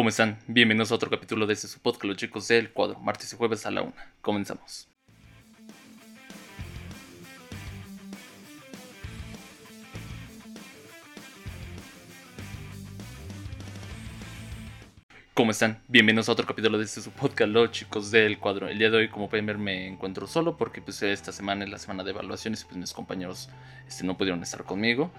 ¿Cómo 0.00 0.08
están? 0.08 0.38
Bienvenidos 0.46 0.90
a 0.92 0.94
otro 0.94 1.10
capítulo 1.10 1.46
de 1.46 1.52
este 1.52 1.68
su 1.68 1.78
podcast, 1.78 2.04
los 2.06 2.16
chicos 2.16 2.48
del 2.48 2.70
cuadro, 2.72 2.98
martes 3.00 3.34
y 3.34 3.36
jueves 3.36 3.66
a 3.66 3.70
la 3.70 3.82
una. 3.82 4.14
Comenzamos. 4.22 4.88
¿Cómo 15.34 15.50
están? 15.50 15.82
Bienvenidos 15.86 16.30
a 16.30 16.32
otro 16.32 16.46
capítulo 16.46 16.78
de 16.78 16.84
este 16.84 17.02
su 17.02 17.10
podcast, 17.10 17.52
los 17.52 17.70
chicos 17.70 18.10
del 18.10 18.38
cuadro. 18.38 18.68
El 18.68 18.78
día 18.78 18.88
de 18.88 18.96
hoy, 18.96 19.08
como 19.10 19.28
pueden 19.28 19.44
ver, 19.44 19.58
me 19.58 19.86
encuentro 19.86 20.26
solo 20.26 20.56
porque 20.56 20.80
pues 20.80 21.02
esta 21.02 21.30
semana 21.30 21.64
es 21.64 21.70
la 21.70 21.78
semana 21.78 22.04
de 22.04 22.12
evaluaciones 22.12 22.62
y 22.62 22.64
pues 22.64 22.78
mis 22.78 22.94
compañeros 22.94 23.50
este, 23.86 24.04
no 24.04 24.16
pudieron 24.16 24.42
estar 24.42 24.64
conmigo. 24.64 25.10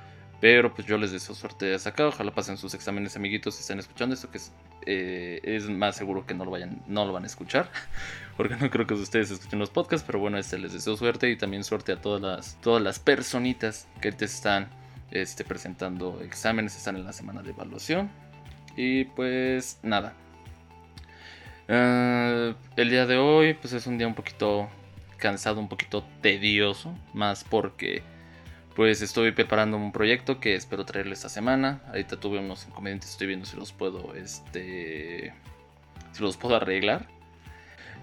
Pero 0.42 0.74
pues 0.74 0.88
yo 0.88 0.98
les 0.98 1.12
deseo 1.12 1.36
suerte 1.36 1.74
hasta 1.74 1.92
acá. 1.92 2.08
Ojalá 2.08 2.34
pasen 2.34 2.58
sus 2.58 2.74
exámenes, 2.74 3.16
amiguitos, 3.16 3.56
si 3.56 3.62
están 3.62 3.78
escuchando 3.78 4.16
esto, 4.16 4.32
que 4.32 4.40
es, 4.40 4.52
eh, 4.88 5.40
es 5.44 5.70
más 5.70 5.96
seguro 5.96 6.26
que 6.26 6.34
no 6.34 6.44
lo, 6.46 6.52
vayan, 6.52 6.82
no 6.88 7.06
lo 7.06 7.14
van 7.14 7.24
a 7.24 7.28
escuchar. 7.28 7.70
Porque 8.38 8.56
no 8.56 8.72
creo 8.72 8.88
que 8.88 8.96
ustedes 8.96 9.30
escuchen 9.30 9.60
los 9.60 9.70
podcasts. 9.70 10.04
Pero 10.06 10.18
bueno, 10.18 10.40
este 10.40 10.58
les 10.58 10.74
deseo 10.74 10.98
suerte 10.98 11.30
y 11.30 11.38
también 11.38 11.64
suerte 11.64 11.92
a 11.92 12.02
todas 12.02 12.22
las, 12.22 12.60
todas 12.60 12.82
las 12.82 12.98
personitas 12.98 13.88
que 14.02 14.12
te 14.12 14.26
están 14.26 14.68
este, 15.12 15.44
presentando 15.44 16.20
exámenes, 16.22 16.76
están 16.76 16.96
en 16.96 17.06
la 17.06 17.14
semana 17.14 17.44
de 17.44 17.52
evaluación. 17.52 18.10
Y 18.76 19.04
pues 19.04 19.80
nada. 19.84 20.16
Ah, 21.70 22.56
el 22.78 22.90
día 22.90 23.06
de 23.06 23.18
hoy 23.18 23.54
pues 23.54 23.74
es 23.74 23.86
un 23.86 24.00
día 24.00 24.08
un 24.08 24.16
poquito 24.16 24.70
cansado, 25.18 25.60
un 25.60 25.70
poquito 25.70 26.04
tedioso. 26.22 26.98
Más 27.14 27.44
porque 27.44 28.02
pues 28.76 29.02
estoy 29.02 29.32
preparando 29.32 29.78
un 29.78 29.92
proyecto 29.92 30.40
que 30.40 30.56
espero 30.56 30.86
traerle 30.86 31.14
esta 31.14 31.30
semana. 31.30 31.82
Ahorita 31.88 32.20
tuve 32.20 32.40
unos 32.40 32.66
inconvenientes, 32.68 33.12
estoy 33.12 33.28
viendo 33.28 33.46
si 33.46 33.58
los 33.58 33.74
puedo, 33.74 34.16
este, 34.16 35.34
si 36.14 36.24
los 36.24 36.38
puedo 36.38 36.56
arreglar. 36.56 37.08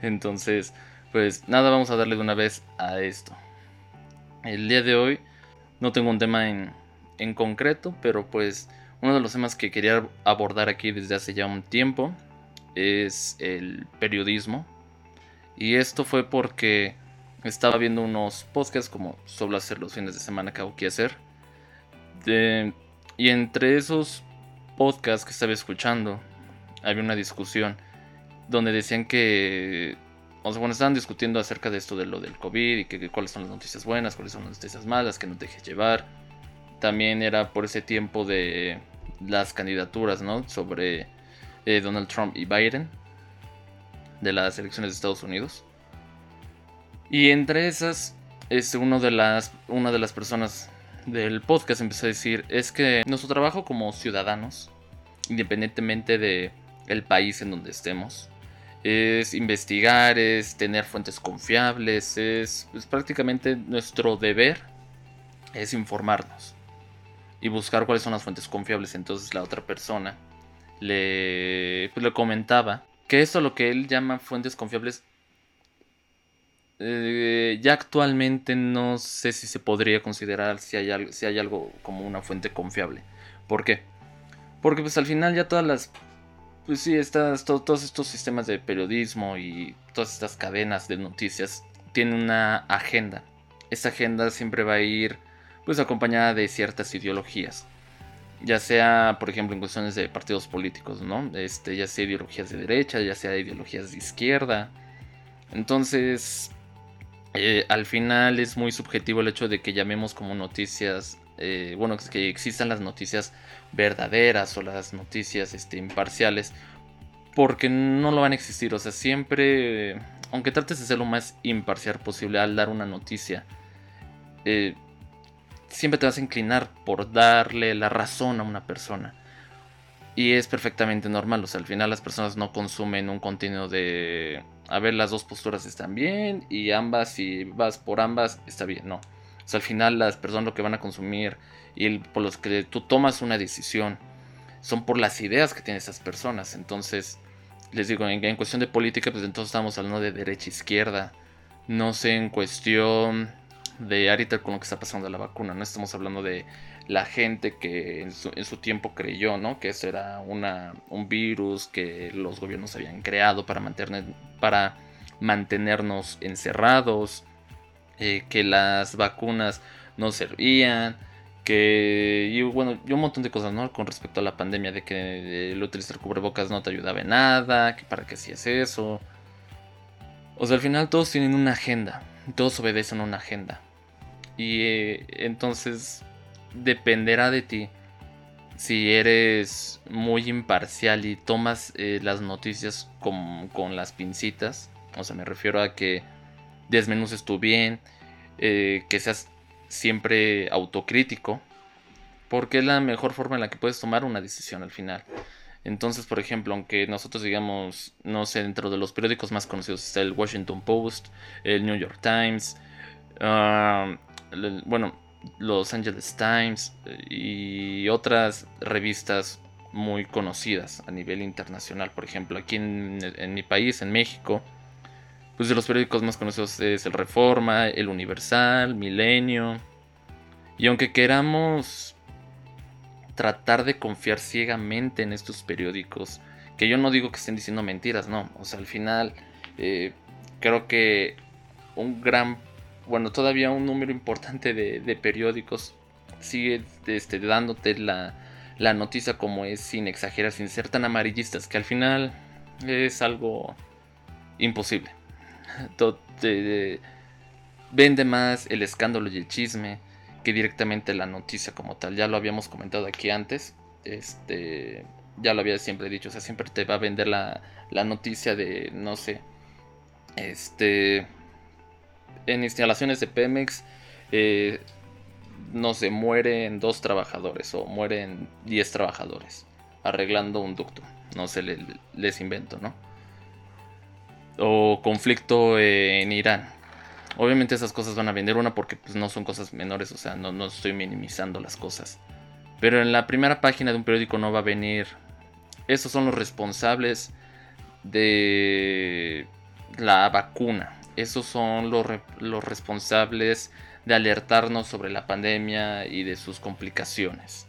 Entonces, 0.03 0.75
pues 1.13 1.49
nada, 1.49 1.71
vamos 1.71 1.91
a 1.91 1.97
darle 1.97 2.17
de 2.17 2.21
una 2.21 2.35
vez 2.35 2.63
a 2.77 3.01
esto. 3.01 3.33
El 4.45 4.69
día 4.69 4.83
de 4.83 4.95
hoy 4.95 5.21
no 5.81 5.93
tengo 5.93 6.11
un 6.11 6.19
tema 6.19 6.49
en, 6.49 6.71
en 7.19 7.35
concreto, 7.35 7.95
pero 8.03 8.27
pues 8.27 8.69
uno 9.01 9.15
de 9.15 9.21
los 9.21 9.33
temas 9.33 9.57
que 9.57 9.71
quería 9.71 10.07
abordar 10.25 10.69
aquí 10.69 10.93
desde 10.93 11.15
hace 11.15 11.35
ya 11.35 11.47
un 11.47 11.63
tiempo 11.63 12.13
es 12.75 13.37
el 13.39 13.87
periodismo. 13.99 14.67
Y 15.57 15.75
esto 15.75 16.05
fue 16.05 16.29
porque 16.29 16.95
estaba 17.49 17.77
viendo 17.79 18.03
unos 18.03 18.45
podcasts 18.53 18.89
como 18.91 19.17
suelo 19.25 19.57
hacer 19.57 19.79
los 19.79 19.95
fines 19.95 20.15
de 20.15 20.21
semana 20.21 20.53
que 20.53 20.61
hago 20.61 20.77
que 20.77 20.87
hacer. 20.87 21.17
y 23.17 23.29
entre 23.29 23.77
esos 23.77 24.23
podcasts 24.77 25.25
que 25.25 25.33
estaba 25.33 25.53
escuchando, 25.53 26.21
había 26.83 27.03
una 27.03 27.17
discusión 27.17 27.77
donde 28.49 28.73
decían 28.73 29.05
que, 29.05 29.97
o 30.43 30.53
sea, 30.53 30.61
cuando 30.61 30.73
estaban 30.73 30.95
discutiendo 30.95 31.39
acerca 31.39 31.71
de 31.71 31.79
esto 31.79 31.97
de 31.97 32.07
lo 32.07 32.21
del 32.21 32.37
COVID 32.39 32.79
y 32.79 32.85
que, 32.87 33.09
cuáles 33.11 33.31
son 33.31 33.43
las 33.43 33.51
noticias 33.51 33.85
buenas, 33.85 34.17
cuáles 34.17 34.33
son 34.33 34.45
las 34.45 34.57
noticias 34.57 34.87
malas, 34.87 35.19
que 35.19 35.27
no 35.27 35.37
te 35.37 35.47
dejes 35.47 35.63
llevar. 35.63 36.07
También 36.81 37.23
era 37.23 37.53
por 37.53 37.65
ese 37.65 37.83
tiempo 37.83 38.25
de 38.25 38.79
las 39.27 39.53
candidaturas, 39.53 40.23
¿no? 40.23 40.49
Sobre 40.49 41.09
eh, 41.67 41.81
Donald 41.81 42.09
Trump 42.09 42.37
y 42.37 42.45
Biden 42.45 42.89
de 44.21 44.33
las 44.33 44.59
elecciones 44.59 44.93
de 44.93 44.95
Estados 44.95 45.23
Unidos. 45.23 45.65
Y 47.11 47.31
entre 47.31 47.69
esas, 47.69 48.15
este, 48.51 48.79
uno 48.79 49.01
de 49.01 49.11
las, 49.11 49.53
una 49.69 49.93
de 49.93 49.99
las 49.99 50.13
personas 50.13 50.71
del 51.07 51.41
podcast 51.41 51.81
empezó 51.81 52.07
a 52.07 52.09
decir, 52.09 52.45
es 52.49 52.71
que 52.73 53.03
nuestro 53.07 53.29
trabajo 53.29 53.65
como 53.65 53.93
ciudadanos, 53.93 54.71
independientemente 55.29 56.19
de 56.19 56.53
el 56.87 57.03
país 57.03 57.41
en 57.43 57.51
donde 57.51 57.71
estemos, 57.71 58.29
es 58.85 59.35
investigar, 59.35 60.19
es 60.19 60.57
tener 60.57 60.85
fuentes 60.85 61.19
confiables, 61.19 62.17
es, 62.17 62.69
prácticamente 62.91 63.57
nuestro 63.57 64.17
deber 64.17 64.61
es 65.55 65.73
informarnos 65.73 66.55
y 67.41 67.49
buscar 67.49 67.87
cuáles 67.87 68.03
son 68.03 68.13
las 68.13 68.23
fuentes 68.23 68.49
confiables. 68.49 68.95
Entonces 68.95 69.35
la 69.35 69.43
otra 69.43 69.63
persona 69.63 70.17
le, 70.81 71.91
pues, 71.95 72.05
le 72.05 72.13
comentaba 72.13 72.85
que 73.09 73.23
esto 73.23 73.41
lo 73.41 73.55
que 73.55 73.71
él 73.71 73.89
llama 73.89 74.19
fuentes 74.19 74.55
confiables 74.55 75.05
eh, 76.81 77.59
ya 77.61 77.73
actualmente 77.73 78.55
no 78.55 78.99
sé 78.99 79.33
si 79.33 79.47
se 79.47 79.59
podría 79.59 80.03
considerar 80.03 80.59
si 80.59 80.77
hay, 80.77 80.91
algo, 80.91 81.13
si 81.13 81.27
hay 81.27 81.39
algo 81.39 81.73
como 81.83 82.07
una 82.07 82.23
fuente 82.23 82.51
confiable. 82.51 83.03
¿Por 83.47 83.65
qué? 83.65 83.83
Porque 84.63 84.83
pues 84.83 84.99
al 84.99 85.07
final 85.07 85.35
ya 85.35 85.49
todas 85.49 85.65
las... 85.65 85.91
Pues 86.67 86.81
sí, 86.81 86.95
estas, 86.95 87.45
todos 87.45 87.83
estos 87.83 88.07
sistemas 88.07 88.47
de 88.47 88.59
periodismo 88.59 89.39
y 89.39 89.75
todas 89.95 90.13
estas 90.13 90.37
cadenas 90.37 90.87
de 90.87 90.99
noticias 90.99 91.65
tienen 91.93 92.23
una 92.23 92.59
agenda. 92.69 93.25
Esa 93.71 93.89
agenda 93.89 94.31
siempre 94.31 94.65
va 94.65 94.75
a 94.75 94.81
ir 94.81 95.19
pues 95.65 95.79
acompañada 95.79 96.35
de 96.35 96.47
ciertas 96.49 96.95
ideologías. 96.95 97.67
Ya 98.43 98.61
sea, 98.61 99.17
por 99.19 99.31
ejemplo, 99.31 99.55
en 99.55 99.61
cuestiones 99.61 99.95
de 99.95 100.09
partidos 100.09 100.47
políticos, 100.47 101.03
¿no? 101.03 101.31
Este, 101.35 101.75
ya 101.75 101.87
sea 101.87 102.05
ideologías 102.05 102.51
de 102.51 102.59
derecha, 102.59 103.01
ya 103.01 103.15
sea 103.15 103.37
ideologías 103.37 103.91
de 103.91 103.99
izquierda. 103.99 104.71
Entonces, 105.53 106.51
eh, 107.35 107.67
al 107.69 107.87
final 107.87 108.41
es 108.41 108.57
muy 108.57 108.73
subjetivo 108.73 109.21
el 109.21 109.29
hecho 109.29 109.49
de 109.49 109.61
que 109.61 109.73
llamemos 109.73 110.15
como 110.15 110.35
noticias, 110.35 111.19
eh, 111.37 111.75
bueno, 111.77 111.97
que 112.11 112.29
existan 112.29 112.69
las 112.69 112.81
noticias 112.81 113.33
verdaderas 113.73 114.57
o 114.57 114.63
las 114.63 114.93
noticias 114.93 115.55
este, 115.55 115.77
imparciales, 115.77 116.53
porque 117.35 117.69
no 117.69 118.11
lo 118.11 118.23
van 118.23 118.33
a 118.33 118.35
existir. 118.35 118.75
O 118.75 118.79
sea, 118.79 118.93
siempre, 118.93 120.01
aunque 120.33 120.53
trates 120.53 120.81
de 120.81 120.87
ser 120.87 120.99
lo 120.99 121.05
más 121.05 121.37
imparcial 121.43 121.99
posible 122.01 122.39
al 122.39 122.57
dar 122.57 122.69
una 122.69 122.87
noticia, 122.87 123.45
eh, 124.45 124.75
siempre 125.69 125.99
te 125.99 126.07
vas 126.07 126.19
a 126.19 126.23
inclinar 126.23 126.71
por 126.85 127.13
darle 127.13 127.75
la 127.75 127.89
razón 127.89 128.41
a 128.41 128.43
una 128.43 128.67
persona. 128.67 129.15
Y 130.17 130.33
es 130.33 130.49
perfectamente 130.49 131.09
normal, 131.09 131.45
o 131.45 131.47
sea, 131.47 131.61
al 131.61 131.67
final 131.67 131.91
las 131.91 132.01
personas 132.01 132.37
no 132.37 132.53
consumen 132.53 133.09
un 133.09 133.21
contenido 133.21 133.69
de 133.69 134.43
a 134.69 134.79
ver, 134.79 134.95
las 134.95 135.11
dos 135.11 135.25
posturas 135.25 135.67
están 135.67 135.95
bien 135.95 136.47
y 136.51 136.71
ambas, 136.73 137.13
si 137.13 137.45
vas 137.45 137.79
por 137.79 138.01
ambas, 138.01 138.41
está 138.47 138.65
bien. 138.67 138.87
No. 138.87 138.97
O 138.97 139.51
sea, 139.51 139.59
al 139.59 139.63
final 139.63 139.99
las 139.99 140.17
personas 140.17 140.45
lo 140.45 140.55
que 140.55 140.63
van 140.63 140.75
a 140.75 140.81
consumir 140.81 141.39
y 141.75 141.99
por 141.99 142.23
los 142.23 142.37
que 142.37 142.65
tú 142.65 142.83
tomas 142.83 143.23
una 143.23 143.39
decisión 143.39 143.99
son 144.61 144.85
por 144.85 144.99
las 144.99 145.21
ideas 145.21 145.55
que 145.55 145.63
tienen 145.63 145.79
esas 145.79 146.01
personas. 146.01 146.55
Entonces, 146.55 147.19
les 147.73 147.89
digo, 147.89 148.07
en, 148.09 148.37
cuestión 148.37 148.61
de 148.61 148.67
política, 148.67 149.11
pues 149.11 149.25
entonces 149.25 149.49
estamos 149.49 149.79
hablando 149.79 150.01
de 150.01 150.13
derecha-izquierda. 150.13 151.13
No 151.67 151.95
sé, 151.95 152.17
en 152.17 152.29
cuestión 152.29 153.31
de 153.79 154.11
ahorita 154.11 154.39
con 154.39 154.55
lo 154.55 154.61
que 154.61 154.65
está 154.65 154.79
pasando 154.79 155.07
de 155.07 155.13
la 155.13 155.19
vacuna, 155.19 155.55
no 155.55 155.63
estamos 155.63 155.95
hablando 155.95 156.23
de 156.23 156.45
la 156.89 157.05
gente 157.05 157.55
que 157.59 158.03
en 158.03 158.13
su, 158.13 158.57
tiempo 158.57 158.95
creyó, 158.95 159.37
¿no? 159.37 159.61
Que 159.61 159.69
eso 159.69 159.89
era 159.89 160.21
una, 160.21 160.73
un 160.89 161.09
virus 161.09 161.69
que 161.69 162.11
los 162.15 162.41
gobiernos 162.41 162.75
habían 162.75 163.03
creado 163.03 163.45
para, 163.45 163.61
mantener, 163.61 164.05
para 164.41 164.77
mantenernos 165.21 166.17
encerrados, 166.23 167.25
eh, 167.99 168.25
que 168.31 168.43
las 168.43 168.97
vacunas 168.97 169.61
no 169.99 170.13
servían, 170.13 170.97
que 171.45 172.31
y 172.33 172.41
bueno, 172.43 172.81
y 172.87 172.93
un 172.93 173.01
montón 173.01 173.23
de 173.23 173.31
cosas, 173.31 173.53
¿no? 173.53 173.71
Con 173.71 173.87
respecto 173.87 174.21
a 174.21 174.23
la 174.23 174.39
pandemia, 174.39 174.73
de 174.73 174.83
que 174.83 175.53
el 175.53 175.63
utilizar 175.63 175.99
cubrebocas 175.99 176.51
no 176.51 176.63
te 176.63 176.71
ayudaba 176.71 177.01
en 177.03 177.09
nada, 177.09 177.77
que 177.77 177.85
para 177.85 178.07
qué 178.07 178.15
hacías 178.15 178.47
eso. 178.47 179.01
O 180.37 180.47
sea, 180.47 180.55
al 180.57 180.63
final 180.63 180.89
todos 180.89 181.11
tienen 181.11 181.35
una 181.35 181.53
agenda, 181.53 182.03
todos 182.35 182.59
obedecen 182.61 183.01
a 183.01 183.05
una 183.05 183.19
agenda. 183.19 183.61
Y 184.39 184.61
eh, 184.63 185.07
entonces 185.09 186.05
dependerá 186.55 187.31
de 187.31 187.43
ti. 187.43 187.69
Si 188.57 188.93
eres 188.93 189.81
muy 189.89 190.29
imparcial 190.29 191.05
y 191.05 191.17
tomas 191.17 191.73
eh, 191.77 192.01
las 192.03 192.21
noticias 192.21 192.91
con, 193.01 193.77
las 193.77 193.93
pincitas, 193.93 194.71
o 194.97 195.05
sea, 195.05 195.15
me 195.15 195.25
refiero 195.25 195.63
a 195.63 195.75
que 195.75 196.03
desmenuces 196.69 197.25
tu 197.25 197.39
bien, 197.39 197.79
eh, 198.39 198.83
que 198.89 198.99
seas 198.99 199.29
siempre 199.69 200.49
autocrítico, 200.51 201.41
porque 202.29 202.59
es 202.59 202.65
la 202.65 202.81
mejor 202.81 203.13
forma 203.13 203.37
en 203.37 203.41
la 203.43 203.51
que 203.51 203.59
puedes 203.59 203.79
tomar 203.79 204.05
una 204.05 204.21
decisión 204.21 204.63
al 204.63 204.71
final. 204.71 205.05
Entonces, 205.65 206.07
por 206.07 206.19
ejemplo, 206.19 206.55
aunque 206.55 206.87
nosotros 206.87 207.23
digamos, 207.23 207.95
no 208.03 208.27
sé, 208.27 208.43
dentro 208.43 208.71
de 208.71 208.79
los 208.79 208.93
periódicos 208.93 209.33
más 209.33 209.47
conocidos 209.47 209.87
está 209.87 210.01
el 210.01 210.13
Washington 210.13 210.63
Post, 210.63 211.09
el 211.45 211.65
New 211.65 211.77
York 211.77 211.99
Times, 212.01 212.57
ah, 213.21 213.97
bueno, 214.65 215.08
los 215.39 215.75
Angeles 215.75 216.17
Times 216.17 216.73
eh, 216.85 216.99
y 217.09 217.89
otras 217.89 218.47
revistas 218.61 219.41
muy 219.73 220.05
conocidas 220.05 220.83
a 220.87 220.91
nivel 220.91 221.23
internacional. 221.23 221.91
Por 221.91 222.05
ejemplo, 222.05 222.39
aquí 222.39 222.57
en, 222.57 223.35
mi 223.35 223.43
país, 223.43 223.83
en 223.83 223.93
México, 223.93 224.43
pues 225.37 225.49
de 225.49 225.55
los 225.55 225.67
periódicos 225.67 226.03
más 226.03 226.17
conocidos 226.17 226.59
es 226.61 226.87
el 226.87 226.93
Reforma, 226.93 227.69
el 227.69 227.89
Universal, 227.89 228.75
Milenio. 228.75 229.57
Y 230.57 230.67
aunque 230.67 230.93
queramos 230.93 231.95
tratar 233.15 233.65
de 233.65 233.79
confiar 233.79 234.21
ciegamente 234.21 235.03
en 235.03 235.13
estos 235.13 235.43
periódicos 235.43 236.21
Que 236.57 236.69
yo 236.69 236.79
no 236.79 236.93
digo 236.93 237.11
que 237.11 237.17
estén 237.17 237.35
diciendo 237.35 237.63
mentiras, 237.63 238.09
no. 238.09 238.31
O 238.39 238.45
sea, 238.45 238.59
al 238.59 238.67
final 238.67 239.13
eh, 239.59 239.93
creo 240.41 240.67
que 240.67 241.17
un 241.77 242.01
gran, 242.01 242.39
bueno, 242.89 243.13
todavía 243.13 243.51
un 243.51 243.67
número 243.67 243.93
importante 243.93 244.55
de, 244.55 244.97
periódicos 244.97 245.75
sigue 246.21 246.65
este, 246.87 247.21
dándote 247.21 247.79
la, 247.79 248.15
la 248.59 248.75
noticia 248.75 249.19
como 249.19 249.45
es, 249.45 249.61
sin 249.61 249.87
exagerar, 249.89 250.33
sin 250.33 250.49
ser 250.49 250.69
tan 250.69 250.85
amarillistas, 250.85 251.47
que 251.47 251.59
al 251.59 251.65
final 251.65 252.13
es 252.67 253.03
algo 253.03 253.55
imposible. 254.39 254.91
vende 257.71 258.05
más 258.05 258.47
el 258.51 258.63
escándalo 258.63 259.09
y 259.09 259.19
el 259.19 259.29
chisme 259.29 259.79
que 260.25 260.33
directamente 260.33 260.95
la 260.95 261.07
noticia 261.07 261.55
como 261.55 261.77
tal. 261.77 261.95
Ya 261.95 262.09
lo 262.09 262.17
habíamos 262.17 262.49
comentado 262.49 262.87
aquí 262.87 263.11
antes. 263.11 263.55
Este, 263.85 264.85
ya 265.19 265.35
lo 265.35 265.41
había 265.41 265.59
siempre 265.59 265.89
dicho. 265.89 266.09
O 266.09 266.13
sea, 266.13 266.21
siempre 266.21 266.49
te 266.53 266.65
va 266.65 266.75
a 266.75 266.79
vender 266.79 267.07
la, 267.07 267.43
la 267.71 267.85
noticia 267.85 268.35
de, 268.35 268.71
no 268.73 268.97
sé, 268.97 269.21
este, 270.17 271.07
en 272.27 272.45
instalaciones 272.45 273.01
de 273.01 273.07
Pemex, 273.07 273.65
eh, 274.13 274.61
no 275.53 275.75
sé, 275.75 275.91
mueren 275.91 276.61
dos 276.61 276.81
trabajadores 276.81 277.55
o 277.55 277.65
mueren 277.67 278.29
diez 278.45 278.71
trabajadores 278.71 279.47
arreglando 279.83 280.41
un 280.41 280.55
ducto. 280.55 280.83
No 281.17 281.27
sé, 281.27 281.43
les 281.95 282.21
invento, 282.21 282.59
¿no? 282.61 282.75
O 284.39 284.81
conflicto 284.83 285.59
en 285.59 286.13
Irán. 286.13 286.49
Obviamente 287.17 287.55
esas 287.55 287.73
cosas 287.73 287.95
van 287.95 288.09
a 288.09 288.13
vender 288.13 288.37
una 288.37 288.55
porque 288.55 288.77
pues, 288.77 288.95
no 288.95 289.09
son 289.09 289.25
cosas 289.25 289.53
menores, 289.53 289.91
o 289.91 289.97
sea, 289.97 290.15
no, 290.15 290.31
no 290.31 290.47
estoy 290.47 290.73
minimizando 290.73 291.41
las 291.41 291.57
cosas. 291.57 291.99
Pero 292.61 292.83
en 292.83 292.93
la 292.93 293.07
primera 293.07 293.41
página 293.41 293.73
de 293.73 293.79
un 293.79 293.85
periódico 293.85 294.19
no 294.19 294.31
va 294.31 294.41
a 294.41 294.43
venir. 294.43 294.87
Esos 295.67 295.91
son 295.91 296.07
los 296.07 296.15
responsables 296.15 297.13
de 297.83 299.27
la 299.77 300.09
vacuna. 300.11 300.78
Esos 300.99 301.27
son 301.27 301.71
los, 301.71 301.87
los 302.19 302.43
responsables 302.43 303.53
de 303.85 303.95
alertarnos 303.95 304.67
sobre 304.67 304.91
la 304.91 305.07
pandemia 305.07 305.87
y 305.87 306.03
de 306.03 306.17
sus 306.17 306.41
complicaciones. 306.41 307.47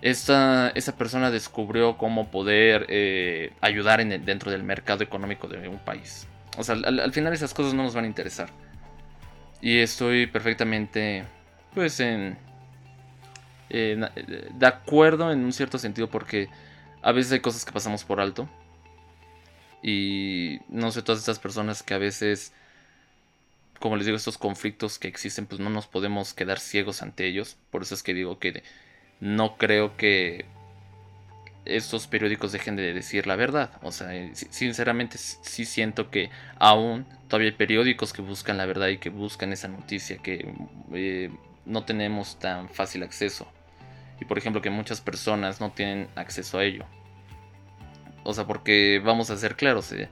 Esta, 0.00 0.68
esa 0.76 0.96
persona 0.96 1.32
descubrió 1.32 1.98
cómo 1.98 2.30
poder 2.30 2.86
eh, 2.88 3.52
ayudar 3.60 4.00
en 4.00 4.24
dentro 4.24 4.52
del 4.52 4.62
mercado 4.62 5.02
económico 5.02 5.48
de 5.48 5.66
un 5.66 5.80
país. 5.80 6.28
O 6.56 6.62
sea, 6.62 6.76
al, 6.76 7.12
final 7.12 7.32
esas 7.32 7.52
cosas 7.52 7.74
no 7.74 7.82
nos 7.82 7.96
van 7.96 8.04
a 8.04 8.06
interesar. 8.06 8.48
Y 9.60 9.78
estoy 9.80 10.28
perfectamente, 10.28 11.24
pues, 11.74 11.98
en, 11.98 12.38
de 13.68 14.66
acuerdo 14.66 15.32
en 15.32 15.44
un 15.44 15.52
cierto 15.52 15.78
sentido 15.78 16.08
porque 16.08 16.48
a 17.02 17.10
veces 17.10 17.32
hay 17.32 17.40
cosas 17.40 17.64
que 17.64 17.72
pasamos 17.72 18.04
por 18.04 18.20
alto. 18.20 18.48
Y 19.82 20.60
no 20.68 20.92
sé, 20.92 21.02
todas 21.02 21.20
estas 21.20 21.38
personas 21.38 21.82
que 21.82 21.94
a 21.94 21.98
veces, 21.98 22.52
como 23.80 23.96
les 23.96 24.06
digo, 24.06 24.16
estos 24.16 24.38
conflictos 24.38 24.98
que 24.98 25.08
existen, 25.08 25.46
pues 25.46 25.60
no 25.60 25.70
nos 25.70 25.86
podemos 25.86 26.34
quedar 26.34 26.60
ciegos 26.60 27.02
ante 27.02 27.26
ellos. 27.26 27.56
Por 27.70 27.82
eso 27.82 27.94
es 27.94 28.02
que 28.02 28.14
digo 28.14 28.38
que 28.38 28.62
no 29.20 29.56
creo 29.56 29.96
que 29.96 30.46
estos 31.64 32.06
periódicos 32.06 32.52
dejen 32.52 32.76
de 32.76 32.92
decir 32.92 33.26
la 33.26 33.36
verdad. 33.36 33.70
O 33.82 33.92
sea, 33.92 34.14
eh, 34.14 34.32
sinceramente 34.34 35.18
sí 35.18 35.64
siento 35.64 36.10
que 36.10 36.30
aún 36.58 37.06
todavía 37.28 37.50
hay 37.50 37.56
periódicos 37.56 38.12
que 38.12 38.22
buscan 38.22 38.56
la 38.56 38.66
verdad 38.66 38.88
y 38.88 38.98
que 38.98 39.10
buscan 39.10 39.52
esa 39.52 39.68
noticia 39.68 40.18
que 40.18 40.52
eh, 40.92 41.30
no 41.64 41.84
tenemos 41.84 42.38
tan 42.38 42.68
fácil 42.68 43.02
acceso. 43.02 43.46
Y 44.20 44.24
por 44.24 44.38
ejemplo 44.38 44.62
que 44.62 44.70
muchas 44.70 45.00
personas 45.00 45.60
no 45.60 45.70
tienen 45.70 46.08
acceso 46.14 46.58
a 46.58 46.64
ello. 46.64 46.86
O 48.24 48.34
sea, 48.34 48.46
porque 48.46 49.00
vamos 49.04 49.30
a 49.30 49.36
ser 49.36 49.56
claros. 49.56 49.92
Eh, 49.92 50.08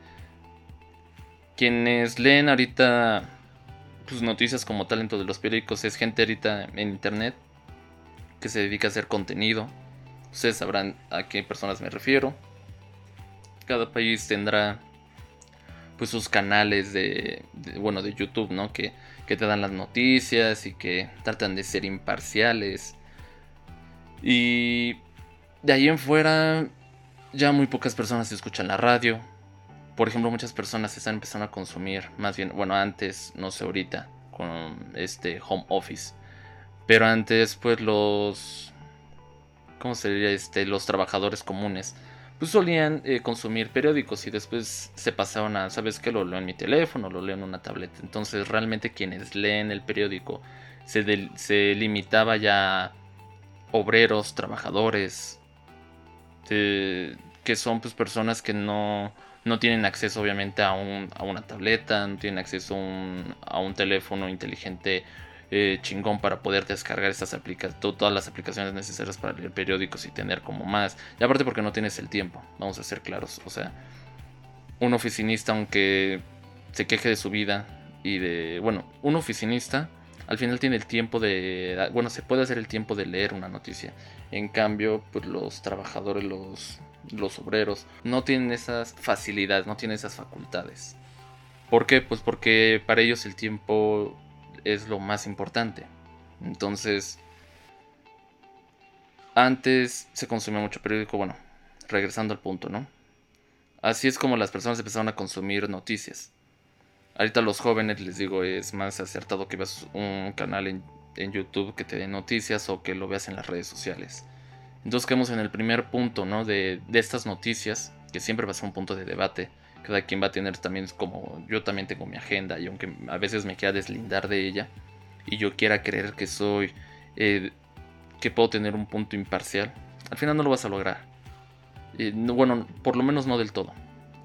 quienes 1.57 2.19
leen 2.19 2.49
ahorita 2.49 3.29
pues, 4.09 4.23
noticias 4.23 4.65
como 4.65 4.87
talento 4.87 5.19
de 5.19 5.25
los 5.25 5.39
periódicos 5.39 5.85
es 5.85 5.97
gente 5.97 6.23
ahorita 6.23 6.65
en 6.75 6.89
internet 6.89 7.35
que 8.41 8.49
se 8.49 8.61
dedica 8.61 8.89
a 8.89 8.91
hacer 8.91 9.07
contenido. 9.07 9.69
Ustedes 10.33 10.57
sabrán 10.57 10.97
a 11.11 11.25
qué 11.29 11.43
personas 11.43 11.81
me 11.81 11.91
refiero. 11.91 12.35
Cada 13.67 13.93
país 13.93 14.27
tendrá 14.27 14.81
pues 15.99 16.11
sus 16.11 16.31
canales 16.31 16.95
de, 16.95 17.45
bueno 17.79 18.01
de 18.01 18.15
YouTube, 18.15 18.51
¿no? 18.51 18.73
Que, 18.73 18.93
que 19.27 19.37
te 19.37 19.47
dan 19.47 19.61
las 19.61 19.71
noticias 19.71 20.65
y 20.65 20.73
que 20.75 21.11
tratan 21.23 21.55
de 21.55 21.63
ser 21.63 21.85
imparciales. 21.85 22.95
Y 24.23 24.97
de 25.63 25.73
ahí 25.75 25.89
en 25.89 25.99
fuera 25.99 26.69
ya 27.33 27.53
muy 27.53 27.67
pocas 27.67 27.95
personas 27.95 28.33
escuchan 28.33 28.69
la 28.69 28.77
radio. 28.77 29.21
Por 29.97 30.09
ejemplo, 30.09 30.31
muchas 30.31 30.53
personas 30.53 30.97
están 30.97 31.15
empezando 31.15 31.47
a 31.47 31.51
consumir, 31.51 32.11
más 32.17 32.37
bien, 32.37 32.53
bueno, 32.55 32.75
antes, 32.75 33.33
no 33.37 33.51
sé 33.51 33.65
ahorita, 33.65 34.09
con 34.31 34.93
este 34.95 35.41
home 35.47 35.65
office. 35.69 36.15
Pero 36.87 37.07
antes, 37.07 37.57
pues 37.57 37.81
los. 37.81 38.73
¿Cómo 39.79 39.95
sería 39.95 40.31
este? 40.31 40.67
Los 40.67 40.87
trabajadores 40.87 41.43
comunes. 41.43 41.95
Pues 42.39 42.53
solían 42.53 43.03
eh, 43.05 43.21
consumir 43.21 43.69
periódicos 43.69 44.27
y 44.27 44.31
después 44.31 44.91
se 44.95 45.13
pasaban 45.13 45.57
a, 45.57 45.69
¿sabes 45.69 45.99
qué? 45.99 46.11
Lo 46.11 46.25
leo 46.25 46.39
en 46.39 46.47
mi 46.47 46.55
teléfono, 46.55 47.11
lo 47.11 47.21
leo 47.21 47.37
en 47.37 47.43
una 47.43 47.61
tableta. 47.61 47.99
Entonces 48.03 48.49
realmente 48.49 48.93
quienes 48.93 49.35
leen 49.35 49.71
el 49.71 49.83
periódico 49.83 50.41
se, 50.87 51.29
se 51.37 51.75
limitaba 51.75 52.39
ya 52.39 52.93
obreros, 53.73 54.35
trabajadores, 54.35 55.40
que 56.51 57.57
son 57.57 57.81
pues 57.81 57.95
personas 57.95 58.43
que 58.43 58.53
no, 58.53 59.13
no 59.45 59.59
tienen 59.59 59.85
acceso 59.85 60.21
obviamente 60.21 60.63
a, 60.63 60.73
un, 60.73 61.09
a 61.15 61.25
una 61.25 61.43
tableta, 61.43 62.07
no 62.07 62.17
tienen 62.17 62.39
acceso 62.39 62.75
a 62.75 62.79
un, 62.79 63.35
a 63.47 63.59
un 63.61 63.75
teléfono 63.75 64.29
inteligente 64.29 65.05
eh, 65.53 65.79
chingón 65.83 66.21
para 66.21 66.43
poder 66.43 66.67
descargar 66.67 67.11
estas 67.11 67.35
aplicaciones, 67.35 67.81
todas 67.81 68.13
las 68.13 68.29
aplicaciones 68.29 68.73
necesarias 68.73 69.17
para 69.19 69.33
leer 69.33 69.51
periódicos 69.53 70.07
y 70.07 70.11
tener 70.11 70.43
como 70.43 70.65
más. 70.65 70.97
Y 71.19 71.25
aparte 71.25 71.45
porque 71.45 71.63
no 71.63 71.73
tienes 71.73 71.99
el 71.99 72.09
tiempo, 72.09 72.43
vamos 72.59 72.79
a 72.79 72.83
ser 72.83 73.01
claros. 73.01 73.41
O 73.45 73.51
sea, 73.51 73.73
un 74.79 74.95
oficinista, 74.95 75.53
aunque 75.53 76.21
se 76.73 76.87
queje 76.87 77.09
de 77.09 77.17
su 77.17 77.31
vida 77.31 77.67
y 78.03 78.19
de, 78.19 78.61
bueno, 78.61 78.85
un 79.03 79.17
oficinista 79.17 79.89
al 80.31 80.39
final 80.39 80.61
tiene 80.61 80.77
el 80.77 80.87
tiempo 80.87 81.19
de, 81.19 81.91
bueno, 81.93 82.09
se 82.09 82.23
puede 82.23 82.43
hacer 82.43 82.57
el 82.57 82.69
tiempo 82.69 82.95
de 82.95 83.05
leer 83.05 83.35
una 83.35 83.49
noticia. 83.49 83.93
En 84.31 84.49
cambio, 84.49 85.03
pues 85.13 85.27
los 85.27 85.63
trabajadores, 85.63 86.25
los, 86.25 86.79
los 87.11 87.39
obreros, 87.39 87.87
no 88.05 88.23
tienen 88.25 88.53
esas 88.53 88.95
facilidades, 88.95 89.67
no 89.67 89.77
tienen 89.77 89.97
esas 89.97 90.15
facultades. 90.15 90.97
¿Por 91.69 91.87
qué? 91.87 92.01
Pues 92.01 92.21
porque 92.21 92.83
para 92.85 93.01
ellos 93.01 93.27
el 93.27 93.35
tiempo 93.35 94.17
es 94.65 94.89
lo 94.89 94.99
más 94.99 95.27
importante. 95.27 95.87
Entonces, 96.43 97.19
antes 99.35 100.09
se 100.13 100.27
consumía 100.27 100.61
mucho 100.61 100.83
periódico, 100.83 101.17
bueno, 101.17 101.37
regresando 101.89 102.35
al 102.35 102.41
punto, 102.41 102.69
¿no? 102.69 102.87
Así 103.83 104.09
es 104.09 104.19
como 104.19 104.37
las 104.37 104.51
personas 104.51 104.79
empezaron 104.79 105.09
a 105.09 105.15
consumir 105.15 105.69
noticias. 105.69 106.33
Ahorita 107.17 107.41
los 107.41 107.61
jóvenes, 107.61 108.01
les 108.01 108.19
digo, 108.19 108.45
es 108.45 108.75
más 108.75 109.01
acertado 109.01 109.49
que 109.49 109.57
veas 109.57 109.87
un 109.93 110.33
canal 110.37 110.67
en, 110.67 110.83
YouTube 111.17 111.75
que 111.75 111.85
te 111.85 111.97
dé 111.97 112.09
noticias 112.09 112.69
o 112.69 112.83
que 112.83 112.95
lo 112.95 113.09
veas 113.09 113.29
en 113.29 113.37
las 113.37 113.47
redes 113.47 113.67
sociales. 113.67 114.25
Entonces 114.85 115.07
quedamos 115.07 115.31
en 115.31 115.39
el 115.39 115.51
primer 115.51 115.91
punto, 115.91 116.25
¿no? 116.25 116.45
De, 116.45 116.81
de 116.89 116.99
estas 116.99 117.27
noticias, 117.27 117.93
que 118.13 118.21
siempre 118.21 118.47
va 118.47 118.53
a 118.53 118.55
ser 118.55 118.65
un 118.65 118.73
punto 118.73 118.97
de 118.97 119.05
debate 119.05 119.51
cada 119.83 120.03
quien 120.03 120.23
va 120.23 120.29
a 120.29 120.31
tener 120.31 120.57
también 120.59 120.87
como 120.97 121.45
yo 121.49 121.63
también 121.63 121.87
tengo 121.87 122.07
mi 122.07 122.17
agenda 122.17 122.59
y 122.59 122.67
aunque 122.67 122.93
a 123.09 123.19
veces 123.19 123.45
me 123.45 123.57
quiera 123.57 123.73
deslindar 123.73 124.29
de 124.29 124.47
ella 124.47 124.69
y 125.27 125.37
yo 125.37 125.57
quiera 125.57 125.83
creer 125.83 126.13
que 126.13 126.27
soy 126.27 126.73
eh, 127.17 127.51
que 128.21 128.31
puedo 128.31 128.51
tener 128.51 128.75
un 128.75 128.87
punto 128.87 129.17
imparcial 129.17 129.73
al 130.11 130.19
final 130.19 130.37
no 130.37 130.43
lo 130.43 130.51
vas 130.51 130.65
a 130.65 130.69
lograr 130.69 131.01
eh, 131.99 132.13
bueno 132.15 132.67
por 132.83 132.97
lo 132.97 133.03
menos 133.03 133.27
no 133.27 133.39
del 133.39 133.53
todo 133.53 133.73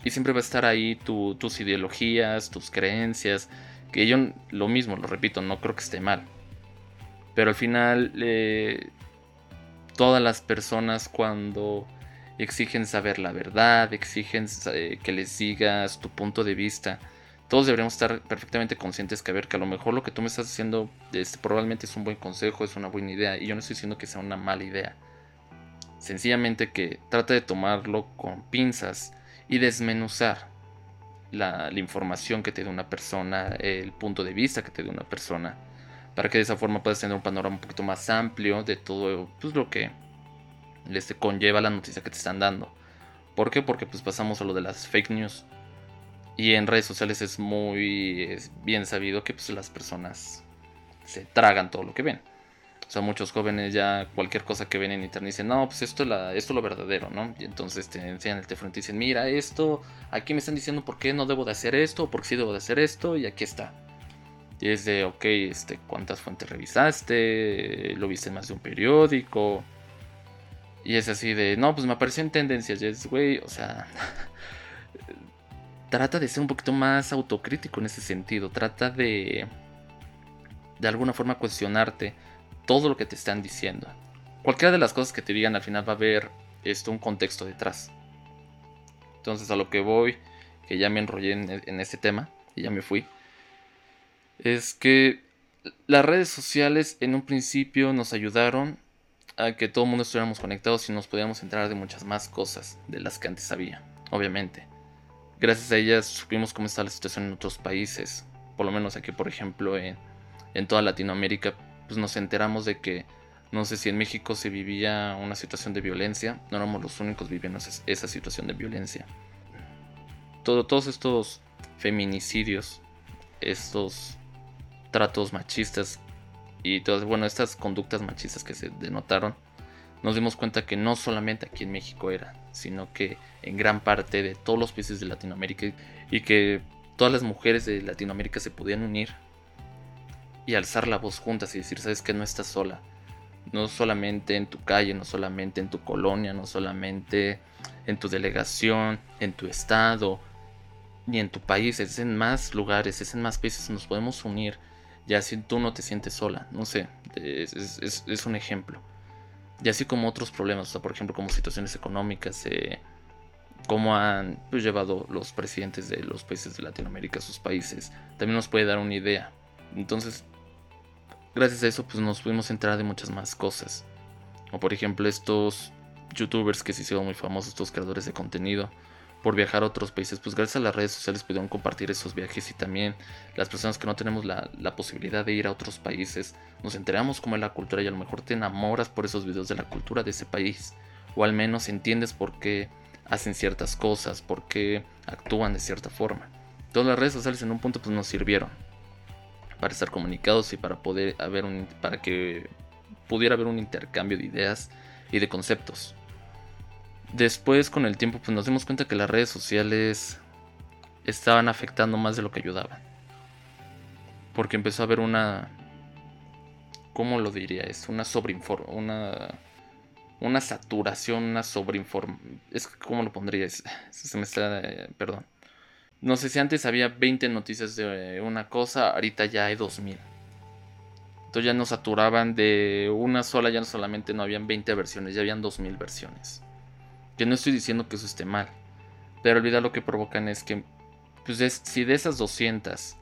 y 0.03 0.11
siempre 0.11 0.33
va 0.33 0.39
a 0.39 0.41
estar 0.41 0.65
ahí 0.65 0.95
tus 0.95 1.59
ideologías 1.59 2.49
tus 2.49 2.69
creencias 2.69 3.49
que 3.91 4.07
yo 4.07 4.17
lo 4.49 4.67
mismo 4.67 4.95
lo 4.97 5.07
repito 5.07 5.41
no 5.41 5.59
creo 5.61 5.75
que 5.75 5.83
esté 5.83 5.99
mal 5.99 6.23
pero 7.35 7.49
al 7.49 7.55
final 7.55 8.13
eh, 8.21 8.89
todas 9.95 10.21
las 10.21 10.41
personas 10.41 11.09
cuando 11.09 11.87
exigen 12.37 12.85
saber 12.85 13.19
la 13.19 13.31
verdad, 13.31 13.93
exigen 13.93 14.47
eh, 14.73 14.99
que 15.03 15.11
les 15.11 15.37
digas 15.37 15.99
tu 15.99 16.09
punto 16.09 16.43
de 16.43 16.55
vista. 16.55 16.99
Todos 17.47 17.67
deberíamos 17.67 17.93
estar 17.93 18.21
perfectamente 18.21 18.75
conscientes 18.75 19.21
que 19.21 19.31
a 19.31 19.33
ver 19.33 19.47
que 19.47 19.57
a 19.57 19.59
lo 19.59 19.67
mejor 19.67 19.93
lo 19.93 20.01
que 20.01 20.11
tú 20.11 20.21
me 20.21 20.27
estás 20.27 20.47
diciendo 20.47 20.89
este, 21.13 21.37
probablemente 21.37 21.85
es 21.85 21.95
un 21.95 22.03
buen 22.03 22.17
consejo, 22.17 22.63
es 22.63 22.75
una 22.75 22.87
buena 22.87 23.11
idea 23.11 23.37
y 23.37 23.45
yo 23.45 23.53
no 23.53 23.59
estoy 23.59 23.75
diciendo 23.75 23.97
que 23.97 24.07
sea 24.07 24.21
una 24.21 24.37
mala 24.37 24.63
idea. 24.63 24.95
Sencillamente 25.99 26.71
que 26.71 26.99
trata 27.09 27.33
de 27.33 27.41
tomarlo 27.41 28.07
con 28.17 28.43
pinzas 28.49 29.13
y 29.47 29.59
desmenuzar 29.59 30.49
la, 31.31 31.71
información 31.73 32.43
que 32.43 32.51
te 32.51 32.63
dé 32.63 32.69
una 32.69 32.89
persona, 32.89 33.55
el 33.59 33.91
punto 33.91 34.23
de 34.23 34.33
vista 34.33 34.63
que 34.63 34.71
te 34.71 34.83
dé 34.83 34.89
una 34.89 35.03
persona, 35.03 35.55
para 36.15 36.29
que 36.29 36.37
de 36.37 36.43
esa 36.43 36.55
forma 36.55 36.81
puedas 36.81 36.99
tener 36.99 37.15
un 37.15 37.21
panorama 37.21 37.55
un 37.55 37.61
poquito 37.61 37.83
más 37.83 38.09
amplio 38.09 38.63
de 38.63 38.77
todo 38.77 39.29
pues, 39.39 39.53
lo 39.53 39.69
que 39.69 39.91
les 40.89 41.13
conlleva 41.19 41.61
la 41.61 41.69
noticia 41.69 42.01
que 42.01 42.09
te 42.09 42.17
están 42.17 42.39
dando. 42.39 42.73
¿Por 43.35 43.51
qué? 43.51 43.61
Porque 43.61 43.85
pues 43.85 44.01
pasamos 44.01 44.39
a 44.41 44.45
lo 44.45 44.53
de 44.53 44.61
las 44.61 44.87
fake 44.87 45.09
news. 45.09 45.45
Y 46.37 46.53
en 46.53 46.67
redes 46.67 46.85
sociales 46.85 47.21
es 47.21 47.39
muy 47.39 48.37
bien 48.63 48.85
sabido 48.85 49.23
que 49.23 49.33
pues, 49.33 49.49
las 49.49 49.69
personas 49.69 50.43
se 51.05 51.25
tragan 51.25 51.69
todo 51.69 51.83
lo 51.83 51.93
que 51.93 52.01
ven. 52.01 52.21
O 52.87 52.91
sea, 52.91 53.01
muchos 53.01 53.31
jóvenes 53.31 53.73
ya 53.73 54.07
cualquier 54.13 54.43
cosa 54.43 54.69
que 54.69 54.77
ven 54.77 54.91
en 54.91 55.03
internet 55.03 55.29
dicen, 55.29 55.47
no, 55.47 55.67
pues 55.67 55.81
esto 55.81 56.03
es, 56.03 56.37
esto 56.37 56.53
lo 56.53 56.61
verdadero, 56.61 57.09
¿no? 57.09 57.33
Y 57.39 57.45
entonces 57.45 57.89
te 57.89 57.99
enseñan 57.99 58.37
el 58.37 58.45
teléfono 58.45 58.69
y 58.71 58.75
dicen, 58.75 58.97
mira 58.97 59.27
esto, 59.27 59.81
aquí 60.11 60.33
me 60.33 60.39
están 60.39 60.55
diciendo 60.55 60.85
por 60.85 60.99
qué 60.99 61.11
no 61.11 61.25
debo 61.25 61.45
de 61.45 61.51
hacer 61.51 61.73
esto, 61.73 62.03
o 62.03 62.11
por 62.11 62.21
qué 62.21 62.27
sí 62.27 62.35
debo 62.35 62.51
de 62.51 62.59
hacer 62.59 62.77
esto, 62.77 63.17
y 63.17 63.25
aquí 63.25 63.43
está. 63.43 63.73
Y 64.59 64.69
es 64.69 64.85
de, 64.85 65.03
ok, 65.03 65.25
este, 65.25 65.79
¿cuántas 65.85 66.21
fuentes 66.21 66.49
revisaste? 66.49 67.93
¿Lo 67.97 68.07
viste 68.07 68.29
en 68.29 68.35
más 68.35 68.47
de 68.47 68.53
un 68.53 68.59
periódico? 68.59 69.63
Y 70.83 70.95
es 70.95 71.09
así 71.09 71.33
de, 71.33 71.57
no, 71.57 71.73
pues 71.75 71.85
me 71.85 71.93
apareció 71.93 72.23
en 72.23 72.31
tendencias. 72.31 72.81
Y 72.81 72.87
es, 72.87 73.07
güey, 73.07 73.39
o 73.39 73.49
sea, 73.49 73.87
trata 75.89 76.19
de 76.19 76.27
ser 76.27 76.41
un 76.41 76.47
poquito 76.47 76.71
más 76.71 77.11
autocrítico 77.11 77.79
en 77.79 77.87
ese 77.87 78.01
sentido. 78.01 78.49
Trata 78.49 78.89
de, 78.89 79.47
de 80.79 80.87
alguna 80.87 81.11
forma, 81.11 81.37
cuestionarte 81.37 82.13
todo 82.65 82.87
lo 82.87 82.95
que 82.97 83.05
te 83.05 83.15
están 83.15 83.41
diciendo. 83.41 83.87
Cualquiera 84.43 84.71
de 84.71 84.77
las 84.77 84.93
cosas 84.93 85.11
que 85.11 85.21
te 85.21 85.33
digan 85.33 85.55
al 85.55 85.63
final 85.63 85.87
va 85.87 85.93
a 85.93 85.95
haber 85.95 86.29
esto, 86.63 86.91
un 86.91 86.99
contexto 86.99 87.45
detrás. 87.45 87.91
Entonces 89.17 89.49
a 89.51 89.55
lo 89.55 89.69
que 89.69 89.81
voy, 89.81 90.17
que 90.67 90.77
ya 90.77 90.89
me 90.89 90.99
enrollé 90.99 91.33
en, 91.33 91.49
en 91.65 91.79
este 91.79 91.97
tema 91.97 92.29
y 92.55 92.61
ya 92.61 92.69
me 92.69 92.83
fui, 92.83 93.05
es 94.39 94.73
que 94.73 95.23
las 95.87 96.05
redes 96.05 96.29
sociales 96.29 96.97
en 96.99 97.15
un 97.15 97.23
principio 97.23 97.93
nos 97.93 98.13
ayudaron 98.13 98.77
a 99.37 99.53
que 99.53 99.67
todo 99.67 99.83
el 99.83 99.89
mundo 99.89 100.03
estuviéramos 100.03 100.39
conectados 100.39 100.87
y 100.89 100.93
nos 100.93 101.07
podíamos 101.07 101.43
enterar 101.43 101.69
de 101.69 101.75
muchas 101.75 102.03
más 102.03 102.29
cosas 102.29 102.77
de 102.87 102.99
las 102.99 103.19
que 103.19 103.27
antes 103.27 103.51
había, 103.51 103.81
obviamente. 104.11 104.67
Gracias 105.39 105.71
a 105.71 105.77
ellas 105.77 106.05
supimos 106.05 106.53
cómo 106.53 106.67
está 106.67 106.83
la 106.83 106.89
situación 106.89 107.25
en 107.25 107.33
otros 107.33 107.57
países, 107.57 108.25
por 108.55 108.65
lo 108.65 108.71
menos 108.71 108.95
aquí 108.95 109.11
por 109.11 109.27
ejemplo 109.27 109.77
en, 109.77 109.97
en 110.53 110.67
toda 110.67 110.81
Latinoamérica 110.81 111.55
pues 111.87 111.97
nos 111.97 112.15
enteramos 112.15 112.65
de 112.65 112.79
que 112.79 113.05
no 113.51 113.65
sé 113.65 113.77
si 113.77 113.89
en 113.89 113.97
México 113.97 114.35
se 114.35 114.49
vivía 114.49 115.17
una 115.21 115.35
situación 115.35 115.73
de 115.73 115.81
violencia, 115.81 116.41
no 116.51 116.57
éramos 116.57 116.81
los 116.81 116.99
únicos 116.99 117.29
viviendo 117.29 117.59
esa 117.85 118.07
situación 118.07 118.47
de 118.47 118.53
violencia. 118.53 119.05
Todo, 120.43 120.65
todos 120.65 120.87
estos 120.87 121.41
feminicidios, 121.77 122.81
estos 123.41 124.17
tratos 124.95 125.33
machistas 125.33 125.99
y 126.63 126.79
todas, 126.79 127.03
bueno, 127.03 127.25
estas 127.25 127.57
conductas 127.57 128.01
machistas 128.01 128.45
que 128.45 128.53
se 128.53 128.69
denotaron, 128.69 129.35
nos 130.03 130.15
dimos 130.15 130.37
cuenta 130.37 130.65
que 130.65 130.77
no 130.77 130.95
solamente 130.95 131.47
aquí 131.47 131.65
en 131.65 131.73
México 131.73 132.11
era, 132.11 132.31
sino 132.53 132.93
que 132.93 133.17
en 133.41 133.57
gran 133.57 133.81
parte 133.81 134.23
de 134.23 134.35
todos 134.35 134.57
los 134.57 134.71
países 134.71 135.01
de 135.01 135.07
Latinoamérica 135.07 135.73
y 136.09 136.21
que 136.21 136.61
todas 136.95 137.11
las 137.11 137.23
mujeres 137.23 137.65
de 137.65 137.81
Latinoamérica 137.81 138.39
se 138.39 138.51
podían 138.51 138.83
unir 138.83 139.09
y 140.45 140.55
alzar 140.55 140.87
la 140.87 140.97
voz 140.97 141.19
juntas 141.19 141.53
y 141.55 141.57
decir, 141.57 141.77
sabes 141.79 142.01
que 142.01 142.13
no 142.13 142.23
estás 142.23 142.47
sola. 142.47 142.79
No 143.51 143.67
solamente 143.67 144.37
en 144.37 144.47
tu 144.47 144.63
calle, 144.63 144.93
no 144.93 145.03
solamente 145.03 145.59
en 145.59 145.69
tu 145.69 145.81
colonia, 145.81 146.31
no 146.31 146.45
solamente 146.45 147.41
en 147.85 147.99
tu 147.99 148.07
delegación, 148.07 148.97
en 149.19 149.33
tu 149.33 149.47
estado, 149.47 150.21
ni 151.05 151.19
en 151.19 151.27
tu 151.27 151.41
país, 151.41 151.81
es 151.81 151.99
en 151.99 152.15
más 152.15 152.55
lugares, 152.55 153.01
es 153.01 153.13
en 153.13 153.21
más 153.21 153.37
países, 153.37 153.69
nos 153.69 153.87
podemos 153.87 154.23
unir. 154.23 154.57
Ya 155.07 155.21
si 155.21 155.37
tú 155.37 155.59
no 155.59 155.73
te 155.73 155.81
sientes 155.81 156.13
sola, 156.13 156.47
no 156.51 156.65
sé, 156.65 156.87
es, 157.15 158.25
un 158.25 158.35
ejemplo. 158.35 158.81
Y 159.63 159.69
así 159.69 159.85
como 159.85 160.07
otros 160.07 160.31
problemas, 160.31 160.69
o 160.69 160.71
sea, 160.71 160.81
por 160.81 160.91
ejemplo, 160.91 161.15
como 161.15 161.29
situaciones 161.29 161.75
económicas, 161.75 162.45
eh, 162.45 162.79
cómo 163.67 163.95
han 163.95 164.39
pues, 164.49 164.63
llevado 164.63 165.05
los 165.09 165.31
presidentes 165.31 165.89
de 165.89 165.97
los 166.03 166.23
países 166.23 166.57
de 166.57 166.63
Latinoamérica 166.63 167.19
a 167.19 167.21
sus 167.21 167.39
países, 167.39 167.91
también 168.17 168.35
nos 168.35 168.47
puede 168.47 168.65
dar 168.65 168.79
una 168.79 168.95
idea. 168.95 169.31
Entonces, 169.75 170.23
gracias 171.33 171.63
a 171.63 171.67
eso 171.67 171.83
pues 171.83 171.99
nos 171.99 172.21
pudimos 172.21 172.49
enterar 172.49 172.77
de 172.77 172.83
muchas 172.83 173.09
más 173.09 173.35
cosas. 173.35 173.85
O 174.51 174.59
por 174.59 174.73
ejemplo 174.73 175.07
estos 175.07 175.71
youtubers 176.13 176.63
que 176.63 176.73
se 176.73 176.81
hicieron 176.81 177.05
muy 177.05 177.13
famosos, 177.13 177.49
estos 177.49 177.71
creadores 177.71 178.05
de 178.05 178.13
contenido, 178.13 178.69
por 179.25 179.35
viajar 179.35 179.63
a 179.63 179.65
otros 179.65 179.91
países, 179.91 180.19
pues 180.19 180.35
gracias 180.35 180.57
a 180.57 180.59
las 180.59 180.75
redes 180.75 180.91
sociales 180.91 181.23
pudieron 181.23 181.47
compartir 181.47 181.89
esos 181.89 182.13
viajes 182.13 182.51
y 182.51 182.53
también 182.53 182.93
las 183.35 183.49
personas 183.49 183.79
que 183.79 183.87
no 183.87 183.95
tenemos 183.95 184.23
la, 184.23 184.75
posibilidad 184.75 185.25
de 185.25 185.33
ir 185.33 185.47
a 185.47 185.51
otros 185.51 185.79
países, 185.79 186.35
nos 186.61 186.75
enteramos 186.75 187.21
cómo 187.21 187.35
es 187.35 187.41
la 187.41 187.49
cultura 187.49 187.81
y 187.81 187.87
a 187.87 187.89
lo 187.89 187.97
mejor 187.97 188.21
te 188.21 188.35
enamoras 188.35 188.87
por 188.87 189.03
esos 189.03 189.25
videos 189.25 189.47
de 189.47 189.55
la 189.55 189.63
cultura 189.63 190.03
de 190.03 190.11
ese 190.11 190.27
país, 190.27 190.75
o 191.15 191.23
al 191.23 191.33
menos 191.33 191.69
entiendes 191.69 192.13
por 192.13 192.37
qué 192.37 192.69
hacen 193.03 193.33
ciertas 193.33 193.75
cosas, 193.75 194.21
por 194.21 194.47
qué 194.47 194.83
actúan 195.07 195.53
de 195.53 195.59
cierta 195.59 195.89
forma. 195.89 196.29
Todas 196.71 196.89
las 196.89 196.99
redes 196.99 197.13
sociales 197.13 197.41
en 197.41 197.49
un 197.49 197.57
punto 197.57 197.81
pues 197.81 197.95
nos 197.95 198.05
sirvieron, 198.05 198.51
para 199.59 199.73
estar 199.73 199.89
comunicados 199.89 200.53
y 200.53 200.57
para 200.57 200.83
poder 200.83 201.15
haber 201.17 201.45
un 201.45 201.67
para 201.81 201.99
que 201.99 202.47
pudiera 203.07 203.33
haber 203.33 203.47
un 203.47 203.57
intercambio 203.57 204.19
de 204.19 204.25
ideas 204.25 204.69
y 205.11 205.17
de 205.17 205.27
conceptos. 205.27 205.95
Después 207.15 207.69
con 207.69 207.85
el 207.85 207.97
tiempo 207.97 208.19
pues 208.19 208.29
nos 208.29 208.45
dimos 208.45 208.65
cuenta 208.65 208.85
que 208.85 208.95
las 208.95 209.09
redes 209.09 209.29
sociales 209.29 210.19
estaban 211.05 211.47
afectando 211.47 211.97
más 211.97 212.15
de 212.15 212.21
lo 212.21 212.31
que 212.31 212.41
ayudaban. 212.41 212.79
Porque 214.33 214.57
empezó 214.57 214.83
a 214.83 214.85
haber 214.85 214.99
una 214.99 215.49
¿cómo 216.93 217.19
lo 217.19 217.31
diría? 217.31 217.63
Es 217.63 217.87
una 217.89 218.03
sobreinform 218.03 218.65
una 218.67 219.39
una 220.19 220.41
saturación, 220.41 221.23
una 221.23 221.43
sobreinform 221.43 222.17
es 222.51 222.67
como 222.67 223.03
lo 223.03 223.11
pondría, 223.11 223.47
se 223.49 224.17
me 224.17 224.23
está 224.23 224.59
eh, 224.59 224.89
perdón 224.97 225.25
no 226.01 226.17
sé 226.17 226.29
si 226.29 226.37
antes 226.37 226.65
había 226.67 226.89
20 226.89 227.29
noticias 227.29 227.75
de 227.75 228.21
una 228.21 228.47
cosa, 228.47 228.91
ahorita 228.91 229.25
ya 229.25 229.47
hay 229.47 229.55
2000. 229.55 229.97
Entonces 231.25 231.45
ya 231.45 231.53
nos 231.53 231.69
saturaban 231.69 232.35
de 232.35 232.93
una 232.95 233.23
sola, 233.23 233.49
ya 233.49 233.59
no 233.59 233.65
solamente 233.65 234.13
no 234.13 234.21
habían 234.21 234.45
20 234.45 234.73
versiones, 234.75 235.15
ya 235.15 235.21
habían 235.21 235.41
2000 235.41 235.77
versiones. 235.77 236.44
Yo 237.17 237.25
no 237.25 237.35
estoy 237.35 237.53
diciendo 237.53 237.87
que 237.87 237.95
eso 237.95 238.05
esté 238.05 238.25
mal, 238.25 238.49
pero 239.23 239.39
olvida 239.39 239.61
lo 239.61 239.71
que 239.71 239.81
provocan 239.81 240.27
es 240.27 240.43
que, 240.43 240.63
pues 241.25 241.61
si 241.63 241.83
de 241.83 241.93
esas 241.93 242.17
200, 242.17 242.97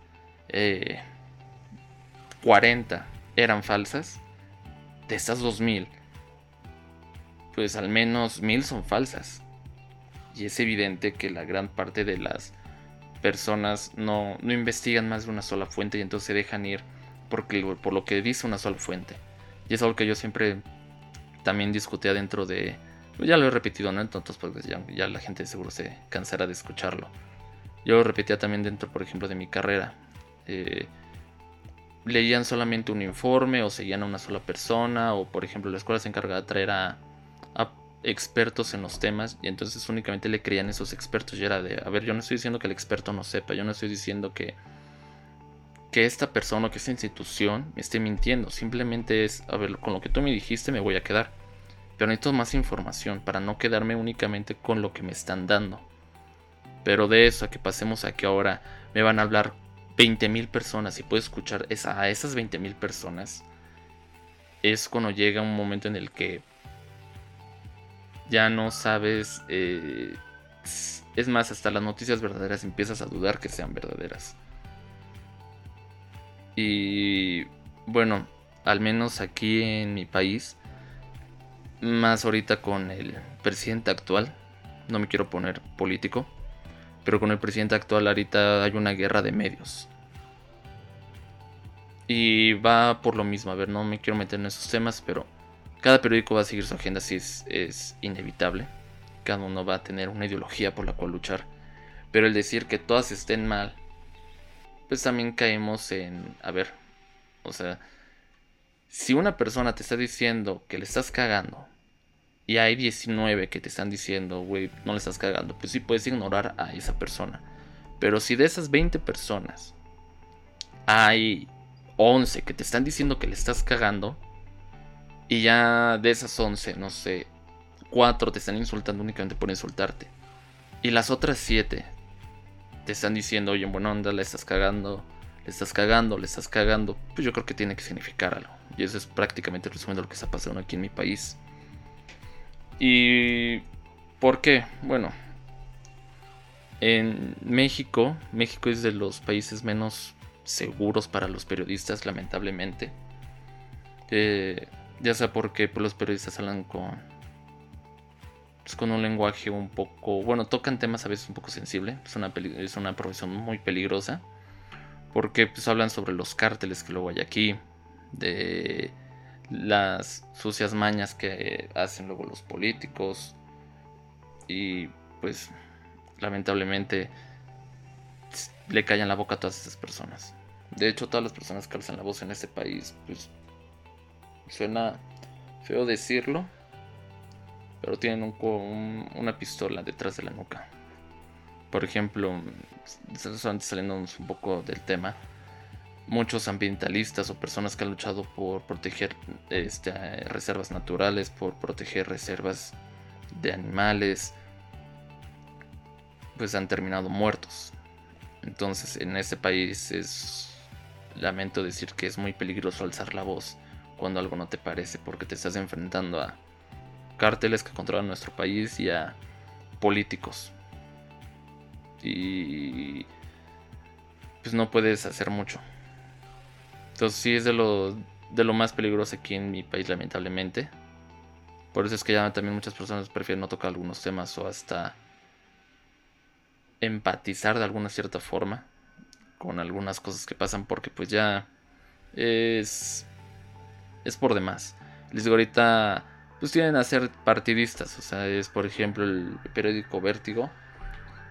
40 2.44 2.96
eh, 2.96 3.02
eran 3.36 3.64
falsas, 3.64 4.20
de 5.08 5.16
esas 5.16 5.40
2000, 5.40 5.88
pues 7.56 7.76
al 7.76 7.90
menos 7.90 8.42
1000 8.42 8.64
son 8.64 8.84
falsas. 8.84 9.42
Y 10.36 10.46
es 10.46 10.60
evidente 10.60 11.14
que 11.14 11.30
la 11.30 11.44
gran 11.46 11.68
parte 11.68 12.06
de 12.06 12.18
las 12.18 12.54
personas 13.22 13.92
no, 13.96 14.38
investigan 14.42 15.08
más 15.08 15.26
de 15.26 15.32
una 15.32 15.42
sola 15.42 15.66
fuente 15.66 15.98
y 15.98 16.02
entonces 16.02 16.28
se 16.28 16.34
dejan 16.34 16.66
ir 16.66 16.82
porque, 17.30 17.64
por 17.82 17.94
lo 17.94 18.06
que 18.06 18.22
dice 18.22 18.48
una 18.48 18.58
sola 18.58 18.78
fuente. 18.78 19.16
Y 19.70 19.76
es 19.76 19.82
algo 19.82 19.96
que 19.96 20.06
yo 20.06 20.16
siempre 20.16 20.62
también 21.44 21.72
discutía 21.72 22.14
dentro 22.14 22.46
de... 22.46 22.76
Ya 23.20 23.38
lo 23.38 23.48
he 23.48 23.52
repetido, 23.52 23.92
¿no? 23.92 24.02
Entonces, 24.02 24.38
pues 24.38 24.66
ya, 24.66 24.86
ya 24.88 25.08
la 25.08 25.20
gente 25.20 25.46
seguro 25.46 25.72
se 25.72 25.98
cansará 26.10 26.48
de 26.48 26.54
escucharlo. 26.54 27.10
Yo 27.86 27.96
lo 27.96 28.04
repetía 28.04 28.40
también 28.40 28.64
dentro, 28.64 28.90
por 28.90 29.02
ejemplo, 29.02 29.28
de 29.28 29.36
mi 29.36 29.48
carrera. 29.48 29.96
Eh, 30.48 30.88
leían 32.06 32.46
solamente 32.46 32.92
un 32.92 33.02
informe 33.02 33.64
o 33.64 33.70
seguían 33.70 34.04
a 34.04 34.06
una 34.06 34.20
sola 34.20 34.40
persona 34.40 35.14
o 35.14 35.26
por 35.26 35.46
ejemplo 35.46 35.72
la 35.72 35.78
escuela 35.78 36.00
se 36.00 36.10
encargaba 36.10 36.42
de 36.42 36.46
traer 36.46 36.70
a 36.70 36.98
expertos 38.04 38.74
en 38.74 38.82
los 38.82 39.00
temas 39.00 39.38
y 39.42 39.48
entonces 39.48 39.88
únicamente 39.90 40.30
le 40.30 40.42
creían 40.42 40.70
esos 40.70 40.94
expertos 40.94 41.40
y 41.40 41.46
era 41.46 41.62
de, 41.62 41.82
a 41.84 41.90
ver, 41.90 42.04
yo 42.04 42.14
no 42.14 42.20
estoy 42.20 42.38
diciendo 42.38 42.60
que 42.60 42.68
el 42.68 42.74
experto 42.74 43.14
no 43.14 43.24
sepa, 43.24 43.54
yo 43.54 43.64
no 43.64 43.72
estoy 43.72 43.90
diciendo 43.90 44.34
que 44.34 44.56
que 45.92 46.06
esta 46.06 46.34
persona 46.34 46.68
o 46.68 46.72
que 46.72 46.80
esta 46.80 46.90
institución 46.90 47.72
me 47.76 47.82
esté 47.82 48.00
mintiendo, 48.00 48.50
simplemente 48.50 49.26
es, 49.26 49.44
a 49.48 49.58
ver, 49.58 49.78
con 49.78 49.94
lo 49.94 50.02
que 50.02 50.10
tú 50.10 50.22
me 50.24 50.32
dijiste 50.32 50.72
me 50.72 50.80
voy 50.80 50.96
a 50.96 51.04
quedar, 51.04 51.32
pero 52.04 52.10
necesito 52.10 52.34
más 52.34 52.54
información 52.54 53.22
para 53.22 53.40
no 53.40 53.58
quedarme 53.58 53.96
únicamente 53.96 54.56
con 54.56 54.82
lo 54.82 54.92
que 54.92 55.04
me 55.04 55.14
están 55.14 55.48
dando. 55.48 55.80
Pero 56.84 57.08
de 57.08 57.28
eso 57.28 57.46
a 57.46 57.50
que 57.50 57.60
pasemos 57.60 58.04
a 58.04 58.12
que 58.12 58.26
ahora 58.26 58.62
me 58.94 59.02
van 59.02 59.20
a 59.20 59.22
hablar 59.22 59.54
20.000 59.98 60.50
personas 60.50 61.00
y 61.00 61.04
puedo 61.04 61.22
escuchar 61.22 61.66
a 61.70 62.10
esas 62.10 62.36
20.000 62.36 62.76
personas, 62.76 63.46
es 64.62 64.90
cuando 64.90 65.12
llega 65.12 65.42
un 65.42 65.56
momento 65.56 65.88
en 65.88 65.96
el 65.96 66.12
que 66.12 66.42
ya 68.30 68.50
no 68.50 68.70
sabes, 68.70 69.42
eh, 69.48 70.14
es 71.16 71.28
más, 71.30 71.52
hasta 71.52 71.72
las 71.72 71.84
noticias 71.84 72.20
verdaderas 72.20 72.66
empiezas 72.66 73.02
a 73.02 73.06
dudar 73.06 73.40
que 73.40 73.48
sean 73.48 73.74
verdaderas. 73.74 74.36
Y 76.58 77.46
bueno, 77.86 78.28
al 78.66 78.82
menos 78.82 79.22
aquí 79.22 79.64
en 79.64 79.94
mi 79.94 80.04
país, 80.04 80.58
más 81.84 82.26
ahorita 82.26 82.62
con 82.62 82.92
el 82.92 83.18
presidente 83.42 83.92
actual, 83.92 84.34
no 84.90 85.00
me 85.00 85.08
quiero 85.08 85.30
poner 85.30 85.62
político, 85.78 86.26
pero 87.04 87.20
con 87.20 87.32
el 87.32 87.40
presidente 87.40 87.76
actual 87.76 88.08
ahorita 88.08 88.64
hay 88.64 88.72
una 88.72 88.92
guerra 88.92 89.22
de 89.22 89.32
medios. 89.32 89.88
Y 92.08 92.54
va 92.54 93.02
por 93.02 93.16
lo 93.16 93.24
mismo, 93.24 93.52
a 93.52 93.56
ver, 93.56 93.70
no 93.70 93.84
me 93.84 94.00
quiero 94.00 94.18
meter 94.18 94.40
en 94.40 94.46
esos 94.46 94.70
temas, 94.70 95.02
pero 95.06 95.26
cada 95.82 96.02
periódico 96.02 96.36
va 96.36 96.42
a 96.42 96.46
seguir 96.46 96.66
su 96.66 96.76
agenda 96.76 97.00
si 97.00 97.16
es, 97.16 97.96
inevitable. 98.02 98.68
cada 99.24 99.44
uno 99.44 99.66
va 99.66 99.76
a 99.76 99.84
tener 99.84 100.10
una 100.10 100.26
ideología 100.26 100.76
por 100.76 100.86
la 100.86 100.94
cual 100.94 101.12
luchar. 101.12 101.46
Pero 102.12 102.28
el 102.28 102.34
decir 102.34 102.66
que 102.68 102.78
todas 102.78 103.12
estén 103.12 103.48
mal, 103.48 103.76
pues 104.90 105.02
también 105.04 105.32
caemos 105.32 105.92
en, 105.92 106.36
a 106.42 106.52
ver, 106.52 106.72
o 107.44 107.54
sea, 107.54 107.80
si 108.88 109.14
una 109.14 109.38
persona 109.38 109.74
te 109.76 109.84
está 109.84 109.98
diciendo 109.98 110.64
que 110.68 110.78
le 110.78 110.84
estás 110.84 111.10
cagando 111.10 111.68
y 112.46 112.58
hay 112.58 112.76
19 112.76 113.50
que 113.50 113.60
te 113.60 113.70
están 113.70 113.90
diciendo, 113.90 114.42
güey, 114.42 114.70
no 114.86 114.92
le 114.94 114.98
estás 114.98 115.18
cagando, 115.18 115.58
pues 115.58 115.72
sí 115.72 115.80
puedes 115.80 116.06
ignorar 116.08 116.56
a 116.58 116.74
esa 116.74 116.98
persona. 117.00 117.42
Pero 118.00 118.20
si 118.20 118.36
de 118.36 118.46
esas 118.46 118.70
20 118.70 119.00
personas 119.00 119.74
hay 120.86 121.48
11 121.98 122.42
que 122.42 122.54
te 122.54 122.64
están 122.64 122.84
diciendo 122.84 123.20
que 123.20 123.28
le 123.28 123.34
estás 123.34 123.64
cagando 123.64 124.18
y 125.30 125.42
ya 125.42 125.98
de 125.98 126.12
esas 126.12 126.38
11, 126.38 126.76
no 126.76 126.90
sé, 126.90 127.28
4 127.90 128.32
te 128.32 128.40
están 128.40 128.58
insultando 128.58 129.04
únicamente 129.04 129.36
por 129.36 129.50
insultarte. 129.50 130.08
Y 130.82 130.92
las 130.92 131.10
otras 131.10 131.38
7 131.38 131.86
te 132.86 132.92
están 132.92 133.14
diciendo, 133.14 133.54
oye, 133.54 133.64
en 133.64 133.72
buena 133.72 133.92
onda, 133.92 134.12
le 134.12 134.22
estás 134.22 134.44
cagando, 134.44 135.02
le 135.46 135.50
estás 135.50 135.72
cagando, 135.72 136.18
le 136.18 136.26
estás 136.26 136.50
cagando. 136.50 136.98
Pues 137.16 137.24
yo 137.24 137.32
creo 137.32 137.46
que 137.46 137.54
tiene 137.54 137.76
que 137.76 137.84
significar 137.84 138.34
algo. 138.34 138.54
Y 138.78 138.84
eso 138.84 138.98
es 138.98 139.06
prácticamente 139.06 139.70
de 139.70 139.96
lo 139.96 140.08
que 140.08 140.14
está 140.14 140.30
pasando 140.30 140.60
aquí 140.60 140.76
en 140.76 140.82
mi 140.82 140.90
país. 140.90 141.38
¿Y 142.80 143.60
por 144.20 144.42
qué? 144.42 144.66
Bueno, 144.82 145.12
en 146.82 147.36
México, 147.42 148.18
México 148.32 148.70
es 148.70 148.84
de 148.84 148.92
los 148.92 149.22
países 149.22 149.64
menos 149.64 150.16
seguros 150.44 151.08
para 151.08 151.28
los 151.28 151.46
periodistas, 151.46 152.06
lamentablemente. 152.06 152.92
Eh, 154.10 154.68
ya 155.00 155.14
sea 155.14 155.32
porque 155.34 155.68
pues, 155.68 155.82
los 155.82 155.94
periodistas 155.94 156.38
hablan 156.40 156.64
con, 156.64 156.92
pues, 158.64 158.76
con 158.76 158.92
un 158.92 159.02
lenguaje 159.02 159.50
un 159.50 159.70
poco, 159.70 160.22
bueno, 160.24 160.46
tocan 160.46 160.80
temas 160.80 161.06
a 161.06 161.10
veces 161.10 161.28
un 161.30 161.36
poco 161.36 161.50
sensibles, 161.50 161.98
es 162.06 162.16
una, 162.16 162.34
es 162.36 162.78
una 162.78 162.96
profesión 162.96 163.30
muy 163.34 163.60
peligrosa, 163.60 164.22
porque 165.14 165.48
pues 165.48 165.68
hablan 165.68 165.90
sobre 165.90 166.14
los 166.14 166.36
cárteles 166.36 166.84
que 166.84 166.94
luego 166.94 167.10
hay 167.10 167.20
aquí, 167.20 167.56
de 168.12 168.92
las 169.54 170.26
sucias 170.34 170.74
mañas 170.74 171.14
que 171.14 171.70
hacen 171.76 172.08
luego 172.08 172.24
los 172.26 172.42
políticos 172.42 173.36
y 174.48 174.88
pues 175.22 175.52
lamentablemente 176.20 177.10
le 178.70 178.84
callan 178.84 179.08
la 179.08 179.16
boca 179.16 179.36
a 179.36 179.40
todas 179.40 179.62
esas 179.62 179.78
personas. 179.78 180.34
De 180.76 180.88
hecho, 180.88 181.08
todas 181.08 181.24
las 181.24 181.34
personas 181.34 181.68
que 181.68 181.78
alzan 181.78 181.98
la 181.98 182.04
voz 182.04 182.24
en 182.24 182.32
este 182.32 182.48
país, 182.48 182.96
pues 183.06 183.30
suena 184.50 185.00
feo 185.64 185.86
decirlo, 185.86 186.46
pero 187.80 188.00
tienen 188.00 188.24
un, 188.24 189.10
una 189.16 189.38
pistola 189.38 189.84
detrás 189.84 190.18
de 190.18 190.24
la 190.24 190.32
nuca. 190.32 190.68
Por 191.70 191.84
ejemplo, 191.84 192.42
antes 193.08 193.66
saliéndonos 193.68 194.20
un 194.20 194.26
poco 194.26 194.64
del 194.64 194.82
tema, 194.82 195.16
muchos 196.08 196.48
ambientalistas 196.48 197.30
o 197.30 197.36
personas 197.36 197.76
que 197.76 197.84
han 197.84 197.90
luchado 197.90 198.24
por 198.24 198.62
proteger 198.64 199.16
este, 199.50 199.92
reservas 200.26 200.72
naturales, 200.72 201.30
por 201.30 201.56
proteger 201.56 202.08
reservas 202.08 202.74
de 203.42 203.54
animales, 203.54 204.34
pues 206.38 206.56
han 206.56 206.68
terminado 206.68 207.10
muertos. 207.10 207.74
Entonces 208.42 208.98
en 208.98 209.16
este 209.16 209.38
país 209.38 209.92
es, 209.92 210.54
lamento 211.16 211.64
decir 211.64 211.94
que 211.94 212.08
es 212.08 212.18
muy 212.18 212.34
peligroso 212.34 212.84
alzar 212.84 213.14
la 213.14 213.24
voz 213.24 213.58
cuando 213.98 214.20
algo 214.20 214.36
no 214.36 214.48
te 214.48 214.58
parece 214.58 215.00
porque 215.00 215.26
te 215.26 215.36
estás 215.36 215.56
enfrentando 215.56 216.20
a 216.20 216.36
cárteles 217.18 217.64
que 217.64 217.72
controlan 217.72 218.08
nuestro 218.08 218.36
país 218.36 218.80
y 218.80 218.90
a 218.90 219.16
políticos. 219.80 220.52
Y 222.02 223.06
pues 224.42 224.54
no 224.54 224.70
puedes 224.70 225.06
hacer 225.06 225.30
mucho. 225.30 225.60
Entonces 226.94 227.20
sí 227.20 227.36
es 227.36 227.44
de 227.44 227.54
lo, 227.54 227.96
de 228.32 228.44
lo 228.44 228.54
más 228.54 228.74
peligroso 228.74 229.16
aquí 229.16 229.36
en 229.36 229.52
mi 229.52 229.64
país 229.64 229.90
lamentablemente. 229.90 230.70
Por 231.74 231.86
eso 231.86 231.96
es 231.96 232.04
que 232.04 232.14
ya 232.14 232.32
también 232.32 232.54
muchas 232.54 232.74
personas 232.74 233.10
prefieren 233.10 233.42
no 233.42 233.48
tocar 233.48 233.70
algunos 233.70 234.02
temas 234.02 234.38
o 234.38 234.48
hasta 234.48 234.96
empatizar 236.82 237.58
de 237.58 237.64
alguna 237.64 237.90
cierta 237.90 238.20
forma 238.20 238.66
con 239.38 239.60
algunas 239.60 240.00
cosas 240.00 240.26
que 240.26 240.36
pasan 240.36 240.66
porque 240.66 240.90
pues 240.90 241.10
ya 241.10 241.48
es 242.14 243.06
es 244.06 244.18
por 244.18 244.34
demás. 244.34 244.76
Les 245.12 245.24
digo 245.24 245.34
ahorita 245.34 246.04
pues 246.40 246.52
tienen 246.52 246.76
a 246.76 246.84
ser 246.84 247.10
partidistas, 247.24 247.98
o 247.98 248.02
sea, 248.02 248.28
es 248.28 248.50
por 248.50 248.66
ejemplo 248.66 249.04
el 249.04 249.38
periódico 249.54 250.02
Vértigo 250.02 250.52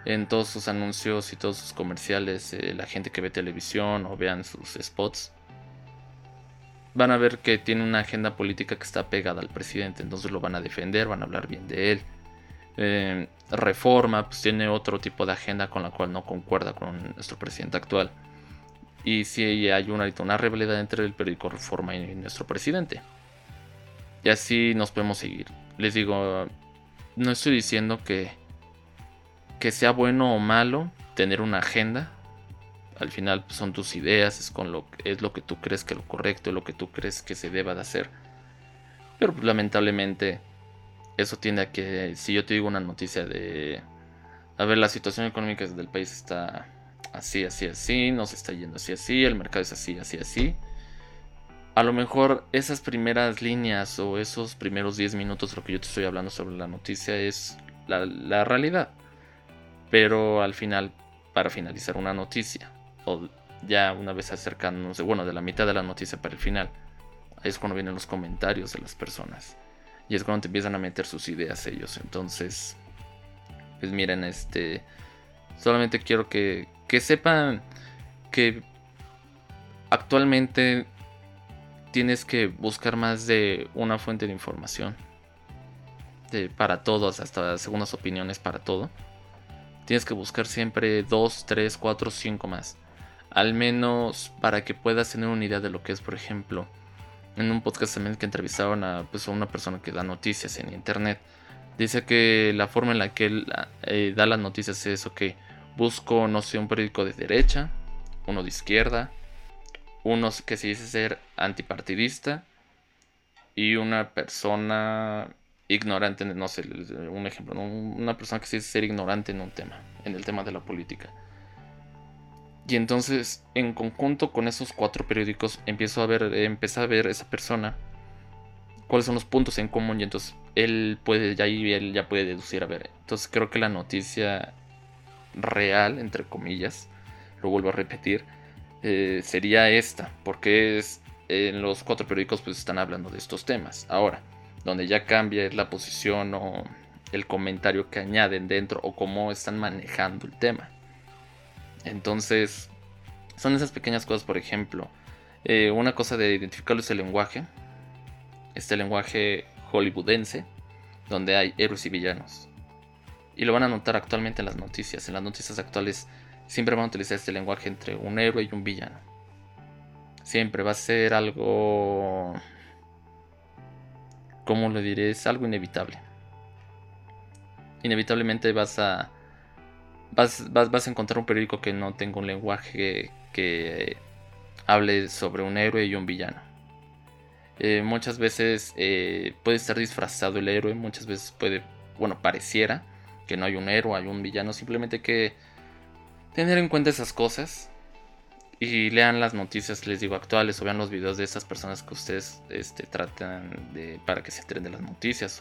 en 0.04 0.26
todos 0.26 0.48
sus 0.48 0.68
anuncios 0.68 1.32
y 1.32 1.36
todos 1.36 1.58
sus 1.58 1.72
comerciales, 1.72 2.52
eh, 2.54 2.74
la 2.74 2.86
gente 2.86 3.10
que 3.10 3.20
ve 3.20 3.30
televisión 3.30 4.06
o 4.06 4.16
vean 4.16 4.42
sus 4.42 4.76
spots 4.80 5.32
van 6.94 7.10
a 7.10 7.16
ver 7.16 7.38
que 7.38 7.58
tiene 7.58 7.82
una 7.82 8.00
agenda 8.00 8.36
política 8.36 8.76
que 8.76 8.84
está 8.84 9.08
pegada 9.08 9.40
al 9.40 9.48
presidente, 9.48 10.02
entonces 10.02 10.30
lo 10.30 10.40
van 10.40 10.54
a 10.54 10.60
defender, 10.60 11.08
van 11.08 11.22
a 11.22 11.24
hablar 11.24 11.46
bien 11.46 11.68
de 11.68 11.92
él. 11.92 12.02
Eh, 12.76 13.28
reforma, 13.50 14.28
pues 14.28 14.42
tiene 14.42 14.68
otro 14.68 14.98
tipo 14.98 15.26
de 15.26 15.32
agenda 15.32 15.68
con 15.68 15.82
la 15.82 15.90
cual 15.90 16.12
no 16.12 16.24
concuerda 16.24 16.72
con 16.72 17.14
nuestro 17.14 17.38
presidente 17.38 17.76
actual. 17.76 18.10
Y 19.04 19.24
si 19.24 19.68
hay 19.70 19.90
una, 19.90 20.10
una 20.20 20.36
entre 20.78 21.04
el 21.04 21.12
periódico 21.12 21.48
Reforma 21.48 21.94
y 21.94 22.14
nuestro 22.14 22.46
presidente. 22.46 23.00
Y 24.22 24.28
así 24.28 24.74
nos 24.74 24.92
podemos 24.92 25.18
seguir. 25.18 25.46
Les 25.78 25.94
digo, 25.94 26.46
no 27.16 27.30
estoy 27.30 27.52
diciendo 27.52 27.98
que, 28.04 28.30
que 29.58 29.72
sea 29.72 29.90
bueno 29.90 30.34
o 30.34 30.38
malo 30.38 30.92
tener 31.14 31.40
una 31.40 31.58
agenda. 31.58 32.12
Al 32.98 33.10
final 33.10 33.44
pues, 33.44 33.56
son 33.56 33.72
tus 33.72 33.96
ideas, 33.96 34.40
es, 34.40 34.50
con 34.50 34.72
lo, 34.72 34.86
es 35.04 35.22
lo 35.22 35.32
que 35.32 35.40
tú 35.40 35.60
crees 35.60 35.84
que 35.84 35.94
es 35.94 35.98
lo 35.98 36.06
correcto, 36.06 36.50
es 36.50 36.54
lo 36.54 36.64
que 36.64 36.72
tú 36.72 36.90
crees 36.90 37.22
que 37.22 37.34
se 37.34 37.50
deba 37.50 37.74
de 37.74 37.80
hacer. 37.80 38.10
Pero 39.18 39.32
pues, 39.32 39.44
lamentablemente 39.44 40.40
eso 41.16 41.36
tiende 41.36 41.62
a 41.62 41.72
que 41.72 42.14
si 42.16 42.32
yo 42.34 42.44
te 42.44 42.54
digo 42.54 42.68
una 42.68 42.80
noticia 42.80 43.24
de... 43.24 43.82
A 44.58 44.64
ver, 44.64 44.78
la 44.78 44.88
situación 44.88 45.26
económica 45.26 45.66
del 45.66 45.88
país 45.88 46.12
está 46.12 46.66
así, 47.12 47.44
así, 47.44 47.66
así, 47.66 48.10
nos 48.10 48.32
está 48.32 48.52
yendo 48.52 48.76
así, 48.76 48.92
así, 48.92 49.24
el 49.24 49.34
mercado 49.34 49.60
es 49.60 49.72
así, 49.72 49.98
así, 49.98 50.18
así. 50.18 50.56
A 51.74 51.82
lo 51.82 51.92
mejor 51.92 52.46
esas 52.52 52.80
primeras 52.80 53.40
líneas 53.40 53.98
o 53.98 54.18
esos 54.18 54.54
primeros 54.54 54.96
10 54.96 55.14
minutos, 55.14 55.56
lo 55.56 55.64
que 55.64 55.72
yo 55.72 55.80
te 55.80 55.86
estoy 55.86 56.04
hablando 56.04 56.30
sobre 56.30 56.56
la 56.56 56.66
noticia 56.66 57.16
es 57.16 57.56
la, 57.86 58.44
realidad. 58.44 58.90
Pero 59.90 60.42
al 60.42 60.52
final, 60.52 60.92
para 61.32 61.48
finalizar 61.48 61.96
una 61.96 62.12
noticia, 62.12 62.70
o 63.04 63.28
ya 63.66 63.92
una 63.92 64.12
vez 64.12 64.32
acercándonos, 64.32 65.00
bueno, 65.00 65.24
de 65.24 65.32
la 65.32 65.40
mitad 65.40 65.66
de 65.66 65.74
la 65.74 65.82
noticia 65.82 66.20
para 66.20 66.34
el 66.34 66.40
final, 66.40 66.70
ahí 67.42 67.50
es 67.50 67.58
cuando 67.58 67.74
vienen 67.74 67.94
los 67.94 68.06
comentarios 68.06 68.72
de 68.72 68.80
las 68.80 68.94
personas. 68.94 69.56
Y 70.08 70.16
es 70.16 70.24
cuando 70.24 70.42
te 70.42 70.48
empiezan 70.48 70.74
a 70.74 70.78
meter 70.78 71.06
sus 71.06 71.28
ideas 71.28 71.66
ellos. 71.66 71.96
Entonces, 71.98 72.76
pues 73.80 73.92
miren, 73.92 74.24
este. 74.24 74.82
Solamente 75.58 76.00
quiero 76.00 76.28
que, 76.28 76.68
que 76.88 77.00
sepan 77.00 77.62
que 78.30 78.62
actualmente 79.90 80.86
tienes 81.92 82.24
que 82.24 82.46
buscar 82.48 82.96
más 82.96 83.26
de 83.26 83.68
una 83.74 83.98
fuente 83.98 84.26
de 84.26 84.32
información. 84.32 84.96
Para 86.56 86.82
todos, 86.82 87.20
hasta 87.20 87.58
segundas 87.58 87.92
opiniones 87.92 88.38
para 88.38 88.58
todo. 88.58 88.90
Tienes 89.84 90.04
que 90.04 90.14
buscar 90.14 90.46
siempre 90.46 91.02
dos, 91.02 91.44
tres, 91.44 91.76
cuatro, 91.76 92.10
cinco 92.10 92.48
más. 92.48 92.78
Al 93.34 93.54
menos 93.54 94.32
para 94.40 94.64
que 94.64 94.74
puedas 94.74 95.10
tener 95.10 95.28
una 95.28 95.44
idea 95.44 95.60
de 95.60 95.70
lo 95.70 95.82
que 95.82 95.92
es, 95.92 96.00
por 96.00 96.14
ejemplo, 96.14 96.66
en 97.36 97.50
un 97.50 97.62
podcast 97.62 97.94
también 97.94 98.16
que 98.16 98.26
entrevistaron 98.26 98.84
a, 98.84 99.06
pues, 99.10 99.26
una 99.28 99.48
persona 99.48 99.80
que 99.80 99.90
da 99.90 100.02
noticias 100.02 100.58
en 100.58 100.72
internet. 100.72 101.18
Dice 101.78 102.04
que 102.04 102.52
la 102.54 102.68
forma 102.68 102.92
en 102.92 102.98
la 102.98 103.14
que 103.14 103.26
él 103.26 103.46
eh, 103.82 104.12
da 104.14 104.26
las 104.26 104.38
noticias 104.38 104.84
es, 104.86 105.06
ok, 105.06 105.22
busco, 105.76 106.28
no 106.28 106.42
sé, 106.42 106.58
un 106.58 106.68
periódico 106.68 107.04
de 107.04 107.14
derecha, 107.14 107.70
uno 108.26 108.42
de 108.42 108.48
izquierda, 108.48 109.10
uno 110.04 110.28
que 110.44 110.56
se 110.58 110.68
dice 110.68 110.86
ser 110.86 111.18
antipartidista 111.36 112.44
y 113.54 113.76
una 113.76 114.10
persona 114.10 115.28
ignorante, 115.68 116.26
no 116.26 116.48
sé, 116.48 116.62
un 117.08 117.26
ejemplo, 117.26 117.58
una 117.58 118.18
persona 118.18 118.40
que 118.40 118.46
se 118.46 118.56
dice 118.56 118.68
ser 118.68 118.84
ignorante 118.84 119.32
en 119.32 119.40
un 119.40 119.50
tema, 119.50 119.80
en 120.04 120.14
el 120.14 120.24
tema 120.24 120.44
de 120.44 120.52
la 120.52 120.60
política. 120.60 121.08
Y 122.68 122.76
entonces, 122.76 123.44
en 123.54 123.72
conjunto 123.72 124.32
con 124.32 124.46
esos 124.46 124.72
cuatro 124.72 125.06
periódicos, 125.06 125.60
empiezo 125.66 126.02
a 126.02 126.06
ver, 126.06 126.34
empieza 126.34 126.82
a 126.82 126.86
ver 126.86 127.06
esa 127.06 127.28
persona 127.28 127.76
cuáles 128.86 129.06
son 129.06 129.14
los 129.14 129.24
puntos 129.24 129.58
en 129.58 129.68
común 129.68 130.00
y 130.00 130.04
entonces 130.04 130.34
él 130.54 130.98
puede, 131.02 131.34
ya 131.34 131.46
él 131.46 131.92
ya 131.92 132.08
puede 132.08 132.24
deducir, 132.24 132.62
a 132.62 132.66
ver, 132.66 132.90
entonces 133.00 133.26
creo 133.26 133.50
que 133.50 133.58
la 133.58 133.68
noticia 133.68 134.52
real, 135.34 135.98
entre 135.98 136.24
comillas, 136.24 136.88
lo 137.42 137.48
vuelvo 137.48 137.70
a 137.70 137.72
repetir, 137.72 138.24
eh, 138.82 139.20
sería 139.24 139.70
esta, 139.70 140.10
porque 140.24 140.78
es, 140.78 141.00
en 141.28 141.62
los 141.62 141.82
cuatro 141.84 142.06
periódicos 142.06 142.42
pues 142.42 142.58
están 142.58 142.78
hablando 142.78 143.08
de 143.08 143.18
estos 143.18 143.44
temas. 143.44 143.86
Ahora, 143.88 144.20
donde 144.64 144.86
ya 144.86 145.04
cambia 145.06 145.46
es 145.46 145.54
la 145.54 145.70
posición 145.70 146.34
o 146.34 146.62
el 147.12 147.26
comentario 147.26 147.90
que 147.90 148.00
añaden 148.00 148.48
dentro 148.48 148.80
o 148.82 148.94
cómo 148.94 149.32
están 149.32 149.58
manejando 149.58 150.26
el 150.26 150.38
tema. 150.38 150.68
Entonces, 151.84 152.70
son 153.36 153.54
esas 153.54 153.72
pequeñas 153.72 154.06
cosas, 154.06 154.24
por 154.24 154.36
ejemplo, 154.36 154.88
eh, 155.44 155.70
una 155.70 155.94
cosa 155.94 156.16
de 156.16 156.34
identificarlo 156.34 156.80
es 156.80 156.90
el 156.90 156.98
lenguaje, 156.98 157.44
este 158.54 158.76
lenguaje 158.76 159.46
hollywoodense, 159.70 160.44
donde 161.08 161.36
hay 161.36 161.54
héroes 161.58 161.84
y 161.86 161.88
villanos. 161.88 162.48
Y 163.34 163.44
lo 163.44 163.52
van 163.52 163.62
a 163.62 163.68
notar 163.68 163.96
actualmente 163.96 164.42
en 164.42 164.46
las 164.46 164.56
noticias. 164.56 165.08
En 165.08 165.14
las 165.14 165.22
noticias 165.22 165.58
actuales 165.58 166.06
siempre 166.46 166.76
van 166.76 166.84
a 166.84 166.88
utilizar 166.88 167.16
este 167.16 167.32
lenguaje 167.32 167.68
entre 167.68 167.96
un 167.96 168.18
héroe 168.18 168.42
y 168.42 168.54
un 168.54 168.62
villano. 168.62 168.98
Siempre 170.22 170.62
va 170.62 170.72
a 170.72 170.74
ser 170.74 171.14
algo... 171.14 172.34
¿Cómo 174.44 174.68
lo 174.68 174.80
diré? 174.80 175.10
Es 175.10 175.26
algo 175.26 175.46
inevitable. 175.46 175.98
Inevitablemente 177.82 178.52
vas 178.52 178.78
a... 178.78 179.10
Vas, 180.12 180.52
vas, 180.52 180.86
a 180.86 180.90
encontrar 180.90 181.18
un 181.18 181.26
periódico 181.26 181.60
que 181.60 181.72
no 181.72 181.94
tenga 181.94 182.18
un 182.18 182.26
lenguaje 182.26 183.10
que 183.32 183.96
hable 184.66 185.08
sobre 185.08 185.42
un 185.42 185.56
héroe 185.56 185.84
y 185.86 185.94
un 185.94 186.06
villano. 186.06 186.40
Eh, 187.58 187.82
muchas 187.82 188.18
veces 188.18 188.72
eh, 188.76 189.34
puede 189.42 189.56
estar 189.56 189.78
disfrazado 189.78 190.38
el 190.38 190.48
héroe, 190.48 190.74
muchas 190.74 191.06
veces 191.06 191.32
puede, 191.38 191.62
bueno, 191.98 192.20
pareciera 192.20 192.82
que 193.26 193.36
no 193.36 193.46
hay 193.46 193.56
un 193.56 193.68
héroe, 193.68 193.96
hay 193.96 194.06
un 194.06 194.22
villano, 194.22 194.52
simplemente 194.52 195.00
que 195.00 195.34
tener 196.34 196.58
en 196.58 196.68
cuenta 196.68 196.90
esas 196.90 197.12
cosas 197.12 197.70
y 198.58 198.90
lean 198.90 199.20
las 199.20 199.34
noticias, 199.34 199.86
les 199.86 200.00
digo, 200.00 200.14
actuales 200.14 200.60
o 200.60 200.64
vean 200.64 200.78
los 200.78 200.90
videos 200.90 201.16
de 201.16 201.24
esas 201.24 201.44
personas 201.44 201.82
que 201.82 201.94
ustedes 201.94 202.42
este, 202.48 202.84
tratan 202.84 203.72
de 203.74 204.00
para 204.06 204.22
que 204.22 204.30
se 204.30 204.40
enteren 204.40 204.64
de 204.64 204.70
las 204.70 204.80
noticias 204.80 205.40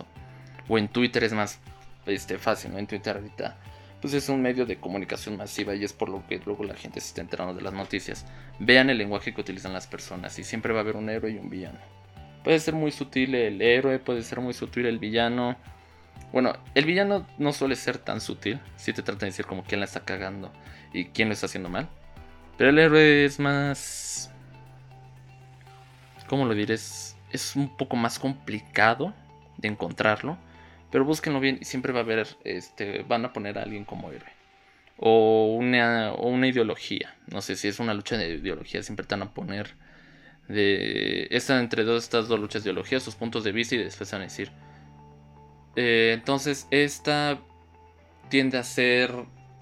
o, 0.67 0.77
en 0.77 0.87
Twitter 0.87 1.23
es 1.23 1.33
más 1.33 1.59
este, 2.05 2.37
fácil, 2.37 2.71
¿no? 2.71 2.77
En 2.77 2.87
Twitter 2.87 3.15
ahorita 3.15 3.57
pues 4.01 4.15
es 4.15 4.29
un 4.29 4.41
medio 4.41 4.65
de 4.65 4.77
comunicación 4.77 5.37
masiva 5.37 5.75
y 5.75 5.83
es 5.83 5.93
por 5.93 6.09
lo 6.09 6.25
que 6.27 6.41
luego 6.43 6.63
la 6.63 6.73
gente 6.73 6.99
se 6.99 7.09
está 7.09 7.21
enterando 7.21 7.53
de 7.53 7.61
las 7.61 7.73
noticias. 7.73 8.25
Vean 8.59 8.89
el 8.89 8.97
lenguaje 8.97 9.33
que 9.33 9.41
utilizan 9.41 9.73
las 9.73 9.85
personas 9.85 10.37
y 10.39 10.43
siempre 10.43 10.73
va 10.73 10.79
a 10.79 10.81
haber 10.81 10.95
un 10.95 11.09
héroe 11.09 11.31
y 11.31 11.37
un 11.37 11.49
villano. 11.49 11.79
Puede 12.43 12.59
ser 12.59 12.73
muy 12.73 12.91
sutil 12.91 13.35
el 13.35 13.61
héroe, 13.61 13.99
puede 13.99 14.23
ser 14.23 14.41
muy 14.41 14.53
sutil 14.53 14.87
el 14.87 14.97
villano. 14.97 15.55
Bueno, 16.33 16.53
el 16.73 16.85
villano 16.85 17.27
no 17.37 17.53
suele 17.53 17.75
ser 17.75 17.99
tan 17.99 18.21
sutil, 18.21 18.59
si 18.75 18.91
te 18.91 19.03
trata 19.03 19.21
de 19.21 19.27
decir 19.27 19.45
como 19.45 19.63
quién 19.63 19.79
la 19.79 19.85
está 19.85 19.99
cagando 19.99 20.51
y 20.93 21.05
quién 21.05 21.29
lo 21.29 21.35
está 21.35 21.45
haciendo 21.45 21.69
mal. 21.69 21.87
Pero 22.57 22.71
el 22.71 22.79
héroe 22.79 23.25
es 23.25 23.39
más... 23.39 24.31
¿Cómo 26.27 26.45
lo 26.45 26.55
diré? 26.55 26.73
Es, 26.73 27.15
es 27.31 27.55
un 27.55 27.77
poco 27.77 27.95
más 27.95 28.17
complicado 28.17 29.13
de 29.57 29.67
encontrarlo 29.67 30.37
pero 30.91 31.05
búsquenlo 31.05 31.39
bien 31.39 31.57
y 31.61 31.65
siempre 31.65 31.93
va 31.93 31.99
a 31.99 32.03
haber, 32.03 32.27
este, 32.43 33.03
van 33.03 33.25
a 33.25 33.33
poner 33.33 33.57
a 33.57 33.63
alguien 33.63 33.85
como 33.85 34.11
héroe. 34.11 34.29
O 34.97 35.55
una, 35.57 36.11
o 36.13 36.29
una 36.29 36.47
ideología. 36.47 37.15
No 37.27 37.41
sé 37.41 37.55
si 37.55 37.67
es 37.67 37.79
una 37.79 37.93
lucha 37.93 38.17
de 38.17 38.35
ideología, 38.35 38.83
siempre 38.83 39.05
te 39.05 39.15
van 39.15 39.27
a 39.27 39.33
poner 39.33 39.75
de 40.47 41.27
esta 41.31 41.59
entre 41.59 41.83
estas 41.95 42.27
dos 42.27 42.39
luchas 42.39 42.63
de 42.63 42.69
ideología, 42.69 42.99
sus 42.99 43.15
puntos 43.15 43.43
de 43.43 43.51
vista 43.51 43.75
y 43.75 43.79
después 43.79 44.11
van 44.11 44.21
a 44.21 44.25
decir. 44.25 44.51
Eh, 45.75 46.11
entonces, 46.13 46.67
esta 46.71 47.39
tiende 48.29 48.57
a 48.57 48.63
ser 48.63 49.13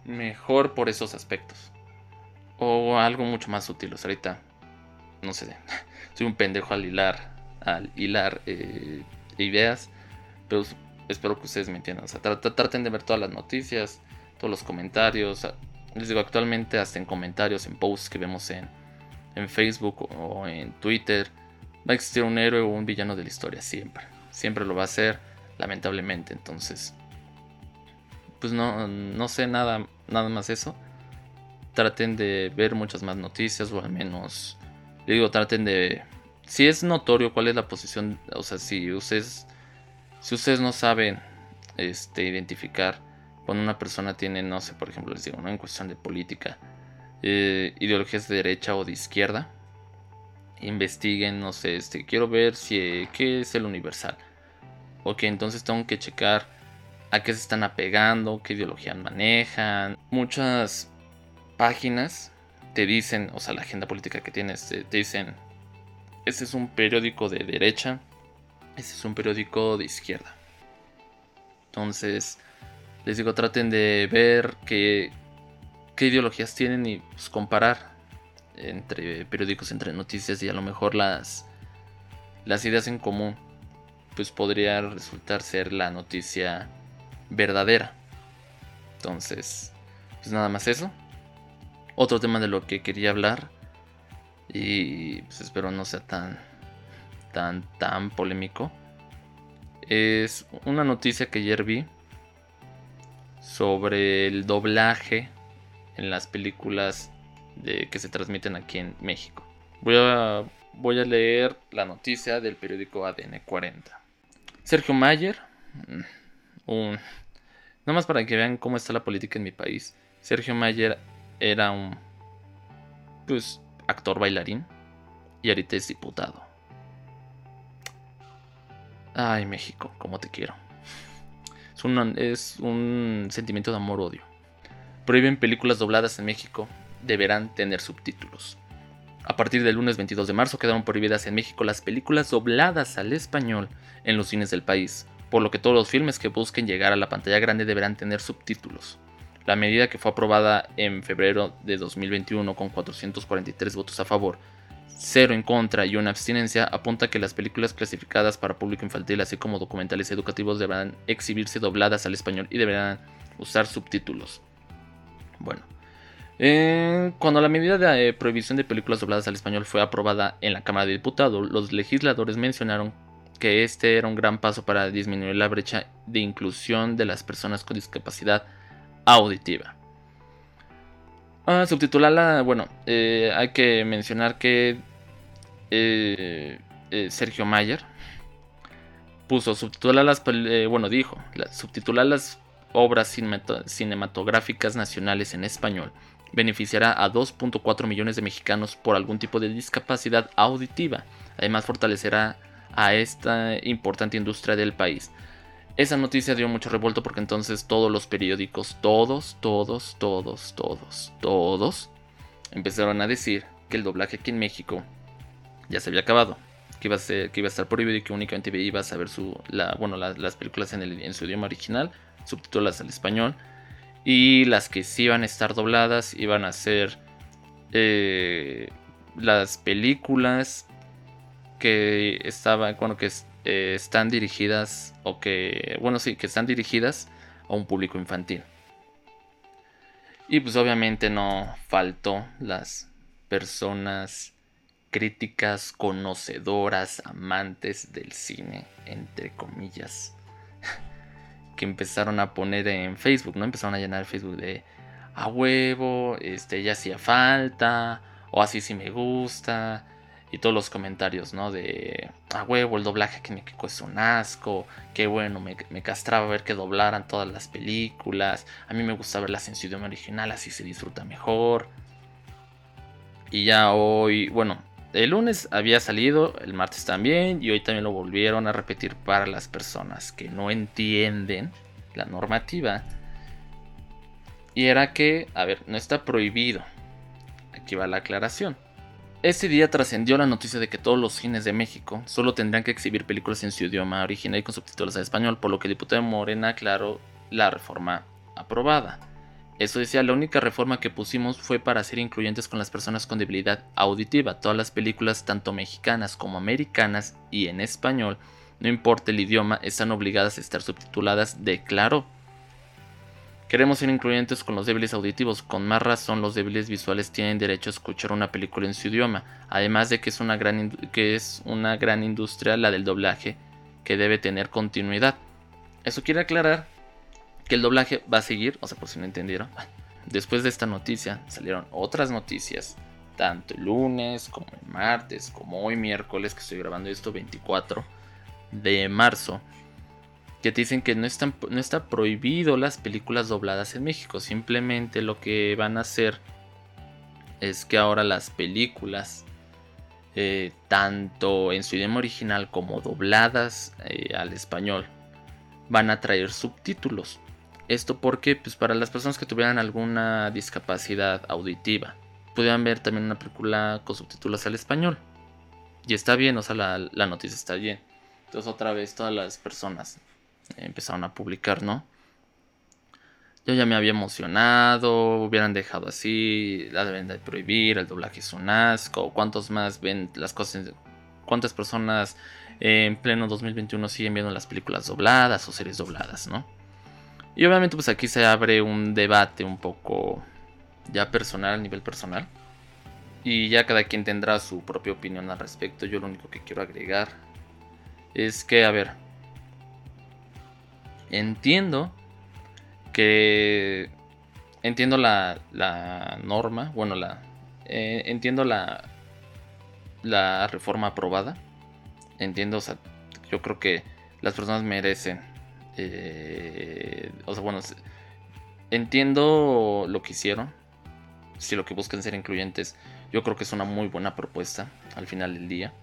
mejor 0.06 0.74
por 0.74 0.90
esos 0.90 1.14
aspectos. 1.14 1.72
O 2.58 2.98
algo 2.98 3.24
mucho 3.24 3.50
más 3.50 3.66
sutil. 3.66 3.94
O 3.94 3.98
ahorita, 3.98 4.42
no 5.22 5.34
sé, 5.34 5.56
soy 6.14 6.28
un 6.28 6.36
pendejo 6.36 6.74
al 6.74 6.86
hilar, 6.86 7.36
al 7.62 7.92
hilar 7.96 8.42
eh, 8.46 9.04
ideas. 9.38 9.90
Pero 10.48 10.64
espero 11.10 11.38
que 11.38 11.46
ustedes 11.46 11.68
me 11.70 11.78
entiendan. 11.78 12.06
O 12.06 12.08
sea, 12.08 12.22
traten 12.22 12.84
de 12.84 12.90
ver 12.90 13.04
todas 13.04 13.20
las 13.20 13.32
noticias, 13.32 14.02
todos 14.38 14.50
los 14.50 14.64
comentarios. 14.64 15.46
les 15.96 16.08
digo, 16.08 16.20
actualmente 16.20 16.78
hasta 16.78 17.00
en 17.00 17.06
comentarios, 17.06 17.66
en 17.66 17.76
posts 17.76 18.10
que 18.10 18.18
vemos 18.18 18.50
en, 18.52 18.70
en 19.36 19.50
Facebook 19.50 20.10
o 20.16 20.48
en 20.48 20.72
Twitter, 20.80 21.28
va 21.88 21.92
a 21.92 21.96
existir 21.96 22.24
un 22.24 22.38
héroe 22.38 22.62
o 22.62 22.68
un 22.68 22.86
villano 22.86 23.16
de 23.16 23.24
la 23.24 23.28
historia, 23.28 23.62
siempre. 23.62 24.06
Siempre 24.30 24.66
lo 24.66 24.76
va 24.76 24.84
a 24.84 24.88
ser, 24.88 25.20
lamentablemente. 25.58 26.34
Entonces, 26.34 26.94
pues 28.40 28.54
no, 28.54 28.88
no 28.88 29.28
sé 29.28 29.48
nada, 29.48 29.88
nada 30.08 30.30
más 30.30 30.50
eso. 30.50 30.76
Traten 31.74 32.16
de 32.16 32.52
ver 32.56 32.76
muchas 32.76 33.04
más 33.04 33.18
noticias 33.18 33.72
o 33.72 33.82
al 33.82 33.90
menos, 33.90 34.58
digo, 35.08 35.30
traten 35.32 35.66
de... 35.66 36.04
Si 36.46 36.68
es 36.68 36.84
notorio 36.84 37.32
cuál 37.32 37.48
es 37.48 37.56
la 37.56 37.68
posición, 37.68 38.20
o 38.34 38.42
sea, 38.42 38.58
si 38.58 38.92
ustedes 38.92 39.46
si 40.20 40.36
ustedes 40.36 40.60
no 40.60 40.72
saben 40.72 41.20
este, 41.78 42.24
identificar 42.24 43.00
cuando 43.46 43.64
una 43.64 43.80
persona 43.80 44.16
tiene, 44.16 44.44
no 44.44 44.62
sé, 44.62 44.74
por 44.74 44.90
ejemplo, 44.90 45.14
les 45.14 45.24
digo, 45.24 45.42
¿no? 45.42 45.50
en 45.50 45.58
cuestión 45.58 45.88
de 45.88 45.96
política, 45.96 46.58
eh, 47.24 47.74
ideologías 47.80 48.28
de 48.28 48.36
derecha 48.36 48.76
o 48.76 48.86
de 48.86 48.92
izquierda, 48.92 49.50
investiguen, 50.62 51.40
no 51.40 51.54
sé, 51.54 51.76
este, 51.76 52.06
quiero 52.06 52.28
ver 52.28 52.56
si, 52.56 53.08
qué 53.14 53.42
es 53.42 53.56
el 53.56 53.66
universal. 53.66 54.18
Ok, 55.04 55.24
entonces 55.24 55.64
tengo 55.64 55.88
que 55.88 55.98
checar 55.98 56.48
a 57.12 57.24
qué 57.24 57.34
se 57.34 57.40
están 57.40 57.64
apegando, 57.64 58.42
qué 58.44 58.54
ideología 58.54 58.94
manejan. 58.94 59.98
Muchas 60.12 60.92
páginas 61.58 62.32
te 62.74 62.86
dicen, 62.86 63.32
o 63.34 63.40
sea, 63.40 63.54
la 63.54 63.62
agenda 63.62 63.88
política 63.88 64.22
que 64.22 64.32
tienes, 64.32 64.68
te, 64.68 64.86
dicen, 64.92 65.36
este 66.26 66.44
es 66.44 66.54
un 66.54 66.68
periódico 66.70 67.30
de 67.30 67.40
derecha, 67.40 68.00
es 68.80 69.06
un 69.06 69.16
periódico 69.16 69.78
de 69.78 69.86
izquierda. 69.86 70.36
Entonces, 71.68 72.38
les 73.06 73.18
digo, 73.18 73.34
traten 73.34 73.70
de 73.70 74.10
ver 74.12 74.56
qué, 74.66 75.12
qué 75.96 76.08
ideologías 76.08 76.56
tienen 76.56 76.86
y 76.86 76.98
pues, 76.98 77.30
comparar 77.30 77.92
entre 78.56 79.26
periódicos, 79.26 79.72
entre 79.72 79.94
noticias 79.94 80.44
y 80.44 80.50
a 80.50 80.54
lo 80.54 80.62
mejor 80.62 80.96
las, 80.96 81.46
las 82.46 82.66
ideas 82.66 82.88
en 82.88 83.00
común, 83.00 83.36
pues 84.16 84.32
podría 84.32 84.82
resultar 84.82 85.42
ser 85.42 85.72
la 85.72 85.92
noticia 85.92 86.68
verdadera. 87.30 87.94
Entonces, 88.98 89.72
pues 90.18 90.32
nada 90.32 90.50
más 90.50 90.68
eso. 90.68 90.92
Otro 91.96 92.20
tema 92.20 92.40
de 92.40 92.48
lo 92.48 92.66
que 92.66 92.82
quería 92.82 93.12
hablar 93.12 93.50
y 94.52 95.22
pues 95.24 95.42
espero 95.42 95.72
no 95.72 95.86
sea 95.86 96.00
tan 96.02 96.49
tan, 97.32 97.64
tan 97.78 98.10
polémico. 98.10 98.72
Es 99.88 100.48
una 100.66 100.84
noticia 100.84 101.28
que 101.28 101.40
ayer 101.40 101.64
vi 101.64 101.86
sobre 103.42 104.28
el 104.28 104.46
doblaje 104.46 105.30
en 105.98 106.10
las 106.10 106.28
películas 106.28 107.12
de, 107.56 107.90
que 107.90 108.00
se 108.00 108.10
transmiten 108.10 108.56
aquí 108.56 108.80
en 108.80 108.96
México. 109.02 109.44
Voy 109.82 109.96
a, 109.98 110.44
voy 110.74 111.00
a 111.00 111.06
leer 111.06 111.58
la 111.72 111.86
noticia 111.86 112.40
del 112.40 112.56
periódico 112.56 113.06
ADN 113.06 113.42
40. 113.46 114.00
Sergio 114.64 114.94
Mayer, 114.94 115.38
mm, 115.88 116.02
un, 116.68 116.92
nada 117.86 117.96
más 117.96 118.06
para 118.06 118.26
que 118.26 118.36
vean 118.36 118.58
cómo 118.58 118.78
está 118.78 118.94
la 118.94 119.04
política 119.04 119.40
en 119.40 119.44
mi 119.44 119.52
país. 119.52 119.96
Sergio 120.22 120.54
Mayer 120.54 120.98
era 121.40 121.72
un 121.72 121.98
pues, 123.26 123.62
actor 123.88 124.20
bailarín 124.20 124.66
y 125.42 125.50
ahorita 125.50 125.76
es 125.76 125.88
diputado. 125.88 126.49
Ay, 129.14 129.46
México, 129.46 129.92
como 129.98 130.20
te 130.20 130.30
quiero. 130.30 130.54
Es 131.76 131.84
un, 131.84 132.14
es 132.18 132.60
un 132.60 133.28
sentimiento 133.30 133.72
de 133.72 133.78
amor-odio. 133.78 134.22
Prohíben 135.06 135.38
películas 135.38 135.80
dobladas 135.80 136.20
en 136.20 136.26
México. 136.26 136.68
Deberán 137.04 137.54
tener 137.56 137.82
subtítulos. 137.82 138.58
A 139.24 139.36
partir 139.36 139.64
del 139.64 139.76
lunes 139.76 139.98
22 139.98 140.28
de 140.28 140.34
marzo 140.34 140.58
quedaron 140.58 140.84
prohibidas 140.84 141.28
en 141.28 141.36
México 141.36 141.64
las 141.64 141.82
películas 141.82 142.30
dobladas 142.30 142.98
al 142.98 143.14
español 143.14 143.70
en 144.04 144.18
los 144.18 144.28
cines 144.28 144.50
del 144.50 144.64
país, 144.64 145.08
por 145.30 145.42
lo 145.42 145.52
que 145.52 145.60
todos 145.60 145.76
los 145.76 145.90
filmes 145.90 146.20
que 146.20 146.30
busquen 146.30 146.68
llegar 146.68 146.94
a 146.94 146.98
la 146.98 147.10
pantalla 147.10 147.40
grande 147.40 147.66
deberán 147.66 147.96
tener 147.96 148.22
subtítulos. 148.22 148.98
La 149.46 149.56
medida 149.56 149.90
que 149.90 149.98
fue 149.98 150.12
aprobada 150.12 150.70
en 150.78 151.04
febrero 151.04 151.54
de 151.64 151.78
2021 151.78 152.56
con 152.56 152.70
443 152.70 153.76
votos 153.76 154.00
a 154.00 154.06
favor 154.06 154.38
cero 154.98 155.34
en 155.34 155.44
contra 155.44 155.86
y 155.86 155.96
una 155.96 156.10
abstinencia, 156.10 156.64
apunta 156.66 157.10
que 157.10 157.20
las 157.20 157.34
películas 157.34 157.74
clasificadas 157.74 158.38
para 158.38 158.60
público 158.60 158.86
infantil, 158.86 159.22
así 159.22 159.38
como 159.38 159.60
documentales 159.60 160.12
educativos, 160.12 160.60
deberán 160.60 160.96
exhibirse 161.08 161.60
dobladas 161.60 162.06
al 162.06 162.14
español 162.14 162.48
y 162.50 162.58
deberán 162.58 163.00
usar 163.38 163.66
subtítulos. 163.66 164.42
Bueno, 165.40 165.62
eh, 166.38 167.14
cuando 167.20 167.42
la 167.42 167.50
medida 167.50 167.78
de 167.78 168.10
eh, 168.10 168.14
prohibición 168.14 168.58
de 168.58 168.64
películas 168.64 169.00
dobladas 169.00 169.28
al 169.28 169.34
español 169.34 169.66
fue 169.66 169.82
aprobada 169.82 170.38
en 170.42 170.54
la 170.54 170.62
Cámara 170.62 170.86
de 170.86 170.94
Diputados, 170.94 171.50
los 171.50 171.72
legisladores 171.72 172.38
mencionaron 172.38 172.94
que 173.40 173.64
este 173.64 173.98
era 173.98 174.08
un 174.08 174.16
gran 174.16 174.40
paso 174.40 174.66
para 174.66 174.90
disminuir 174.92 175.36
la 175.36 175.48
brecha 175.48 175.88
de 176.08 176.20
inclusión 176.20 176.98
de 176.98 177.06
las 177.06 177.24
personas 177.24 177.64
con 177.64 177.76
discapacidad 177.76 178.44
auditiva. 179.06 179.79
Ah, 181.52 181.66
subtitularla, 181.66 182.44
bueno, 182.44 182.68
eh, 182.86 183.32
hay 183.36 183.50
que 183.54 183.84
mencionar 183.84 184.38
que 184.38 184.78
eh, 185.72 186.60
eh, 186.92 187.10
Sergio 187.10 187.44
Mayer 187.44 187.80
puso 189.28 189.56
subtitular 189.56 190.06
las, 190.06 190.24
bueno, 190.24 190.90
dijo, 190.90 191.18
subtitular 191.52 192.06
las 192.06 192.38
obras 192.72 193.18
cinematográficas 193.66 194.76
nacionales 194.76 195.34
en 195.34 195.44
español 195.44 195.92
beneficiará 196.34 196.92
a 197.04 197.12
2.4 197.12 197.88
millones 197.88 198.16
de 198.16 198.22
mexicanos 198.22 198.76
por 198.76 198.96
algún 198.96 199.18
tipo 199.18 199.40
de 199.40 199.50
discapacidad 199.50 200.30
auditiva. 200.36 201.04
Además 201.36 201.66
fortalecerá 201.66 202.38
a 202.76 202.94
esta 202.94 203.58
importante 203.64 204.18
industria 204.18 204.56
del 204.56 204.74
país. 204.74 205.10
Esa 205.80 205.96
noticia 205.96 206.36
dio 206.36 206.50
mucho 206.50 206.70
revuelto 206.70 207.02
porque 207.02 207.22
entonces 207.22 207.66
todos 207.66 207.90
los 207.90 208.06
periódicos, 208.06 208.76
todos, 208.82 209.38
todos, 209.40 209.96
todos, 209.98 210.54
todos, 210.54 211.14
todos, 211.22 211.90
empezaron 212.52 213.00
a 213.00 213.08
decir 213.08 213.46
que 213.70 213.78
el 213.78 213.84
doblaje 213.84 214.18
aquí 214.18 214.30
en 214.30 214.40
México 214.40 214.84
ya 215.70 215.80
se 215.80 215.90
había 215.90 216.02
acabado, 216.02 216.38
que 216.82 216.90
iba 216.90 216.98
a, 216.98 217.00
ser, 217.00 217.32
que 217.32 217.40
iba 217.40 217.48
a 217.48 217.52
estar 217.52 217.70
prohibido 217.70 217.96
y 217.96 218.02
que 218.02 218.12
únicamente 218.12 218.50
ibas 218.60 218.92
a 218.92 218.98
ver 218.98 219.08
su, 219.08 219.42
la, 219.48 219.78
bueno, 219.80 219.96
las 219.96 220.36
películas 220.36 220.74
en, 220.74 220.82
el, 220.82 221.02
en 221.02 221.14
su 221.14 221.24
idioma 221.24 221.46
original, 221.46 221.92
subtituladas 222.26 222.82
al 222.82 222.90
español, 222.90 223.36
y 224.04 224.44
las 224.44 224.68
que 224.68 224.84
sí 224.84 225.04
iban 225.04 225.24
a 225.24 225.28
estar 225.28 225.54
dobladas 225.54 226.14
iban 226.14 226.44
a 226.44 226.52
ser 226.52 227.00
eh, 227.72 228.68
las 229.16 229.58
películas 229.58 230.68
que 231.58 232.20
estaban, 232.26 232.76
bueno, 232.78 232.98
que 232.98 233.06
eh, 233.46 233.74
están 233.76 234.10
dirigidas 234.10 234.94
o 235.04 235.20
que, 235.20 235.78
bueno, 235.82 236.00
sí, 236.00 236.16
que 236.16 236.28
están 236.28 236.46
dirigidas 236.46 237.08
a 237.48 237.54
un 237.54 237.66
público 237.66 237.98
infantil. 237.98 238.44
Y 240.28 240.42
pues 240.42 240.56
obviamente 240.56 241.10
no 241.10 241.56
faltó 241.68 242.26
las 242.40 242.90
personas 243.28 244.34
críticas, 244.92 245.72
conocedoras, 245.72 247.02
amantes 247.06 247.94
del 247.94 248.12
cine, 248.12 248.66
entre 248.86 249.32
comillas, 249.32 250.16
que 251.56 251.66
empezaron 251.66 252.20
a 252.20 252.34
poner 252.34 252.68
en 252.68 252.98
Facebook, 252.98 253.38
¿no? 253.38 253.46
Empezaron 253.46 253.76
a 253.76 253.80
llenar 253.80 254.06
Facebook 254.06 254.38
de 254.38 254.64
a 255.16 255.28
huevo, 255.28 256.18
este 256.22 256.64
ya 256.64 256.74
hacía 256.74 256.98
falta, 256.98 258.02
o 258.32 258.42
así 258.42 258.62
sí 258.62 258.74
me 258.74 258.90
gusta, 258.90 259.86
y 260.32 260.38
todos 260.38 260.54
los 260.54 260.70
comentarios, 260.70 261.34
¿no? 261.34 261.52
De 261.52 262.10
a 262.34 262.44
huevo, 262.44 262.78
el 262.78 262.84
doblaje 262.84 263.22
México 263.34 263.68
es 263.68 263.82
un 263.82 263.98
asco, 263.98 264.68
qué 264.94 265.08
bueno, 265.08 265.40
me, 265.40 265.56
castraba 265.82 266.28
ver 266.28 266.44
que 266.44 266.54
doblaran 266.54 267.08
todas 267.08 267.28
las 267.28 267.48
películas, 267.48 268.46
a 268.68 268.74
mí 268.74 268.84
me 268.84 268.94
gusta 268.94 269.20
verlas 269.20 269.48
en 269.48 269.56
su 269.56 269.68
idioma 269.68 269.88
original, 269.88 270.32
así 270.32 270.52
se 270.52 270.64
disfruta 270.64 271.04
mejor. 271.04 271.68
Y 273.32 273.46
ya 273.46 273.74
hoy, 273.74 274.30
bueno, 274.30 274.62
el 274.94 275.12
lunes 275.12 275.48
había 275.52 275.80
salido, 275.80 276.36
el 276.40 276.54
martes 276.54 276.86
también, 276.86 277.44
y 277.44 277.52
hoy 277.52 277.62
también 277.62 277.84
lo 277.84 277.92
volvieron 277.92 278.48
a 278.48 278.52
repetir 278.52 278.96
para 278.96 279.28
las 279.28 279.48
personas 279.48 280.12
que 280.12 280.30
no 280.30 280.52
entienden 280.52 281.52
la 281.96 282.06
normativa. 282.06 282.84
Y 284.56 284.66
era 284.66 284.94
que, 284.94 285.28
a 285.36 285.46
ver, 285.46 285.60
no 285.68 285.78
está 285.78 286.06
prohibido. 286.06 286.64
Aquí 287.54 287.76
va 287.76 287.86
la 287.86 287.98
aclaración 287.98 288.58
ese 289.22 289.50
día 289.50 289.70
trascendió 289.70 290.18
la 290.18 290.26
noticia 290.26 290.60
de 290.60 290.70
que 290.70 290.78
todos 290.78 290.98
los 290.98 291.14
cines 291.14 291.44
de 291.44 291.52
México 291.52 292.02
solo 292.06 292.34
tendrían 292.34 292.64
que 292.64 292.72
exhibir 292.72 293.06
películas 293.06 293.44
en 293.44 293.52
su 293.52 293.66
idioma 293.66 294.04
original 294.04 294.40
y 294.40 294.44
con 294.44 294.54
subtítulos 294.56 294.96
en 294.96 295.02
español, 295.02 295.38
por 295.38 295.52
lo 295.52 295.60
que 295.60 295.68
el 295.68 295.74
diputado 295.74 296.02
Morena 296.02 296.50
aclaró 296.50 297.02
la 297.30 297.50
reforma 297.50 298.06
aprobada. 298.36 299.00
Eso 299.60 299.80
decía, 299.80 300.04
la 300.04 300.14
única 300.14 300.40
reforma 300.40 300.80
que 300.80 300.90
pusimos 300.90 301.38
fue 301.38 301.60
para 301.60 301.84
ser 301.84 302.00
incluyentes 302.00 302.48
con 302.48 302.60
las 302.60 302.70
personas 302.70 303.06
con 303.06 303.20
debilidad 303.20 303.66
auditiva. 303.76 304.40
Todas 304.40 304.56
las 304.56 304.72
películas, 304.72 305.26
tanto 305.26 305.52
mexicanas 305.52 306.16
como 306.16 306.38
americanas 306.38 307.18
y 307.30 307.48
en 307.48 307.60
español, 307.60 308.18
no 308.62 308.70
importa 308.70 309.12
el 309.12 309.20
idioma, 309.20 309.60
están 309.62 309.92
obligadas 309.92 310.38
a 310.38 310.42
estar 310.42 310.62
subtituladas, 310.62 311.44
declaró. 311.44 312.06
Queremos 313.50 313.80
ser 313.80 313.90
incluyentes 313.90 314.44
con 314.44 314.54
los 314.54 314.68
débiles 314.68 314.94
auditivos, 314.94 315.42
con 315.42 315.68
más 315.68 315.82
razón 315.82 316.22
los 316.22 316.36
débiles 316.36 316.70
visuales 316.70 317.10
tienen 317.10 317.40
derecho 317.40 317.72
a 317.72 317.74
escuchar 317.74 318.12
una 318.12 318.32
película 318.32 318.68
en 318.68 318.76
su 318.76 318.90
idioma, 318.90 319.24
además 319.50 319.90
de 319.90 320.00
que 320.00 320.12
es 320.12 320.20
una 320.20 320.38
gran, 320.38 320.70
que 320.92 321.16
es 321.16 321.42
una 321.46 321.76
gran 321.76 322.04
industria 322.04 322.58
la 322.58 322.70
del 322.70 322.84
doblaje 322.84 323.38
que 323.84 323.98
debe 323.98 324.20
tener 324.20 324.52
continuidad. 324.52 325.16
Eso 325.84 326.04
quiere 326.04 326.20
aclarar 326.20 326.68
que 327.48 327.56
el 327.56 327.64
doblaje 327.64 328.04
va 328.14 328.20
a 328.20 328.22
seguir, 328.22 328.60
o 328.62 328.68
sea, 328.68 328.78
por 328.78 328.88
si 328.88 329.00
no 329.00 329.06
entendieron. 329.06 329.50
Después 330.06 330.44
de 330.44 330.50
esta 330.50 330.68
noticia 330.68 331.24
salieron 331.28 331.66
otras 331.72 332.12
noticias, 332.12 332.78
tanto 333.18 333.56
el 333.56 333.64
lunes 333.64 334.30
como 334.30 334.46
el 334.62 334.72
martes, 334.72 335.32
como 335.32 335.64
hoy 335.64 335.76
miércoles 335.76 336.36
que 336.36 336.42
estoy 336.42 336.60
grabando 336.60 336.92
esto 336.92 337.12
24 337.12 337.84
de 338.52 338.88
marzo 338.90 339.42
que 340.42 340.52
te 340.52 340.62
dicen 340.62 340.82
que 340.82 340.96
no, 340.96 341.06
están, 341.06 341.34
no 341.50 341.60
está 341.60 341.88
prohibido 341.88 342.56
las 342.56 342.78
películas 342.78 343.28
dobladas 343.28 343.76
en 343.76 343.84
México. 343.84 344.20
Simplemente 344.20 345.02
lo 345.02 345.20
que 345.20 345.56
van 345.58 345.78
a 345.78 345.82
hacer 345.82 346.20
es 347.42 347.66
que 347.66 347.78
ahora 347.78 348.04
las 348.04 348.30
películas, 348.30 349.26
eh, 350.16 350.54
tanto 350.68 351.52
en 351.52 351.64
su 351.64 351.76
idioma 351.76 351.98
original 351.98 352.50
como 352.52 352.80
dobladas 352.82 353.74
eh, 353.86 354.16
al 354.16 354.32
español, 354.32 354.86
van 355.68 355.90
a 355.90 356.00
traer 356.00 356.32
subtítulos. 356.32 357.20
Esto 357.68 358.00
porque, 358.00 358.36
pues 358.36 358.56
para 358.56 358.74
las 358.74 358.90
personas 358.90 359.18
que 359.18 359.26
tuvieran 359.26 359.60
alguna 359.60 360.32
discapacidad 360.32 361.24
auditiva, 361.30 361.96
pudieran 362.34 362.64
ver 362.64 362.80
también 362.80 363.06
una 363.06 363.20
película 363.20 363.82
con 363.84 363.96
subtítulos 363.96 364.46
al 364.48 364.56
español. 364.56 364.98
Y 365.86 365.94
está 365.94 366.16
bien, 366.16 366.38
o 366.38 366.42
sea, 366.42 366.56
la, 366.56 366.78
la 366.78 367.06
noticia 367.08 367.36
está 367.36 367.56
bien. 367.56 367.80
Entonces 368.26 368.52
otra 368.52 368.74
vez 368.74 368.96
todas 368.96 369.14
las 369.14 369.38
personas 369.38 370.00
empezaron 370.58 371.04
a 371.04 371.14
publicar, 371.14 371.64
¿no? 371.64 371.86
Yo 373.46 373.54
ya 373.54 373.66
me 373.66 373.76
había 373.76 373.92
emocionado, 373.92 375.18
hubieran 375.24 375.54
dejado 375.54 375.88
así, 375.88 376.68
la 376.72 376.86
deben 376.86 377.08
de 377.08 377.18
prohibir, 377.18 377.78
el 377.78 377.88
doblaje 377.88 378.20
es 378.20 378.34
un 378.34 378.50
asco, 378.50 379.12
cuántos 379.14 379.50
más 379.50 379.82
ven 379.82 380.12
las 380.16 380.34
cosas, 380.34 380.72
cuántas 381.26 381.54
personas 381.54 382.18
en 382.60 382.98
pleno 382.98 383.28
2021 383.28 383.90
siguen 383.90 384.14
viendo 384.14 384.32
las 384.32 384.46
películas 384.46 384.88
dobladas 384.88 385.48
o 385.48 385.52
series 385.52 385.78
dobladas, 385.78 386.28
¿no? 386.28 386.46
Y 387.36 387.46
obviamente 387.46 387.76
pues 387.78 387.90
aquí 387.90 388.08
se 388.08 388.26
abre 388.26 388.62
un 388.62 388.94
debate 388.94 389.44
un 389.44 389.58
poco 389.58 390.22
ya 390.92 391.12
personal, 391.12 391.54
a 391.54 391.58
nivel 391.58 391.82
personal. 391.82 392.28
Y 393.24 393.50
ya 393.50 393.66
cada 393.66 393.84
quien 393.84 394.04
tendrá 394.04 394.40
su 394.40 394.62
propia 394.64 394.94
opinión 394.94 395.30
al 395.30 395.40
respecto. 395.40 395.86
Yo 395.86 396.00
lo 396.00 396.08
único 396.08 396.30
que 396.30 396.42
quiero 396.42 396.62
agregar 396.62 397.10
es 398.14 398.44
que, 398.44 398.66
a 398.66 398.72
ver, 398.72 398.92
entiendo 401.12 401.92
que 402.94 403.90
entiendo 404.64 404.98
la, 404.98 405.40
la 405.52 406.20
norma, 406.24 406.72
bueno, 406.76 406.96
la 406.96 407.22
eh, 407.66 408.04
entiendo 408.06 408.44
la 408.44 408.84
la 410.04 410.48
reforma 410.48 410.88
aprobada. 410.88 411.36
Entiendo, 412.20 412.58
o 412.58 412.62
sea, 412.62 412.78
yo 413.32 413.42
creo 413.42 413.60
que 413.60 413.84
las 414.22 414.34
personas 414.34 414.64
merecen 414.64 415.22
eh, 415.82 417.12
o 417.26 417.34
sea, 417.34 417.42
bueno, 417.42 417.60
entiendo 418.72 419.86
lo 419.88 420.02
que 420.02 420.12
hicieron. 420.12 420.52
Si 421.38 421.56
lo 421.56 421.64
que 421.64 421.74
buscan 421.74 422.04
ser 422.04 422.16
incluyentes, 422.16 422.76
yo 423.14 423.24
creo 423.24 423.38
que 423.38 423.46
es 423.46 423.54
una 423.54 423.64
muy 423.64 423.88
buena 423.88 424.16
propuesta 424.16 424.70
al 424.96 425.08
final 425.08 425.34
del 425.34 425.48
día. 425.48 425.74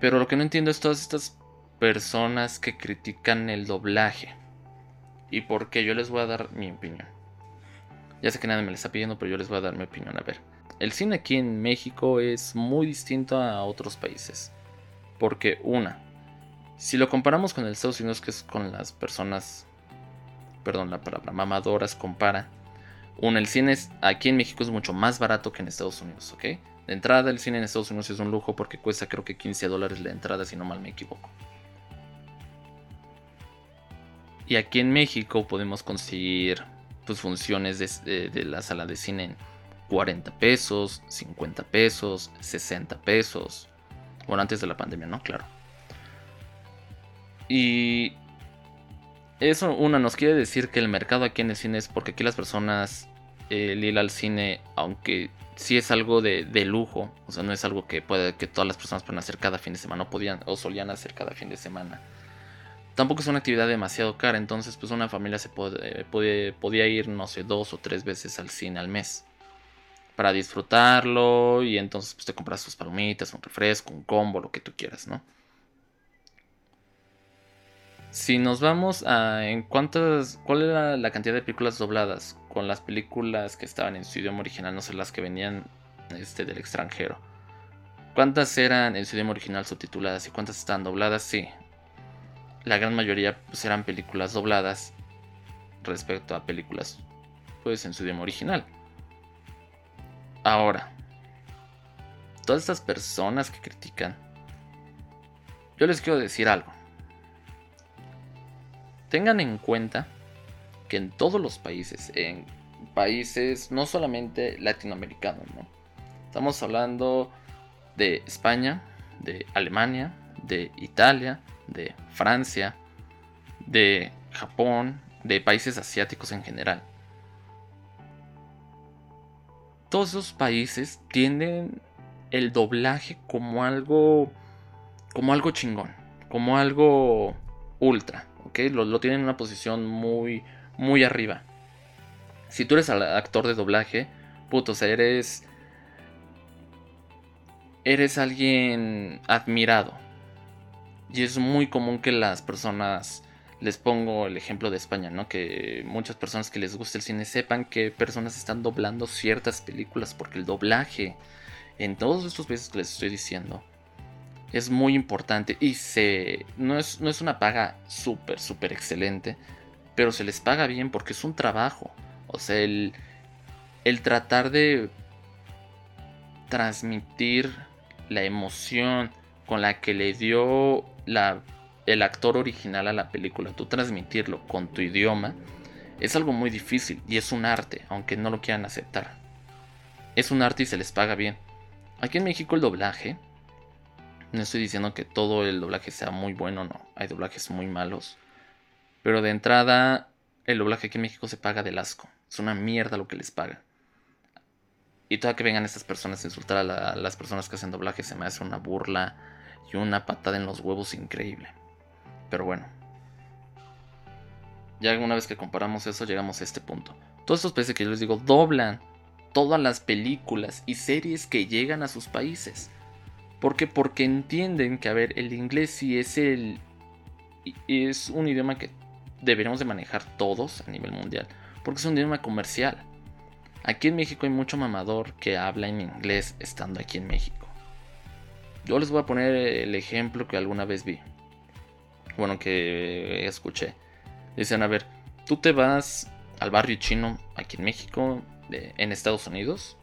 Pero 0.00 0.18
lo 0.18 0.28
que 0.28 0.36
no 0.36 0.42
entiendo 0.42 0.70
es 0.70 0.80
todas 0.80 1.00
estas 1.00 1.38
personas 1.84 2.58
que 2.58 2.78
critican 2.78 3.50
el 3.50 3.66
doblaje. 3.66 4.34
¿Y 5.30 5.42
por 5.42 5.68
qué? 5.68 5.84
Yo 5.84 5.92
les 5.92 6.08
voy 6.08 6.22
a 6.22 6.26
dar 6.26 6.50
mi 6.52 6.70
opinión. 6.70 7.06
Ya 8.22 8.30
sé 8.30 8.40
que 8.40 8.46
nadie 8.46 8.62
me 8.62 8.70
lo 8.70 8.74
está 8.74 8.90
pidiendo, 8.90 9.18
pero 9.18 9.30
yo 9.30 9.36
les 9.36 9.50
voy 9.50 9.58
a 9.58 9.60
dar 9.60 9.76
mi 9.76 9.84
opinión. 9.84 10.16
A 10.16 10.22
ver, 10.22 10.40
el 10.80 10.92
cine 10.92 11.16
aquí 11.16 11.36
en 11.36 11.60
México 11.60 12.20
es 12.20 12.54
muy 12.56 12.86
distinto 12.86 13.36
a 13.36 13.62
otros 13.64 13.98
países. 13.98 14.50
Porque 15.18 15.60
una, 15.62 16.02
si 16.78 16.96
lo 16.96 17.10
comparamos 17.10 17.52
con 17.52 17.66
el 17.66 17.72
Estados 17.72 18.00
Unidos, 18.00 18.22
que 18.22 18.30
es 18.30 18.42
con 18.44 18.72
las 18.72 18.92
personas, 18.92 19.66
perdón, 20.64 20.88
la 20.88 21.02
palabra 21.02 21.32
mamadoras, 21.32 21.94
compara. 21.94 22.48
Una, 23.18 23.40
el 23.40 23.46
cine 23.46 23.76
aquí 24.00 24.30
en 24.30 24.38
México 24.38 24.62
es 24.62 24.70
mucho 24.70 24.94
más 24.94 25.18
barato 25.18 25.52
que 25.52 25.60
en 25.60 25.68
Estados 25.68 26.00
Unidos, 26.00 26.32
¿ok? 26.32 26.44
De 26.86 26.94
entrada, 26.94 27.28
el 27.28 27.38
cine 27.38 27.58
en 27.58 27.64
Estados 27.64 27.90
Unidos 27.90 28.08
es 28.08 28.20
un 28.20 28.30
lujo 28.30 28.56
porque 28.56 28.78
cuesta 28.78 29.06
creo 29.06 29.22
que 29.22 29.36
15 29.36 29.68
dólares 29.68 30.00
la 30.00 30.12
entrada, 30.12 30.46
si 30.46 30.56
no 30.56 30.64
mal 30.64 30.80
me 30.80 30.88
equivoco. 30.88 31.28
Y 34.46 34.56
aquí 34.56 34.80
en 34.80 34.92
México 34.92 35.46
podemos 35.46 35.82
conseguir 35.82 36.62
pues, 37.06 37.20
funciones 37.20 37.78
de, 38.04 38.44
la 38.44 38.62
sala 38.62 38.86
de 38.86 38.96
cine 38.96 39.24
en 39.24 39.36
40 39.88 40.38
pesos, 40.38 41.02
50 41.08 41.62
pesos, 41.64 42.30
60 42.40 43.00
pesos. 43.02 43.68
Bueno, 44.26 44.42
antes 44.42 44.60
de 44.60 44.66
la 44.66 44.76
pandemia, 44.76 45.06
¿no? 45.06 45.22
Claro. 45.22 45.44
Y 47.48 48.14
eso, 49.40 49.74
una, 49.74 49.98
nos 49.98 50.16
quiere 50.16 50.34
decir 50.34 50.68
que 50.68 50.78
el 50.78 50.88
mercado 50.88 51.24
aquí 51.24 51.42
en 51.42 51.50
el 51.50 51.56
cine 51.56 51.78
es 51.78 51.88
porque 51.88 52.12
aquí 52.12 52.24
las 52.24 52.34
personas, 52.34 53.08
el 53.50 53.82
ir 53.84 53.98
al 53.98 54.10
cine, 54.10 54.60
aunque 54.76 55.30
sí 55.56 55.76
es 55.76 55.90
algo 55.90 56.20
de, 56.22 56.44
de, 56.44 56.64
lujo, 56.64 57.12
o 57.26 57.32
sea, 57.32 57.42
no 57.42 57.52
es 57.52 57.64
algo 57.64 57.86
que, 57.86 58.00
puede, 58.02 58.34
que 58.34 58.46
todas 58.46 58.66
las 58.66 58.76
personas 58.76 59.02
puedan 59.02 59.18
hacer 59.18 59.38
cada 59.38 59.58
fin 59.58 59.74
de 59.74 59.78
semana, 59.78 60.04
o 60.04 60.10
podían, 60.10 60.40
o 60.46 60.56
solían 60.56 60.90
hacer 60.90 61.14
cada 61.14 61.32
fin 61.32 61.50
de 61.50 61.56
semana 61.56 62.00
tampoco 62.94 63.22
es 63.22 63.26
una 63.26 63.38
actividad 63.38 63.68
demasiado 63.68 64.16
cara, 64.16 64.38
entonces 64.38 64.76
pues 64.76 64.92
una 64.92 65.08
familia 65.08 65.38
se 65.38 65.48
puede, 65.48 66.04
podía 66.52 66.86
ir, 66.86 67.08
no 67.08 67.26
sé, 67.26 67.42
dos 67.42 67.72
o 67.74 67.78
tres 67.78 68.04
veces 68.04 68.38
al 68.38 68.50
cine 68.50 68.80
al 68.80 68.88
mes 68.88 69.24
para 70.16 70.32
disfrutarlo 70.32 71.62
y 71.62 71.78
entonces 71.78 72.14
pues 72.14 72.24
te 72.24 72.34
compras 72.34 72.64
tus 72.64 72.76
palomitas, 72.76 73.34
un 73.34 73.42
refresco, 73.42 73.92
un 73.92 74.04
combo, 74.04 74.40
lo 74.40 74.50
que 74.50 74.60
tú 74.60 74.72
quieras, 74.76 75.08
¿no? 75.08 75.22
Si 78.10 78.38
nos 78.38 78.60
vamos 78.60 79.04
a 79.04 79.44
en 79.48 79.64
cuántas, 79.64 80.38
cuál 80.44 80.62
era 80.62 80.96
la 80.96 81.10
cantidad 81.10 81.34
de 81.34 81.42
películas 81.42 81.78
dobladas 81.78 82.38
con 82.48 82.68
las 82.68 82.80
películas 82.80 83.56
que 83.56 83.64
estaban 83.64 83.96
en 83.96 84.04
su 84.04 84.20
idioma 84.20 84.38
original, 84.38 84.72
no 84.72 84.82
sé 84.82 84.94
las 84.94 85.10
que 85.10 85.20
venían 85.20 85.64
este, 86.16 86.44
del 86.44 86.58
extranjero. 86.58 87.18
¿Cuántas 88.14 88.56
eran 88.56 88.94
en 88.94 89.04
su 89.04 89.16
idioma 89.16 89.32
original 89.32 89.66
subtituladas 89.66 90.28
y 90.28 90.30
cuántas 90.30 90.58
están 90.58 90.84
dobladas? 90.84 91.24
Sí, 91.24 91.48
la 92.64 92.78
gran 92.78 92.94
mayoría 92.94 93.38
pues, 93.46 93.64
eran 93.64 93.84
películas 93.84 94.32
dobladas 94.32 94.92
respecto 95.82 96.34
a 96.34 96.46
películas 96.46 96.98
pues 97.62 97.84
en 97.84 97.94
su 97.94 98.04
idioma 98.04 98.22
original. 98.22 98.64
Ahora, 100.42 100.92
todas 102.46 102.62
estas 102.62 102.80
personas 102.80 103.50
que 103.50 103.60
critican, 103.60 104.16
yo 105.78 105.86
les 105.86 106.00
quiero 106.00 106.18
decir 106.18 106.48
algo. 106.48 106.70
Tengan 109.08 109.40
en 109.40 109.58
cuenta 109.58 110.06
que 110.88 110.98
en 110.98 111.10
todos 111.10 111.40
los 111.40 111.58
países, 111.58 112.12
en 112.14 112.44
países 112.94 113.70
no 113.70 113.86
solamente 113.86 114.58
latinoamericanos, 114.58 115.46
¿no? 115.54 115.66
Estamos 116.26 116.62
hablando 116.62 117.30
de 117.96 118.22
España, 118.26 118.82
de 119.20 119.46
Alemania, 119.54 120.12
de 120.42 120.70
Italia, 120.76 121.40
de 121.66 121.94
Francia, 122.10 122.74
de 123.66 124.12
Japón, 124.32 125.00
de 125.22 125.40
países 125.40 125.78
asiáticos 125.78 126.32
en 126.32 126.42
general. 126.42 126.82
Todos 129.88 130.10
esos 130.10 130.32
países 130.32 131.00
tienen 131.10 131.80
el 132.30 132.52
doblaje 132.52 133.16
como 133.28 133.64
algo 133.64 134.30
como 135.14 135.32
algo 135.32 135.52
chingón, 135.52 135.94
como 136.28 136.58
algo 136.58 137.36
ultra, 137.78 138.26
¿ok? 138.44 138.58
Lo, 138.72 138.98
tienen 138.98 139.20
en 139.20 139.24
una 139.24 139.36
posición 139.36 139.86
muy 139.86 140.42
muy 140.76 141.04
arriba. 141.04 141.42
Si 142.48 142.64
tú 142.64 142.74
eres 142.74 142.90
actor 142.90 143.46
de 143.46 143.54
doblaje, 143.54 144.08
puto, 144.50 144.72
o 144.72 144.74
sea, 144.74 144.88
eres 144.88 145.44
eres 147.84 148.18
alguien 148.18 149.20
admirado, 149.28 149.92
y 151.14 151.22
es 151.22 151.38
muy 151.38 151.68
común 151.68 152.00
que 152.00 152.10
las 152.10 152.42
personas, 152.42 153.22
les 153.60 153.78
pongo 153.78 154.26
el 154.26 154.36
ejemplo 154.36 154.70
de 154.70 154.76
España, 154.76 155.10
¿no? 155.10 155.28
Que 155.28 155.84
muchas 155.86 156.16
personas 156.16 156.50
que 156.50 156.58
les 156.58 156.76
gusta 156.76 156.98
el 156.98 157.02
cine 157.02 157.24
sepan 157.24 157.64
que 157.64 157.92
personas 157.92 158.36
están 158.36 158.64
doblando 158.64 159.06
ciertas 159.06 159.60
películas 159.60 160.12
porque 160.12 160.38
el 160.38 160.44
doblaje 160.44 161.14
en 161.78 161.94
todos 161.94 162.24
estos 162.24 162.46
países 162.46 162.68
que 162.68 162.78
les 162.78 162.92
estoy 162.92 163.10
diciendo 163.10 163.62
es 164.52 164.70
muy 164.70 164.94
importante 164.94 165.56
y 165.60 165.74
se 165.74 166.46
no 166.56 166.78
es, 166.78 167.00
no 167.00 167.10
es 167.10 167.20
una 167.20 167.38
paga 167.38 167.76
súper, 167.86 168.40
súper 168.40 168.72
excelente, 168.72 169.36
pero 169.94 170.10
se 170.10 170.24
les 170.24 170.40
paga 170.40 170.66
bien 170.66 170.90
porque 170.90 171.12
es 171.12 171.22
un 171.22 171.34
trabajo. 171.34 171.92
O 172.26 172.40
sea, 172.40 172.58
el, 172.58 172.92
el 173.84 174.02
tratar 174.02 174.50
de 174.50 174.90
transmitir 176.48 177.54
la 178.08 178.22
emoción 178.22 179.10
con 179.46 179.60
la 179.60 179.80
que 179.80 179.94
le 179.94 180.12
dio 180.12 180.84
el 181.06 182.02
actor 182.02 182.36
original 182.36 182.88
a 182.88 182.92
la 182.92 183.10
película, 183.10 183.52
tú 183.52 183.66
transmitirlo 183.66 184.46
con 184.46 184.68
tu 184.68 184.80
idioma, 184.80 185.34
es 186.00 186.16
algo 186.16 186.32
muy 186.32 186.50
difícil 186.50 187.02
y 187.08 187.16
es 187.16 187.32
un 187.32 187.44
arte, 187.44 187.84
aunque 187.88 188.16
no 188.16 188.30
lo 188.30 188.40
quieran 188.40 188.64
aceptar. 188.64 189.16
Es 190.16 190.30
un 190.30 190.42
arte 190.42 190.62
y 190.62 190.66
se 190.66 190.76
les 190.76 190.92
paga 190.92 191.14
bien. 191.14 191.36
Aquí 192.00 192.18
en 192.18 192.24
México 192.24 192.54
el 192.54 192.60
doblaje, 192.60 193.16
no 194.32 194.42
estoy 194.42 194.60
diciendo 194.60 194.94
que 194.94 195.04
todo 195.04 195.46
el 195.46 195.60
doblaje 195.60 195.90
sea 195.90 196.10
muy 196.10 196.32
bueno, 196.32 196.64
no, 196.64 196.80
hay 196.96 197.06
doblajes 197.06 197.50
muy 197.50 197.66
malos. 197.66 198.16
Pero 199.02 199.22
de 199.22 199.30
entrada, 199.30 200.08
el 200.46 200.58
doblaje 200.58 200.88
aquí 200.88 200.98
en 200.98 201.02
México 201.02 201.28
se 201.28 201.36
paga 201.36 201.62
del 201.62 201.78
asco. 201.78 202.08
Es 202.28 202.38
una 202.38 202.54
mierda 202.54 202.96
lo 202.96 203.06
que 203.06 203.16
les 203.16 203.30
paga. 203.30 203.62
Y 205.08 205.18
toda 205.18 205.36
que 205.36 205.44
vengan 205.44 205.64
estas 205.64 205.84
personas 205.84 206.24
a 206.24 206.26
insultar 206.26 206.56
a 206.56 206.96
las 206.96 207.16
personas 207.16 207.48
que 207.48 207.56
hacen 207.56 207.70
doblaje 207.70 208.02
se 208.02 208.14
me 208.14 208.26
hace 208.26 208.42
una 208.42 208.56
burla 208.56 209.33
y 209.72 209.76
una 209.76 210.06
patada 210.06 210.36
en 210.36 210.46
los 210.46 210.60
huevos 210.60 210.94
increíble. 210.94 211.48
Pero 212.30 212.44
bueno. 212.44 212.66
Ya 214.80 214.98
una 214.98 215.14
vez 215.14 215.26
que 215.26 215.36
comparamos 215.36 215.86
eso, 215.86 216.04
llegamos 216.04 216.40
a 216.40 216.44
este 216.44 216.60
punto. 216.60 216.94
Todos 217.24 217.40
estos 217.40 217.52
países 217.52 217.74
que 217.74 217.84
yo 217.84 217.90
les 217.90 218.00
digo 218.00 218.16
doblan 218.16 218.80
todas 219.32 219.60
las 219.60 219.80
películas 219.80 220.62
y 220.66 220.76
series 220.76 221.26
que 221.26 221.46
llegan 221.46 221.82
a 221.82 221.88
sus 221.88 222.06
países. 222.06 222.70
¿Por 223.40 223.56
qué? 223.56 223.66
Porque 223.66 224.04
entienden 224.04 224.78
que, 224.78 224.88
a 224.88 224.94
ver, 224.94 225.18
el 225.18 225.32
inglés 225.32 225.70
sí 225.70 225.98
es 225.98 226.16
el. 226.16 226.60
es 227.68 228.10
un 228.10 228.28
idioma 228.28 228.56
que 228.56 228.70
deberíamos 229.20 229.58
de 229.58 229.66
manejar 229.66 230.04
todos 230.16 230.62
a 230.66 230.70
nivel 230.70 230.92
mundial. 230.92 231.26
Porque 231.62 231.80
es 231.80 231.84
un 231.84 231.96
idioma 231.96 232.22
comercial. 232.22 232.82
Aquí 233.64 233.88
en 233.88 233.96
México 233.96 234.26
hay 234.26 234.32
mucho 234.32 234.56
mamador 234.56 235.14
que 235.14 235.36
habla 235.36 235.68
en 235.68 235.80
inglés 235.80 236.36
estando 236.38 236.80
aquí 236.80 236.98
en 236.98 237.06
México. 237.06 237.43
Yo 238.64 238.78
les 238.78 238.90
voy 238.90 239.02
a 239.02 239.06
poner 239.06 239.34
el 239.34 239.74
ejemplo 239.74 240.26
que 240.26 240.36
alguna 240.36 240.64
vez 240.64 240.84
vi. 240.84 240.98
Bueno, 242.16 242.38
que 242.38 243.26
escuché. 243.26 243.74
Dicen, 244.36 244.62
a 244.62 244.66
ver, 244.66 244.86
tú 245.26 245.36
te 245.36 245.52
vas 245.52 246.10
al 246.40 246.50
barrio 246.50 246.76
chino 246.76 247.18
aquí 247.34 247.56
en 247.58 247.64
México, 247.64 248.22
en 248.50 248.92
Estados 248.92 249.26
Unidos, 249.26 249.76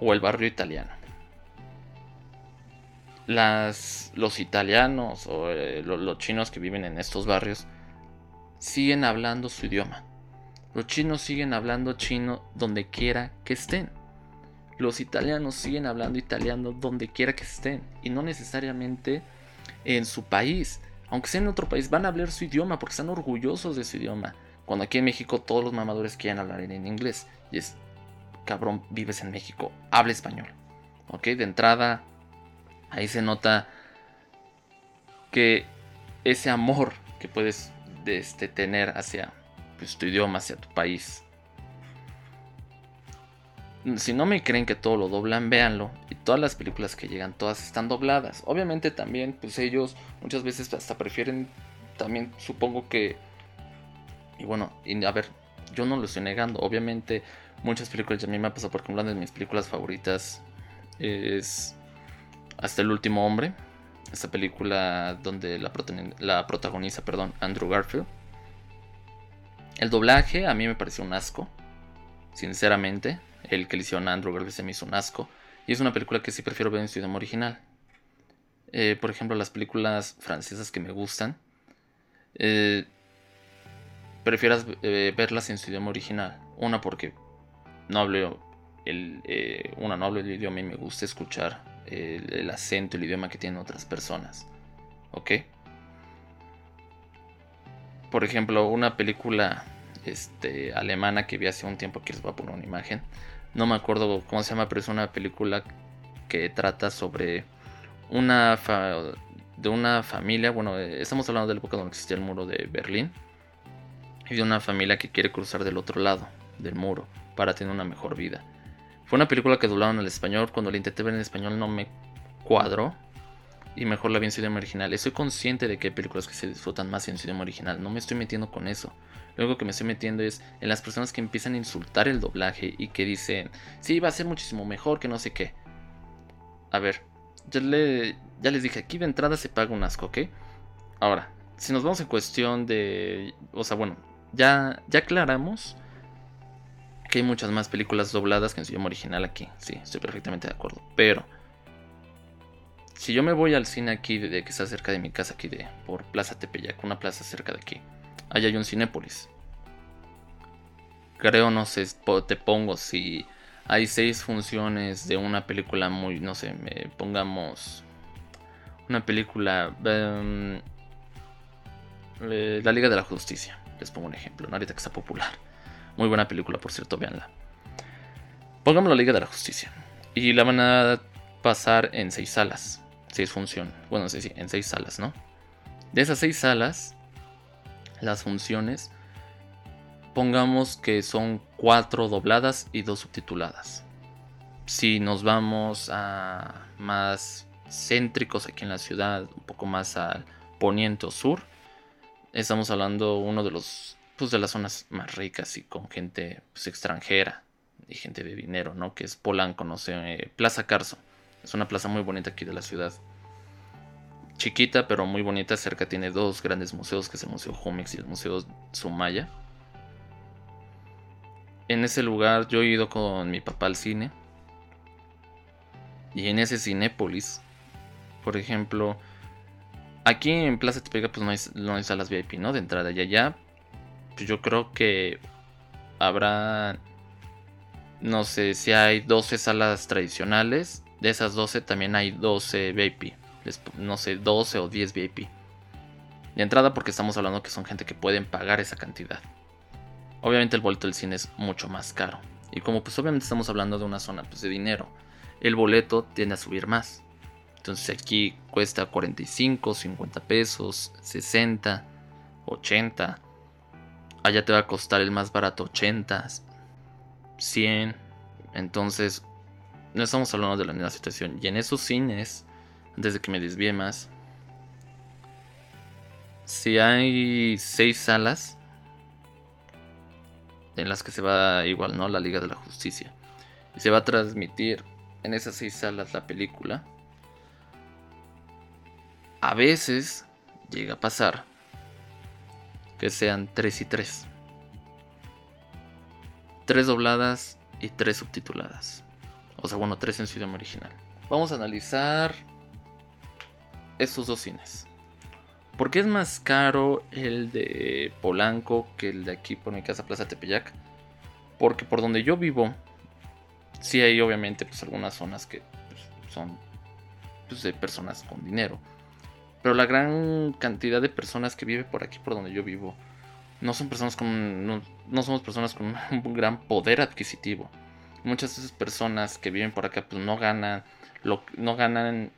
o 0.00 0.12
el 0.12 0.20
barrio 0.20 0.48
italiano. 0.48 0.90
Las, 3.26 4.12
los 4.14 4.38
italianos 4.38 5.26
o 5.26 5.50
eh, 5.50 5.82
los 5.82 6.18
chinos 6.18 6.52
que 6.52 6.60
viven 6.60 6.84
en 6.84 6.98
estos 6.98 7.26
barrios 7.26 7.66
siguen 8.58 9.04
hablando 9.04 9.48
su 9.48 9.66
idioma. 9.66 10.04
Los 10.74 10.86
chinos 10.86 11.22
siguen 11.22 11.52
hablando 11.52 11.94
chino 11.94 12.48
donde 12.54 12.88
quiera 12.88 13.32
que 13.44 13.54
estén 13.54 13.90
los 14.78 15.00
italianos 15.00 15.54
siguen 15.54 15.86
hablando 15.86 16.18
italiano 16.18 16.72
donde 16.72 17.08
quiera 17.08 17.34
que 17.34 17.44
estén 17.44 17.82
y 18.02 18.10
no 18.10 18.22
necesariamente 18.22 19.22
en 19.84 20.04
su 20.04 20.24
país. 20.24 20.80
Aunque 21.08 21.28
sea 21.28 21.40
en 21.40 21.48
otro 21.48 21.68
país, 21.68 21.88
van 21.88 22.04
a 22.04 22.08
hablar 22.08 22.30
su 22.30 22.44
idioma 22.44 22.78
porque 22.78 22.92
están 22.92 23.08
orgullosos 23.08 23.76
de 23.76 23.84
su 23.84 23.96
idioma. 23.96 24.34
Cuando 24.64 24.84
aquí 24.84 24.98
en 24.98 25.04
México 25.04 25.40
todos 25.40 25.64
los 25.64 25.72
mamadores 25.72 26.16
quieren 26.16 26.40
hablar 26.40 26.60
en 26.60 26.86
inglés. 26.86 27.26
Y 27.52 27.58
es, 27.58 27.76
cabrón, 28.44 28.82
vives 28.90 29.22
en 29.22 29.30
México, 29.30 29.70
habla 29.90 30.12
español. 30.12 30.48
Ok, 31.08 31.24
de 31.28 31.44
entrada, 31.44 32.02
ahí 32.90 33.06
se 33.06 33.22
nota 33.22 33.68
que 35.30 35.64
ese 36.24 36.50
amor 36.50 36.92
que 37.20 37.28
puedes 37.28 37.70
este, 38.04 38.48
tener 38.48 38.96
hacia 38.98 39.32
pues, 39.78 39.96
tu 39.96 40.06
idioma, 40.06 40.38
hacia 40.38 40.56
tu 40.56 40.68
país, 40.74 41.22
si 43.94 44.12
no 44.12 44.26
me 44.26 44.42
creen 44.42 44.66
que 44.66 44.74
todo 44.74 44.96
lo 44.96 45.08
doblan, 45.08 45.48
véanlo. 45.48 45.90
Y 46.10 46.16
todas 46.16 46.40
las 46.40 46.56
películas 46.56 46.96
que 46.96 47.08
llegan, 47.08 47.32
todas 47.32 47.62
están 47.62 47.88
dobladas. 47.88 48.42
Obviamente 48.44 48.90
también, 48.90 49.36
pues 49.40 49.58
ellos 49.58 49.96
muchas 50.20 50.42
veces 50.42 50.72
hasta 50.74 50.98
prefieren, 50.98 51.48
también 51.96 52.32
supongo 52.38 52.88
que... 52.88 53.16
Y 54.38 54.44
bueno, 54.44 54.72
a 55.06 55.12
ver, 55.12 55.26
yo 55.74 55.86
no 55.86 55.96
lo 55.96 56.04
estoy 56.04 56.22
negando. 56.22 56.58
Obviamente 56.60 57.22
muchas 57.62 57.88
películas, 57.88 58.24
a 58.24 58.26
mí 58.26 58.38
me 58.38 58.48
ha 58.48 58.54
pasado, 58.54 58.72
por 58.72 58.80
ejemplo, 58.80 59.02
una 59.02 59.12
de 59.12 59.18
mis 59.18 59.30
películas 59.30 59.68
favoritas 59.68 60.42
es 60.98 61.76
Hasta 62.58 62.82
el 62.82 62.90
último 62.90 63.24
hombre. 63.24 63.52
Esta 64.12 64.30
película 64.30 65.14
donde 65.22 65.58
la, 65.58 65.72
la 66.18 66.46
protagoniza, 66.46 67.04
perdón, 67.04 67.32
Andrew 67.40 67.68
Garfield. 67.68 68.06
El 69.78 69.90
doblaje 69.90 70.46
a 70.46 70.54
mí 70.54 70.66
me 70.66 70.74
pareció 70.74 71.04
un 71.04 71.12
asco, 71.12 71.48
sinceramente 72.32 73.20
el 73.50 73.68
que 73.68 73.76
le 73.76 73.82
hicieron 73.82 74.08
a 74.08 74.12
Andrew 74.12 74.32
Garfield 74.32 74.54
se 74.54 74.62
me 74.62 74.70
hizo 74.72 74.86
un 74.86 74.94
asco. 74.94 75.28
Y 75.66 75.72
es 75.72 75.80
una 75.80 75.92
película 75.92 76.22
que 76.22 76.30
sí 76.30 76.42
prefiero 76.42 76.70
ver 76.70 76.80
en 76.80 76.88
su 76.88 76.98
idioma 76.98 77.16
original. 77.16 77.58
Eh, 78.72 78.96
por 79.00 79.10
ejemplo, 79.10 79.36
las 79.36 79.50
películas 79.50 80.16
francesas 80.20 80.70
que 80.70 80.80
me 80.80 80.92
gustan. 80.92 81.36
Eh, 82.34 82.84
prefieras 84.24 84.66
eh, 84.82 85.12
verlas 85.16 85.50
en 85.50 85.58
su 85.58 85.70
idioma 85.70 85.90
original. 85.90 86.40
Una 86.56 86.80
porque 86.80 87.12
no 87.88 88.00
hablo 88.00 88.40
el, 88.84 89.22
una 89.76 89.96
no 89.96 90.06
hablo 90.06 90.20
el 90.20 90.30
idioma 90.30 90.60
y 90.60 90.64
me 90.64 90.76
gusta 90.76 91.04
escuchar 91.04 91.62
el, 91.86 92.32
el, 92.32 92.50
acento, 92.50 92.96
el 92.96 93.04
idioma 93.04 93.28
que 93.28 93.38
tienen 93.38 93.60
otras 93.60 93.84
personas. 93.84 94.46
¿Ok? 95.12 95.32
Por 98.10 98.24
ejemplo, 98.24 98.68
una 98.68 98.96
película 98.96 99.64
este, 100.06 100.72
alemana 100.72 101.26
que 101.26 101.38
vi 101.38 101.46
hace 101.46 101.66
un 101.66 101.76
tiempo, 101.76 102.02
que 102.02 102.12
les 102.12 102.22
voy 102.22 102.32
a 102.32 102.36
poner 102.36 102.54
una 102.54 102.64
imagen. 102.64 103.02
No 103.56 103.64
me 103.64 103.74
acuerdo 103.74 104.22
cómo 104.26 104.42
se 104.42 104.50
llama, 104.50 104.68
pero 104.68 104.80
es 104.82 104.88
una 104.88 105.12
película 105.12 105.64
que 106.28 106.50
trata 106.50 106.90
sobre 106.90 107.46
una 108.10 108.58
de 109.56 109.68
una 109.70 110.02
familia, 110.02 110.50
bueno, 110.50 110.78
estamos 110.78 111.26
hablando 111.30 111.48
de 111.48 111.54
la 111.54 111.58
época 111.60 111.78
donde 111.78 111.88
existía 111.88 112.18
el 112.18 112.22
muro 112.22 112.44
de 112.44 112.68
Berlín, 112.70 113.10
y 114.28 114.34
de 114.34 114.42
una 114.42 114.60
familia 114.60 114.98
que 114.98 115.08
quiere 115.08 115.32
cruzar 115.32 115.64
del 115.64 115.78
otro 115.78 116.02
lado 116.02 116.28
del 116.58 116.74
muro 116.74 117.06
para 117.34 117.54
tener 117.54 117.72
una 117.72 117.84
mejor 117.84 118.14
vida. 118.14 118.44
Fue 119.06 119.16
una 119.16 119.26
película 119.26 119.58
que 119.58 119.68
doblaron 119.68 119.98
al 119.98 120.06
español, 120.06 120.52
cuando 120.52 120.70
la 120.70 120.76
intenté 120.76 121.02
ver 121.02 121.14
en 121.14 121.20
español 121.20 121.58
no 121.58 121.66
me 121.66 121.88
cuadró, 122.44 122.94
y 123.76 123.84
mejor 123.84 124.10
la 124.10 124.18
vi 124.18 124.26
en 124.26 124.32
idioma 124.32 124.56
original. 124.56 124.92
Estoy 124.92 125.12
consciente 125.12 125.68
de 125.68 125.78
que 125.78 125.88
hay 125.88 125.94
películas 125.94 126.26
que 126.26 126.34
se 126.34 126.46
disfrutan 126.46 126.90
más 126.90 127.08
en 127.08 127.18
su 127.18 127.26
idioma 127.26 127.42
original, 127.42 127.82
no 127.82 127.90
me 127.90 127.98
estoy 127.98 128.16
metiendo 128.16 128.50
con 128.50 128.66
eso. 128.66 128.92
Lo 129.36 129.44
único 129.44 129.58
que 129.58 129.64
me 129.66 129.72
estoy 129.72 129.86
metiendo 129.86 130.22
es 130.22 130.42
en 130.60 130.68
las 130.68 130.80
personas 130.80 131.12
que 131.12 131.20
empiezan 131.20 131.54
a 131.54 131.58
insultar 131.58 132.08
el 132.08 132.20
doblaje 132.20 132.74
y 132.78 132.88
que 132.88 133.04
dicen, 133.04 133.50
sí, 133.80 134.00
va 134.00 134.08
a 134.08 134.12
ser 134.12 134.26
muchísimo 134.26 134.64
mejor 134.64 134.98
que 134.98 135.08
no 135.08 135.18
sé 135.18 135.32
qué. 135.32 135.54
A 136.70 136.78
ver, 136.78 137.02
ya, 137.50 137.60
le, 137.60 138.16
ya 138.40 138.50
les 138.50 138.62
dije, 138.62 138.80
aquí 138.80 138.96
de 138.96 139.04
entrada 139.04 139.36
se 139.36 139.50
paga 139.50 139.74
un 139.74 139.84
asco, 139.84 140.06
¿ok? 140.06 140.18
Ahora, 141.00 141.30
si 141.58 141.72
nos 141.74 141.82
vamos 141.82 142.00
en 142.00 142.06
cuestión 142.06 142.64
de... 142.64 143.34
O 143.52 143.62
sea, 143.62 143.76
bueno, 143.76 143.96
ya, 144.32 144.82
ya 144.88 145.00
aclaramos 145.00 145.76
que 147.10 147.18
hay 147.18 147.24
muchas 147.24 147.50
más 147.50 147.68
películas 147.68 148.12
dobladas 148.12 148.54
que 148.54 148.60
en 148.60 148.64
su 148.64 148.72
idioma 148.72 148.86
original 148.86 149.24
aquí. 149.24 149.48
Sí, 149.58 149.74
estoy 149.82 150.00
perfectamente 150.00 150.48
de 150.48 150.54
acuerdo. 150.54 150.82
Pero 150.96 151.24
si 152.96 153.12
yo 153.12 153.22
me 153.22 153.32
voy 153.32 153.54
al 153.54 153.66
cine 153.66 153.92
aquí, 153.92 154.18
de, 154.18 154.42
que 154.42 154.50
está 154.50 154.66
cerca 154.66 154.90
de 154.90 154.98
mi 154.98 155.10
casa, 155.10 155.34
aquí 155.34 155.48
de 155.48 155.68
por 155.86 156.02
Plaza 156.04 156.38
Tepeyac, 156.38 156.82
una 156.82 156.98
plaza 156.98 157.24
cerca 157.24 157.52
de 157.52 157.58
aquí, 157.58 157.80
allá 158.30 158.48
hay 158.48 158.56
un 158.56 158.64
Cinépolis. 158.64 159.28
Creo, 161.18 161.50
no 161.50 161.64
sé, 161.66 161.86
te 162.26 162.36
pongo 162.36 162.76
si 162.76 163.26
hay 163.66 163.86
seis 163.86 164.22
funciones 164.22 165.08
de 165.08 165.16
una 165.16 165.46
película 165.46 165.88
muy, 165.88 166.20
no 166.20 166.34
sé, 166.34 166.54
me 166.54 166.88
pongamos 166.96 167.84
una 168.88 169.04
película, 169.04 169.74
em, 169.84 170.60
La 172.20 172.72
Liga 172.72 172.88
de 172.88 172.96
la 172.96 173.02
Justicia, 173.02 173.58
les 173.78 173.90
pongo 173.90 174.06
un 174.06 174.14
ejemplo, 174.14 174.48
ahorita 174.50 174.72
que 174.72 174.78
está 174.78 174.90
popular. 174.90 175.30
Muy 175.96 176.08
buena 176.08 176.28
película, 176.28 176.58
por 176.58 176.72
cierto, 176.72 176.98
véanla. 176.98 177.28
Pongamos 178.64 178.90
la 178.90 178.96
Liga 178.96 179.12
de 179.12 179.20
la 179.20 179.26
Justicia. 179.26 179.72
Y 180.14 180.32
la 180.32 180.44
van 180.44 180.60
a 180.60 181.00
pasar 181.42 181.90
en 181.92 182.10
seis 182.10 182.30
salas 182.30 182.82
seis 183.16 183.32
funciones. 183.32 183.74
Bueno, 183.90 184.06
en 184.12 184.48
seis 184.48 184.66
salas, 184.66 184.98
¿no? 184.98 185.12
De 185.92 186.02
esas 186.02 186.18
seis 186.18 186.38
salas, 186.38 186.94
las 188.00 188.22
funciones, 188.22 188.90
pongamos 190.14 190.76
que 190.76 191.02
son 191.02 191.40
cuatro 191.56 192.08
dobladas 192.08 192.68
y 192.72 192.82
dos 192.82 193.00
subtituladas. 193.00 193.84
Si 194.66 195.00
nos 195.00 195.22
vamos 195.22 195.90
a 195.92 196.66
más 196.78 197.46
céntricos 197.70 198.46
aquí 198.46 198.64
en 198.64 198.70
la 198.70 198.78
ciudad, 198.78 199.22
un 199.22 199.42
poco 199.44 199.66
más 199.66 199.96
al 199.96 200.24
poniente 200.58 201.06
o 201.06 201.10
sur, 201.10 201.42
estamos 202.32 202.70
hablando 202.70 203.18
uno 203.18 203.42
de 203.42 203.50
los 203.50 203.96
pues 204.16 204.30
de 204.30 204.38
las 204.38 204.52
zonas 204.52 204.86
más 204.88 205.14
ricas 205.14 205.56
y 205.58 205.62
con 205.62 205.88
gente 205.90 206.42
pues, 206.52 206.66
extranjera 206.66 207.44
y 207.86 207.94
gente 207.94 208.24
de 208.24 208.34
dinero, 208.34 208.74
¿no? 208.74 208.94
Que 208.94 209.04
es 209.04 209.16
Polanco, 209.16 209.64
no 209.64 209.76
sé, 209.78 209.92
eh, 209.94 210.32
Plaza 210.34 210.66
Carso. 210.66 210.98
Es 211.44 211.54
una 211.54 211.68
plaza 211.68 211.88
muy 211.88 212.02
bonita 212.02 212.30
aquí 212.30 212.44
de 212.44 212.52
la 212.52 212.62
ciudad. 212.62 212.92
Chiquita, 214.36 214.86
pero 214.86 215.06
muy 215.06 215.22
bonita. 215.22 215.56
Cerca 215.56 215.88
tiene 215.88 216.10
dos 216.10 216.42
grandes 216.42 216.74
museos, 216.74 217.08
que 217.08 217.16
es 217.16 217.22
el 217.22 217.30
Museo 217.30 217.52
Jumex 217.52 217.94
y 217.94 217.98
el 217.98 218.06
Museo 218.06 218.44
Sumaya. 218.72 219.28
En 221.68 221.84
ese 221.84 222.02
lugar 222.02 222.46
yo 222.48 222.62
he 222.62 222.66
ido 222.66 222.88
con 222.88 223.30
mi 223.30 223.40
papá 223.40 223.66
al 223.66 223.76
cine. 223.76 224.10
Y 226.14 226.28
en 226.28 226.38
ese 226.38 226.58
Cinépolis, 226.58 227.42
por 228.24 228.36
ejemplo, 228.36 228.96
aquí 230.04 230.30
en 230.30 230.58
Plaza 230.58 230.82
Tepega 230.82 231.10
pues 231.10 231.24
no 231.24 231.30
hay, 231.30 231.38
no 231.66 231.76
hay 231.76 231.84
salas 231.84 232.08
VIP, 232.08 232.34
¿no? 232.34 232.52
De 232.52 232.58
entrada 232.58 232.90
y 232.90 233.00
allá, 233.00 233.36
pues 234.14 234.26
yo 234.26 234.40
creo 234.40 234.72
que 234.72 235.18
habrá, 235.98 236.78
no 238.00 238.24
sé, 238.24 238.54
si 238.54 238.72
hay 238.72 239.00
12 239.00 239.36
salas 239.36 239.88
tradicionales 239.88 240.82
de 241.00 241.10
esas 241.10 241.34
12 241.34 241.60
también 241.60 241.94
hay 241.94 242.10
12 242.10 242.72
VIP. 242.72 243.14
No 243.76 243.96
sé, 243.96 244.16
12 244.16 244.58
o 244.58 244.68
10 244.68 244.92
VIP. 244.92 245.28
De 246.34 246.42
entrada 246.42 246.74
porque 246.74 246.90
estamos 246.90 247.16
hablando 247.16 247.42
que 247.42 247.50
son 247.50 247.64
gente 247.64 247.84
que 247.84 247.94
pueden 247.94 248.24
pagar 248.24 248.60
esa 248.60 248.76
cantidad. 248.76 249.20
Obviamente 250.20 250.56
el 250.56 250.62
boleto 250.62 250.86
del 250.86 250.94
cine 250.94 251.16
es 251.16 251.30
mucho 251.36 251.68
más 251.68 251.92
caro. 251.92 252.18
Y 252.52 252.60
como 252.60 252.82
pues 252.82 252.98
obviamente 252.98 253.24
estamos 253.24 253.48
hablando 253.48 253.78
de 253.78 253.84
una 253.84 254.00
zona 254.00 254.22
pues, 254.22 254.40
de 254.40 254.48
dinero, 254.48 254.88
el 255.40 255.54
boleto 255.54 256.04
tiende 256.14 256.34
a 256.34 256.38
subir 256.38 256.66
más. 256.66 257.02
Entonces 257.56 257.90
aquí 257.90 258.34
cuesta 258.50 258.86
45, 258.86 259.74
50 259.74 260.20
pesos, 260.20 260.92
60, 261.02 261.84
80. 262.46 263.18
Allá 264.22 264.44
te 264.44 264.52
va 264.52 264.60
a 264.60 264.66
costar 264.66 265.00
el 265.00 265.10
más 265.10 265.32
barato 265.32 265.64
80, 265.64 266.28
100. 267.38 267.96
Entonces 268.54 269.22
no 269.94 270.04
estamos 270.04 270.32
hablando 270.32 270.56
de 270.56 270.64
la 270.64 270.72
misma 270.72 270.90
situación. 270.90 271.38
Y 271.42 271.48
en 271.48 271.56
esos 271.56 271.80
cines, 271.80 272.45
antes 272.96 273.14
de 273.14 273.20
que 273.20 273.30
me 273.30 273.40
desvíe 273.40 273.72
más, 273.72 274.08
si 276.44 276.78
hay 276.78 277.58
seis 277.58 277.98
salas 277.98 278.56
en 280.76 280.88
las 280.88 281.02
que 281.02 281.10
se 281.10 281.22
va 281.22 281.66
igual, 281.66 281.96
¿no? 281.96 282.08
La 282.08 282.20
Liga 282.20 282.40
de 282.40 282.48
la 282.48 282.54
Justicia. 282.54 283.12
Y 283.74 283.80
se 283.80 283.90
va 283.90 283.98
a 283.98 284.04
transmitir 284.04 284.84
en 285.22 285.34
esas 285.34 285.56
seis 285.56 285.74
salas 285.74 286.14
la 286.14 286.26
película. 286.26 286.84
A 289.40 289.54
veces 289.54 290.24
llega 290.70 290.94
a 290.94 291.00
pasar 291.00 291.44
que 292.98 293.10
sean 293.10 293.48
tres 293.52 293.80
y 293.80 293.84
tres. 293.84 294.26
Tres 296.64 296.86
dobladas 296.86 297.58
y 297.80 297.88
tres 297.88 298.18
subtituladas. 298.18 299.04
O 299.56 299.68
sea, 299.68 299.78
bueno, 299.78 299.98
tres 299.98 300.20
en 300.20 300.26
su 300.26 300.38
idioma 300.38 300.54
original. 300.54 300.90
Vamos 301.28 301.52
a 301.52 301.56
analizar 301.56 302.34
estos 303.98 304.26
dos 304.26 304.40
cines. 304.40 304.86
¿Por 305.76 305.90
qué 305.90 306.00
es 306.00 306.06
más 306.06 306.40
caro 306.40 307.02
el 307.12 307.52
de 307.52 308.12
Polanco 308.22 308.88
que 308.96 309.10
el 309.10 309.24
de 309.24 309.32
aquí 309.32 309.56
por 309.56 309.72
mi 309.72 309.82
casa 309.82 310.06
Plaza 310.06 310.26
Tepeyac? 310.26 310.72
Porque 311.58 311.84
por 311.84 312.00
donde 312.00 312.22
yo 312.22 312.36
vivo, 312.36 312.74
sí 313.80 314.00
hay 314.00 314.20
obviamente 314.20 314.64
pues 314.64 314.82
algunas 314.82 315.14
zonas 315.14 315.46
que 315.46 315.62
pues, 315.88 316.32
son 316.32 316.58
pues, 317.48 317.62
de 317.62 317.72
personas 317.72 318.22
con 318.22 318.44
dinero. 318.44 318.78
Pero 319.62 319.74
la 319.74 319.86
gran 319.86 320.54
cantidad 320.58 321.02
de 321.02 321.08
personas 321.08 321.56
que 321.56 321.66
vive 321.66 321.84
por 321.84 322.02
aquí 322.02 322.18
por 322.18 322.34
donde 322.34 322.52
yo 322.52 322.62
vivo 322.62 322.94
no 323.60 323.74
son 323.74 323.88
personas 323.88 324.16
con 324.16 324.66
no, 324.66 324.82
no 325.08 325.22
somos 325.22 325.42
personas 325.42 325.74
con 325.74 325.94
un 326.10 326.34
gran 326.34 326.60
poder 326.60 327.00
adquisitivo 327.00 327.70
muchas 328.26 328.56
de 328.56 328.62
esas 328.62 328.76
personas 328.76 329.38
que 329.38 329.50
viven 329.50 329.72
por 329.72 329.86
acá 329.86 330.04
pues 330.08 330.22
no 330.22 330.36
ganan 330.36 330.82
lo, 331.22 331.42
no 331.56 331.76
ganan 331.76 332.32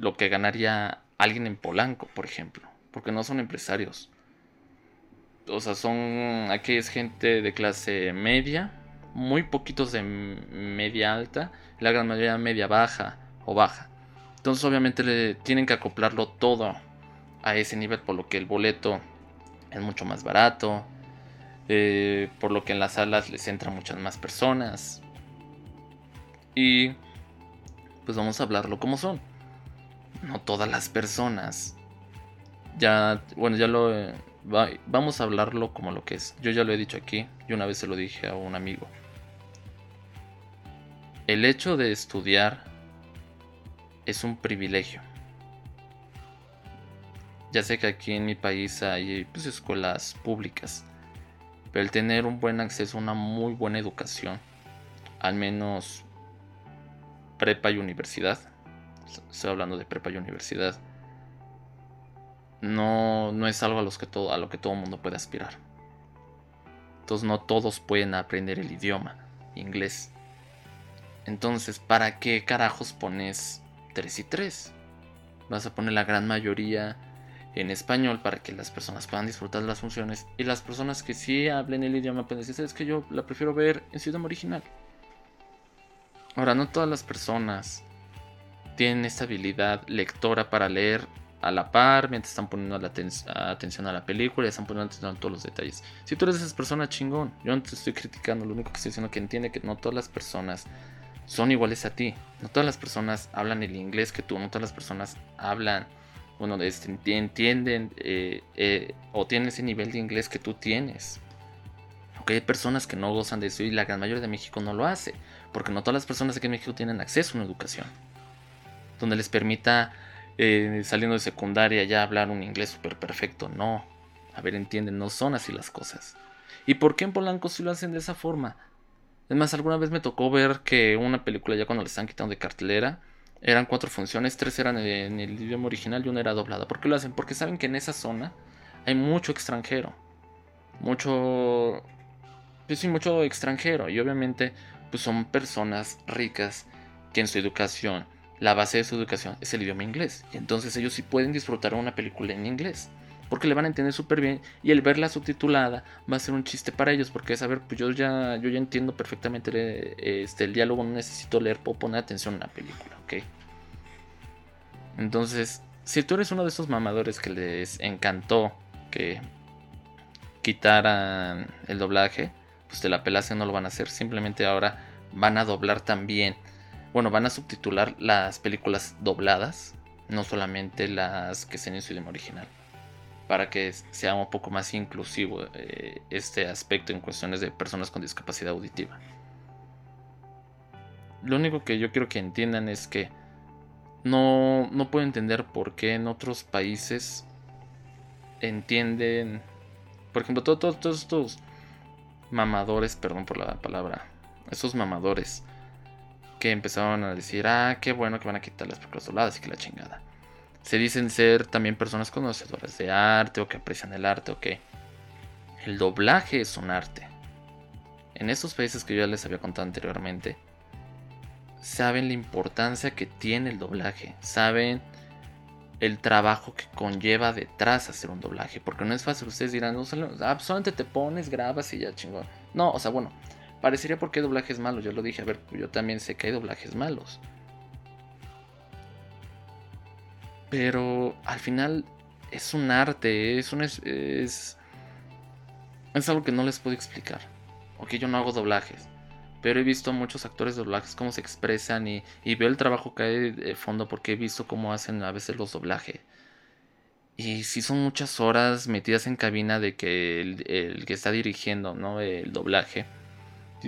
lo 0.00 0.16
que 0.16 0.28
ganaría 0.28 1.02
alguien 1.18 1.46
en 1.46 1.56
Polanco, 1.56 2.08
por 2.14 2.24
ejemplo, 2.24 2.66
porque 2.90 3.12
no 3.12 3.22
son 3.22 3.38
empresarios. 3.38 4.10
O 5.46 5.60
sea, 5.60 5.74
son 5.74 6.48
aquí 6.50 6.76
es 6.76 6.88
gente 6.88 7.42
de 7.42 7.52
clase 7.52 8.12
media, 8.12 8.72
muy 9.14 9.42
poquitos 9.42 9.92
de 9.92 10.02
media 10.02 11.14
alta, 11.14 11.52
la 11.80 11.92
gran 11.92 12.08
mayoría 12.08 12.38
media 12.38 12.66
baja 12.66 13.18
o 13.44 13.54
baja. 13.54 13.90
Entonces 14.36 14.64
obviamente 14.64 15.02
le 15.02 15.34
tienen 15.34 15.66
que 15.66 15.74
acoplarlo 15.74 16.28
todo 16.28 16.74
a 17.42 17.56
ese 17.56 17.76
nivel, 17.76 18.00
por 18.00 18.14
lo 18.14 18.26
que 18.26 18.38
el 18.38 18.46
boleto 18.46 19.00
es 19.70 19.80
mucho 19.80 20.06
más 20.06 20.24
barato, 20.24 20.86
eh, 21.68 22.30
por 22.40 22.52
lo 22.52 22.64
que 22.64 22.72
en 22.72 22.80
las 22.80 22.94
salas 22.94 23.28
les 23.28 23.46
entran 23.48 23.74
muchas 23.74 23.98
más 23.98 24.16
personas. 24.16 25.02
Y 26.54 26.92
pues 28.06 28.16
vamos 28.16 28.40
a 28.40 28.44
hablarlo 28.44 28.80
como 28.80 28.96
son. 28.96 29.20
No 30.22 30.40
todas 30.40 30.68
las 30.68 30.88
personas. 30.88 31.76
Ya, 32.78 33.22
bueno, 33.36 33.56
ya 33.56 33.66
lo... 33.66 33.94
Eh, 33.94 34.14
vamos 34.86 35.20
a 35.20 35.24
hablarlo 35.24 35.72
como 35.72 35.90
lo 35.90 36.04
que 36.04 36.14
es. 36.14 36.34
Yo 36.40 36.50
ya 36.50 36.64
lo 36.64 36.72
he 36.72 36.76
dicho 36.76 36.96
aquí 36.96 37.26
y 37.48 37.52
una 37.52 37.66
vez 37.66 37.78
se 37.78 37.86
lo 37.86 37.96
dije 37.96 38.28
a 38.28 38.34
un 38.34 38.54
amigo. 38.54 38.86
El 41.26 41.44
hecho 41.44 41.76
de 41.76 41.92
estudiar 41.92 42.64
es 44.06 44.24
un 44.24 44.36
privilegio. 44.36 45.00
Ya 47.52 47.62
sé 47.62 47.78
que 47.78 47.88
aquí 47.88 48.12
en 48.12 48.26
mi 48.26 48.34
país 48.34 48.82
hay 48.82 49.24
pues, 49.24 49.46
escuelas 49.46 50.14
públicas 50.22 50.84
pero 51.72 51.82
el 51.84 51.90
tener 51.90 52.26
un 52.26 52.40
buen 52.40 52.60
acceso 52.60 52.98
a 52.98 53.00
una 53.00 53.14
muy 53.14 53.54
buena 53.54 53.78
educación, 53.78 54.38
al 55.20 55.34
menos 55.34 56.04
prepa 57.38 57.70
y 57.70 57.78
universidad, 57.78 58.38
estoy 59.30 59.50
hablando 59.50 59.76
de 59.76 59.84
prepa 59.84 60.10
y 60.10 60.16
universidad, 60.16 60.78
no, 62.60 63.32
no 63.32 63.46
es 63.46 63.62
algo 63.62 63.78
a, 63.78 63.82
los 63.82 63.98
que 63.98 64.06
todo, 64.06 64.32
a 64.32 64.38
lo 64.38 64.48
que 64.48 64.58
todo 64.58 64.74
mundo 64.74 65.00
puede 65.00 65.16
aspirar. 65.16 65.54
Entonces 67.00 67.26
no 67.26 67.40
todos 67.40 67.80
pueden 67.80 68.14
aprender 68.14 68.58
el 68.58 68.70
idioma 68.70 69.16
inglés. 69.54 70.12
Entonces, 71.26 71.78
¿para 71.78 72.18
qué 72.18 72.44
carajos 72.44 72.92
pones 72.92 73.62
3 73.94 74.18
y 74.18 74.24
3? 74.24 74.72
vas 75.50 75.66
a 75.66 75.74
poner 75.74 75.92
la 75.92 76.04
gran 76.04 76.26
mayoría 76.26 76.96
en 77.54 77.70
español 77.70 78.20
para 78.22 78.38
que 78.38 78.52
las 78.52 78.70
personas 78.70 79.08
puedan 79.08 79.26
disfrutar 79.26 79.60
de 79.60 79.66
las 79.66 79.80
funciones 79.80 80.26
y 80.38 80.44
las 80.44 80.62
personas 80.62 81.02
que 81.02 81.12
sí 81.12 81.48
hablen 81.48 81.82
el 81.82 81.96
idioma 81.96 82.26
pueden 82.26 82.46
decir, 82.46 82.64
es 82.64 82.72
que 82.72 82.86
yo 82.86 83.04
la 83.10 83.26
prefiero 83.26 83.52
ver 83.52 83.82
en 83.92 83.98
su 83.98 84.08
idioma 84.08 84.26
original. 84.26 84.62
Ahora, 86.36 86.54
no 86.54 86.68
todas 86.68 86.88
las 86.88 87.02
personas 87.02 87.82
tienen 88.80 89.04
esta 89.04 89.24
habilidad 89.24 89.86
lectora 89.88 90.48
para 90.48 90.70
leer 90.70 91.06
a 91.42 91.50
la 91.50 91.70
par 91.70 92.08
mientras 92.08 92.32
están 92.32 92.48
poniendo 92.48 92.78
la 92.78 92.86
atención 92.88 93.86
a 93.86 93.92
la 93.92 94.06
película 94.06 94.46
y 94.46 94.48
están 94.48 94.64
poniendo 94.64 94.86
atención 94.86 95.14
a 95.14 95.20
todos 95.20 95.32
los 95.32 95.42
detalles. 95.42 95.84
Si 96.06 96.16
tú 96.16 96.24
eres 96.24 96.40
esa 96.40 96.56
persona 96.56 96.88
chingón, 96.88 97.30
yo 97.44 97.54
no 97.54 97.62
te 97.62 97.74
estoy 97.74 97.92
criticando, 97.92 98.46
lo 98.46 98.54
único 98.54 98.72
que 98.72 98.78
estoy 98.78 98.88
diciendo 98.88 99.08
es 99.08 99.12
que 99.12 99.18
entiende 99.18 99.52
que 99.52 99.60
no 99.60 99.76
todas 99.76 99.94
las 99.94 100.08
personas 100.08 100.64
son 101.26 101.52
iguales 101.52 101.84
a 101.84 101.90
ti. 101.90 102.14
No 102.40 102.48
todas 102.48 102.64
las 102.64 102.78
personas 102.78 103.28
hablan 103.34 103.62
el 103.62 103.76
inglés 103.76 104.12
que 104.12 104.22
tú, 104.22 104.38
no 104.38 104.48
todas 104.48 104.62
las 104.62 104.72
personas 104.72 105.18
hablan 105.36 105.86
bueno, 106.38 106.54
este, 106.62 106.90
entienden 107.18 107.92
eh, 107.98 108.42
eh, 108.56 108.94
o 109.12 109.26
tienen 109.26 109.48
ese 109.48 109.62
nivel 109.62 109.92
de 109.92 109.98
inglés 109.98 110.30
que 110.30 110.38
tú 110.38 110.54
tienes. 110.54 111.20
Aunque 112.16 112.32
hay 112.32 112.40
personas 112.40 112.86
que 112.86 112.96
no 112.96 113.12
gozan 113.12 113.40
de 113.40 113.48
eso 113.48 113.62
y 113.62 113.72
la 113.72 113.84
gran 113.84 114.00
mayoría 114.00 114.22
de 114.22 114.28
México 114.28 114.62
no 114.62 114.72
lo 114.72 114.86
hace, 114.86 115.12
porque 115.52 115.70
no 115.70 115.82
todas 115.82 115.96
las 115.96 116.06
personas 116.06 116.38
aquí 116.38 116.46
en 116.46 116.52
México 116.52 116.74
tienen 116.74 117.02
acceso 117.02 117.36
a 117.36 117.42
una 117.42 117.44
educación 117.44 117.84
donde 119.00 119.16
les 119.16 119.28
permita, 119.28 119.92
eh, 120.38 120.82
saliendo 120.84 121.14
de 121.14 121.20
secundaria, 121.20 121.82
ya 121.84 122.02
hablar 122.02 122.30
un 122.30 122.42
inglés 122.42 122.70
súper 122.70 122.96
perfecto. 122.96 123.48
No, 123.48 123.84
a 124.34 124.40
ver, 124.40 124.54
entienden, 124.54 124.98
no 124.98 125.10
son 125.10 125.34
así 125.34 125.52
las 125.52 125.70
cosas. 125.70 126.16
¿Y 126.66 126.74
por 126.74 126.94
qué 126.94 127.04
en 127.04 127.12
Polanco 127.12 127.48
sí 127.48 127.62
lo 127.62 127.70
hacen 127.70 127.92
de 127.92 127.98
esa 127.98 128.14
forma? 128.14 128.56
Es 129.28 129.36
más, 129.36 129.54
alguna 129.54 129.76
vez 129.76 129.90
me 129.90 130.00
tocó 130.00 130.30
ver 130.30 130.60
que 130.60 130.96
una 130.96 131.24
película 131.24 131.56
ya 131.56 131.66
cuando 131.66 131.82
le 131.82 131.88
están 131.88 132.06
quitando 132.06 132.30
de 132.30 132.38
cartelera, 132.38 133.00
eran 133.42 133.64
cuatro 133.64 133.88
funciones, 133.88 134.36
tres 134.36 134.58
eran 134.58 134.76
en 134.76 135.18
el 135.18 135.40
idioma 135.40 135.66
original 135.66 136.04
y 136.04 136.08
una 136.08 136.20
era 136.20 136.32
doblada. 136.32 136.68
¿Por 136.68 136.80
qué 136.80 136.88
lo 136.88 136.96
hacen? 136.96 137.12
Porque 137.12 137.34
saben 137.34 137.56
que 137.56 137.66
en 137.66 137.76
esa 137.76 137.92
zona 137.92 138.32
hay 138.86 138.94
mucho 138.94 139.32
extranjero. 139.32 139.94
Mucho... 140.80 141.82
Pues 142.66 142.78
sí, 142.78 142.88
mucho 142.88 143.22
extranjero. 143.22 143.88
Y 143.88 143.98
obviamente 143.98 144.52
pues 144.90 145.02
son 145.02 145.24
personas 145.24 145.98
ricas 146.06 146.66
que 147.12 147.20
en 147.20 147.28
su 147.28 147.38
educación, 147.38 148.06
la 148.40 148.54
base 148.54 148.78
de 148.78 148.84
su 148.84 148.96
educación 148.96 149.36
es 149.40 149.54
el 149.54 149.62
idioma 149.62 149.84
inglés. 149.84 150.24
Entonces 150.32 150.76
ellos 150.76 150.92
sí 150.92 151.02
pueden 151.02 151.32
disfrutar 151.32 151.74
una 151.74 151.94
película 151.94 152.32
en 152.32 152.46
inglés 152.46 152.90
porque 153.30 153.46
le 153.46 153.54
van 153.54 153.64
a 153.64 153.68
entender 153.68 153.94
súper 153.94 154.20
bien 154.20 154.42
y 154.62 154.72
el 154.72 154.82
verla 154.82 155.08
subtitulada 155.08 155.84
va 156.12 156.16
a 156.16 156.20
ser 156.20 156.34
un 156.34 156.42
chiste 156.42 156.72
para 156.72 156.90
ellos 156.90 157.10
porque 157.10 157.32
es 157.34 157.42
a 157.42 157.46
ver, 157.46 157.60
pues 157.60 157.78
yo 157.78 157.90
ya, 157.92 158.36
yo 158.36 158.50
ya 158.50 158.58
entiendo 158.58 158.94
perfectamente 158.94 159.94
este, 160.22 160.44
el 160.44 160.52
diálogo, 160.52 160.82
no 160.82 160.90
necesito 160.90 161.40
leer, 161.40 161.58
puedo 161.58 161.78
poner 161.78 162.00
atención 162.00 162.34
a 162.34 162.38
la 162.38 162.48
película, 162.48 162.96
¿ok? 163.04 163.22
Entonces, 164.98 165.62
si 165.84 166.02
tú 166.02 166.16
eres 166.16 166.32
uno 166.32 166.42
de 166.42 166.48
esos 166.48 166.68
mamadores 166.68 167.20
que 167.20 167.30
les 167.30 167.78
encantó 167.80 168.52
que 168.90 169.22
quitaran 170.42 171.46
el 171.68 171.78
doblaje, 171.78 172.32
pues 172.68 172.82
de 172.82 172.88
la 172.88 173.04
pelación 173.04 173.38
no 173.38 173.46
lo 173.46 173.52
van 173.52 173.64
a 173.64 173.68
hacer, 173.68 173.88
simplemente 173.88 174.44
ahora 174.44 174.84
van 175.12 175.38
a 175.38 175.44
doblar 175.44 175.80
también, 175.80 176.34
bueno, 176.92 177.10
van 177.10 177.26
a 177.26 177.30
subtitular 177.30 177.94
las 177.98 178.38
películas 178.38 178.96
dobladas, 179.00 179.74
no 180.08 180.24
solamente 180.24 180.88
las 180.88 181.46
que 181.46 181.56
estén 181.56 181.74
en 181.74 181.82
su 181.82 181.92
idioma 181.92 182.10
original 182.10 182.46
para 183.30 183.48
que 183.48 183.72
sea 183.92 184.16
un 184.16 184.28
poco 184.28 184.50
más 184.50 184.74
inclusivo 184.74 185.44
eh, 185.54 186.02
este 186.10 186.48
aspecto 186.48 186.92
en 186.92 186.98
cuestiones 186.98 187.40
de 187.40 187.52
personas 187.52 187.88
con 187.88 188.02
discapacidad 188.02 188.50
auditiva. 188.50 188.98
Lo 191.22 191.36
único 191.36 191.62
que 191.62 191.78
yo 191.78 191.92
quiero 191.92 192.08
que 192.08 192.18
entiendan 192.18 192.68
es 192.68 192.88
que 192.88 193.08
no, 194.02 194.68
no 194.72 194.90
puedo 194.90 195.06
entender 195.06 195.44
por 195.44 195.76
qué 195.76 195.94
en 195.94 196.08
otros 196.08 196.42
países 196.42 197.24
entienden, 198.40 199.40
por 200.12 200.22
ejemplo, 200.22 200.42
todos, 200.42 201.00
estos 201.00 201.38
mamadores, 202.32 202.96
perdón 202.96 203.26
por 203.26 203.36
la 203.36 203.60
palabra, 203.60 204.06
esos 204.50 204.74
mamadores 204.74 205.44
que 206.40 206.50
empezaron 206.50 207.04
a 207.04 207.14
decir, 207.14 207.46
ah, 207.46 207.78
qué 207.80 207.92
bueno 207.92 208.18
que 208.18 208.26
van 208.26 208.36
a 208.36 208.40
quitar 208.40 208.66
las 208.66 208.78
películas 208.78 209.06
dobladas 209.06 209.38
y 209.38 209.40
que 209.40 209.48
la 209.48 209.56
chingada 209.56 210.02
se 210.62 210.78
dicen 210.78 211.10
ser 211.10 211.46
también 211.46 211.76
personas 211.76 212.10
conocedoras 212.10 212.76
de 212.78 212.90
arte 212.90 213.40
o 213.40 213.48
que 213.48 213.56
aprecian 213.56 213.92
el 213.92 214.04
arte 214.04 214.32
o 214.32 214.40
que 214.40 214.60
el 215.64 215.78
doblaje 215.78 216.40
es 216.40 216.56
un 216.56 216.70
arte. 216.70 217.06
En 218.14 218.30
estos 218.30 218.54
países 218.54 218.84
que 218.84 218.94
yo 218.94 219.00
ya 219.00 219.06
les 219.06 219.24
había 219.24 219.38
contado 219.38 219.66
anteriormente, 219.66 220.36
saben 221.60 222.08
la 222.08 222.14
importancia 222.14 222.90
que 222.90 223.06
tiene 223.06 223.50
el 223.50 223.58
doblaje, 223.58 224.14
saben 224.20 224.82
el 225.80 225.98
trabajo 225.98 226.54
que 226.54 226.64
conlleva 226.74 227.32
detrás 227.32 227.88
hacer 227.88 228.10
un 228.10 228.20
doblaje, 228.20 228.60
porque 228.60 228.84
no 228.84 228.94
es 228.94 229.02
fácil, 229.02 229.28
ustedes 229.28 229.52
dirán, 229.52 229.74
no, 229.74 229.86
solamente 229.86 230.72
te 230.72 230.84
pones, 230.84 231.30
grabas 231.30 231.72
y 231.72 231.78
ya 231.78 231.94
chingón. 231.94 232.26
No, 232.52 232.70
o 232.70 232.78
sea, 232.78 232.90
bueno, 232.90 233.10
parecería 233.60 233.98
porque 233.98 234.20
hay 234.20 234.22
doblajes 234.22 234.58
malos, 234.58 234.84
yo 234.84 234.92
lo 234.92 235.02
dije, 235.02 235.22
a 235.22 235.24
ver, 235.24 235.40
yo 235.52 235.68
también 235.68 236.00
sé 236.00 236.14
que 236.16 236.28
hay 236.28 236.32
doblajes 236.32 236.74
malos. 236.74 237.20
Pero 240.50 241.16
al 241.24 241.38
final 241.38 241.84
es 242.32 242.54
un 242.54 242.70
arte, 242.70 243.38
es 243.38 243.52
un. 243.52 243.62
Es, 243.62 243.80
es, 243.84 244.58
algo 246.08 246.24
que 246.24 246.32
no 246.32 246.44
les 246.44 246.58
puedo 246.58 246.74
explicar. 246.74 247.20
Ok, 247.78 247.94
yo 247.94 248.08
no 248.08 248.18
hago 248.18 248.32
doblajes. 248.32 248.88
Pero 249.42 249.60
he 249.60 249.62
visto 249.62 249.90
a 249.90 249.94
muchos 249.94 250.26
actores 250.26 250.56
de 250.56 250.64
doblajes 250.64 250.94
cómo 250.94 251.12
se 251.12 251.20
expresan 251.20 251.86
y, 251.88 252.02
veo 252.24 252.48
el 252.48 252.56
trabajo 252.58 252.94
que 252.94 253.02
hay 253.04 253.30
de 253.30 253.54
fondo 253.54 253.88
porque 253.88 254.12
he 254.12 254.16
visto 254.16 254.46
cómo 254.46 254.72
hacen 254.72 255.02
a 255.02 255.12
veces 255.12 255.36
los 255.36 255.52
doblajes. 255.52 256.00
Y 257.16 257.44
si 257.44 257.62
son 257.62 257.82
muchas 257.82 258.20
horas 258.20 258.66
metidas 258.68 259.06
en 259.06 259.16
cabina 259.16 259.60
de 259.60 259.76
que 259.76 260.20
el, 260.20 260.44
el, 260.50 260.84
que 260.86 260.94
está 260.94 261.10
dirigiendo 261.10 261.74
¿no? 261.74 262.00
el 262.00 262.32
doblaje 262.32 262.86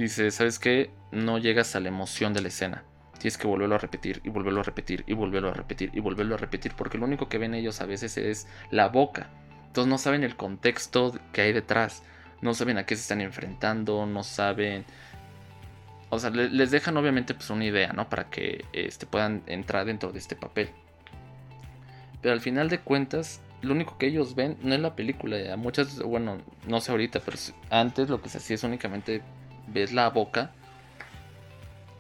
dice, 0.01 0.31
¿sabes 0.31 0.59
qué? 0.59 0.91
No 1.11 1.39
llegas 1.39 1.77
a 1.77 1.81
la 1.81 1.89
emoción 1.89 2.33
de 2.33 2.43
la 2.43 2.49
escena 2.49 2.85
tienes 3.23 3.39
que 3.39 3.47
volverlo 3.47 3.77
a 3.77 3.79
repetir 3.79 4.21
y 4.25 4.31
volverlo 4.31 4.61
a 4.61 4.65
repetir 4.65 5.05
y 5.07 5.15
volverlo 5.15 5.51
a 5.51 5.55
repetir 5.55 5.91
y 5.95 6.01
volverlo 6.01 6.35
a 6.35 6.39
repetir 6.39 6.73
porque 6.77 6.99
lo 6.99 7.07
único 7.07 7.29
que 7.29 7.39
ven 7.39 7.55
ellos 7.55 7.81
a 7.81 7.87
veces 7.87 8.19
es 8.19 8.49
la 8.73 8.89
boca. 8.89 9.31
Entonces 9.69 9.89
no 9.89 9.97
saben 9.97 10.25
el 10.25 10.35
contexto 10.35 11.15
que 11.33 11.43
hay 11.43 11.53
detrás, 11.53 12.03
no 12.41 12.53
saben 12.53 12.79
a 12.79 12.85
qué 12.85 12.97
se 12.97 13.03
están 13.03 13.21
enfrentando, 13.21 14.07
no 14.07 14.25
saben... 14.25 14.85
O 16.11 16.19
sea, 16.19 16.31
les 16.31 16.71
dejan 16.73 16.97
obviamente 16.97 17.33
pues 17.33 17.49
una 17.49 17.65
idea, 17.65 17.93
¿no? 17.93 18.09
Para 18.09 18.29
que 18.29 18.65
este, 18.73 19.07
puedan 19.07 19.43
entrar 19.47 19.87
dentro 19.87 20.13
de 20.13 20.19
este 20.19 20.35
papel. 20.35 20.69
Pero 22.21 22.35
al 22.35 22.41
final 22.41 22.69
de 22.69 22.81
cuentas, 22.81 23.41
lo 23.63 23.73
único 23.73 23.97
que 23.99 24.09
ellos 24.09 24.35
ven 24.35 24.59
no 24.63 24.75
es 24.75 24.81
la 24.81 24.97
película. 24.97 25.57
Muchas, 25.57 26.03
bueno, 26.03 26.39
no 26.67 26.81
sé 26.81 26.91
ahorita, 26.91 27.21
pero 27.21 27.39
antes 27.71 28.11
lo 28.11 28.21
que 28.21 28.29
se 28.29 28.39
hacía 28.39 28.57
es 28.57 28.65
únicamente 28.65 29.23
ves 29.67 29.93
la 29.93 30.11
boca 30.11 30.51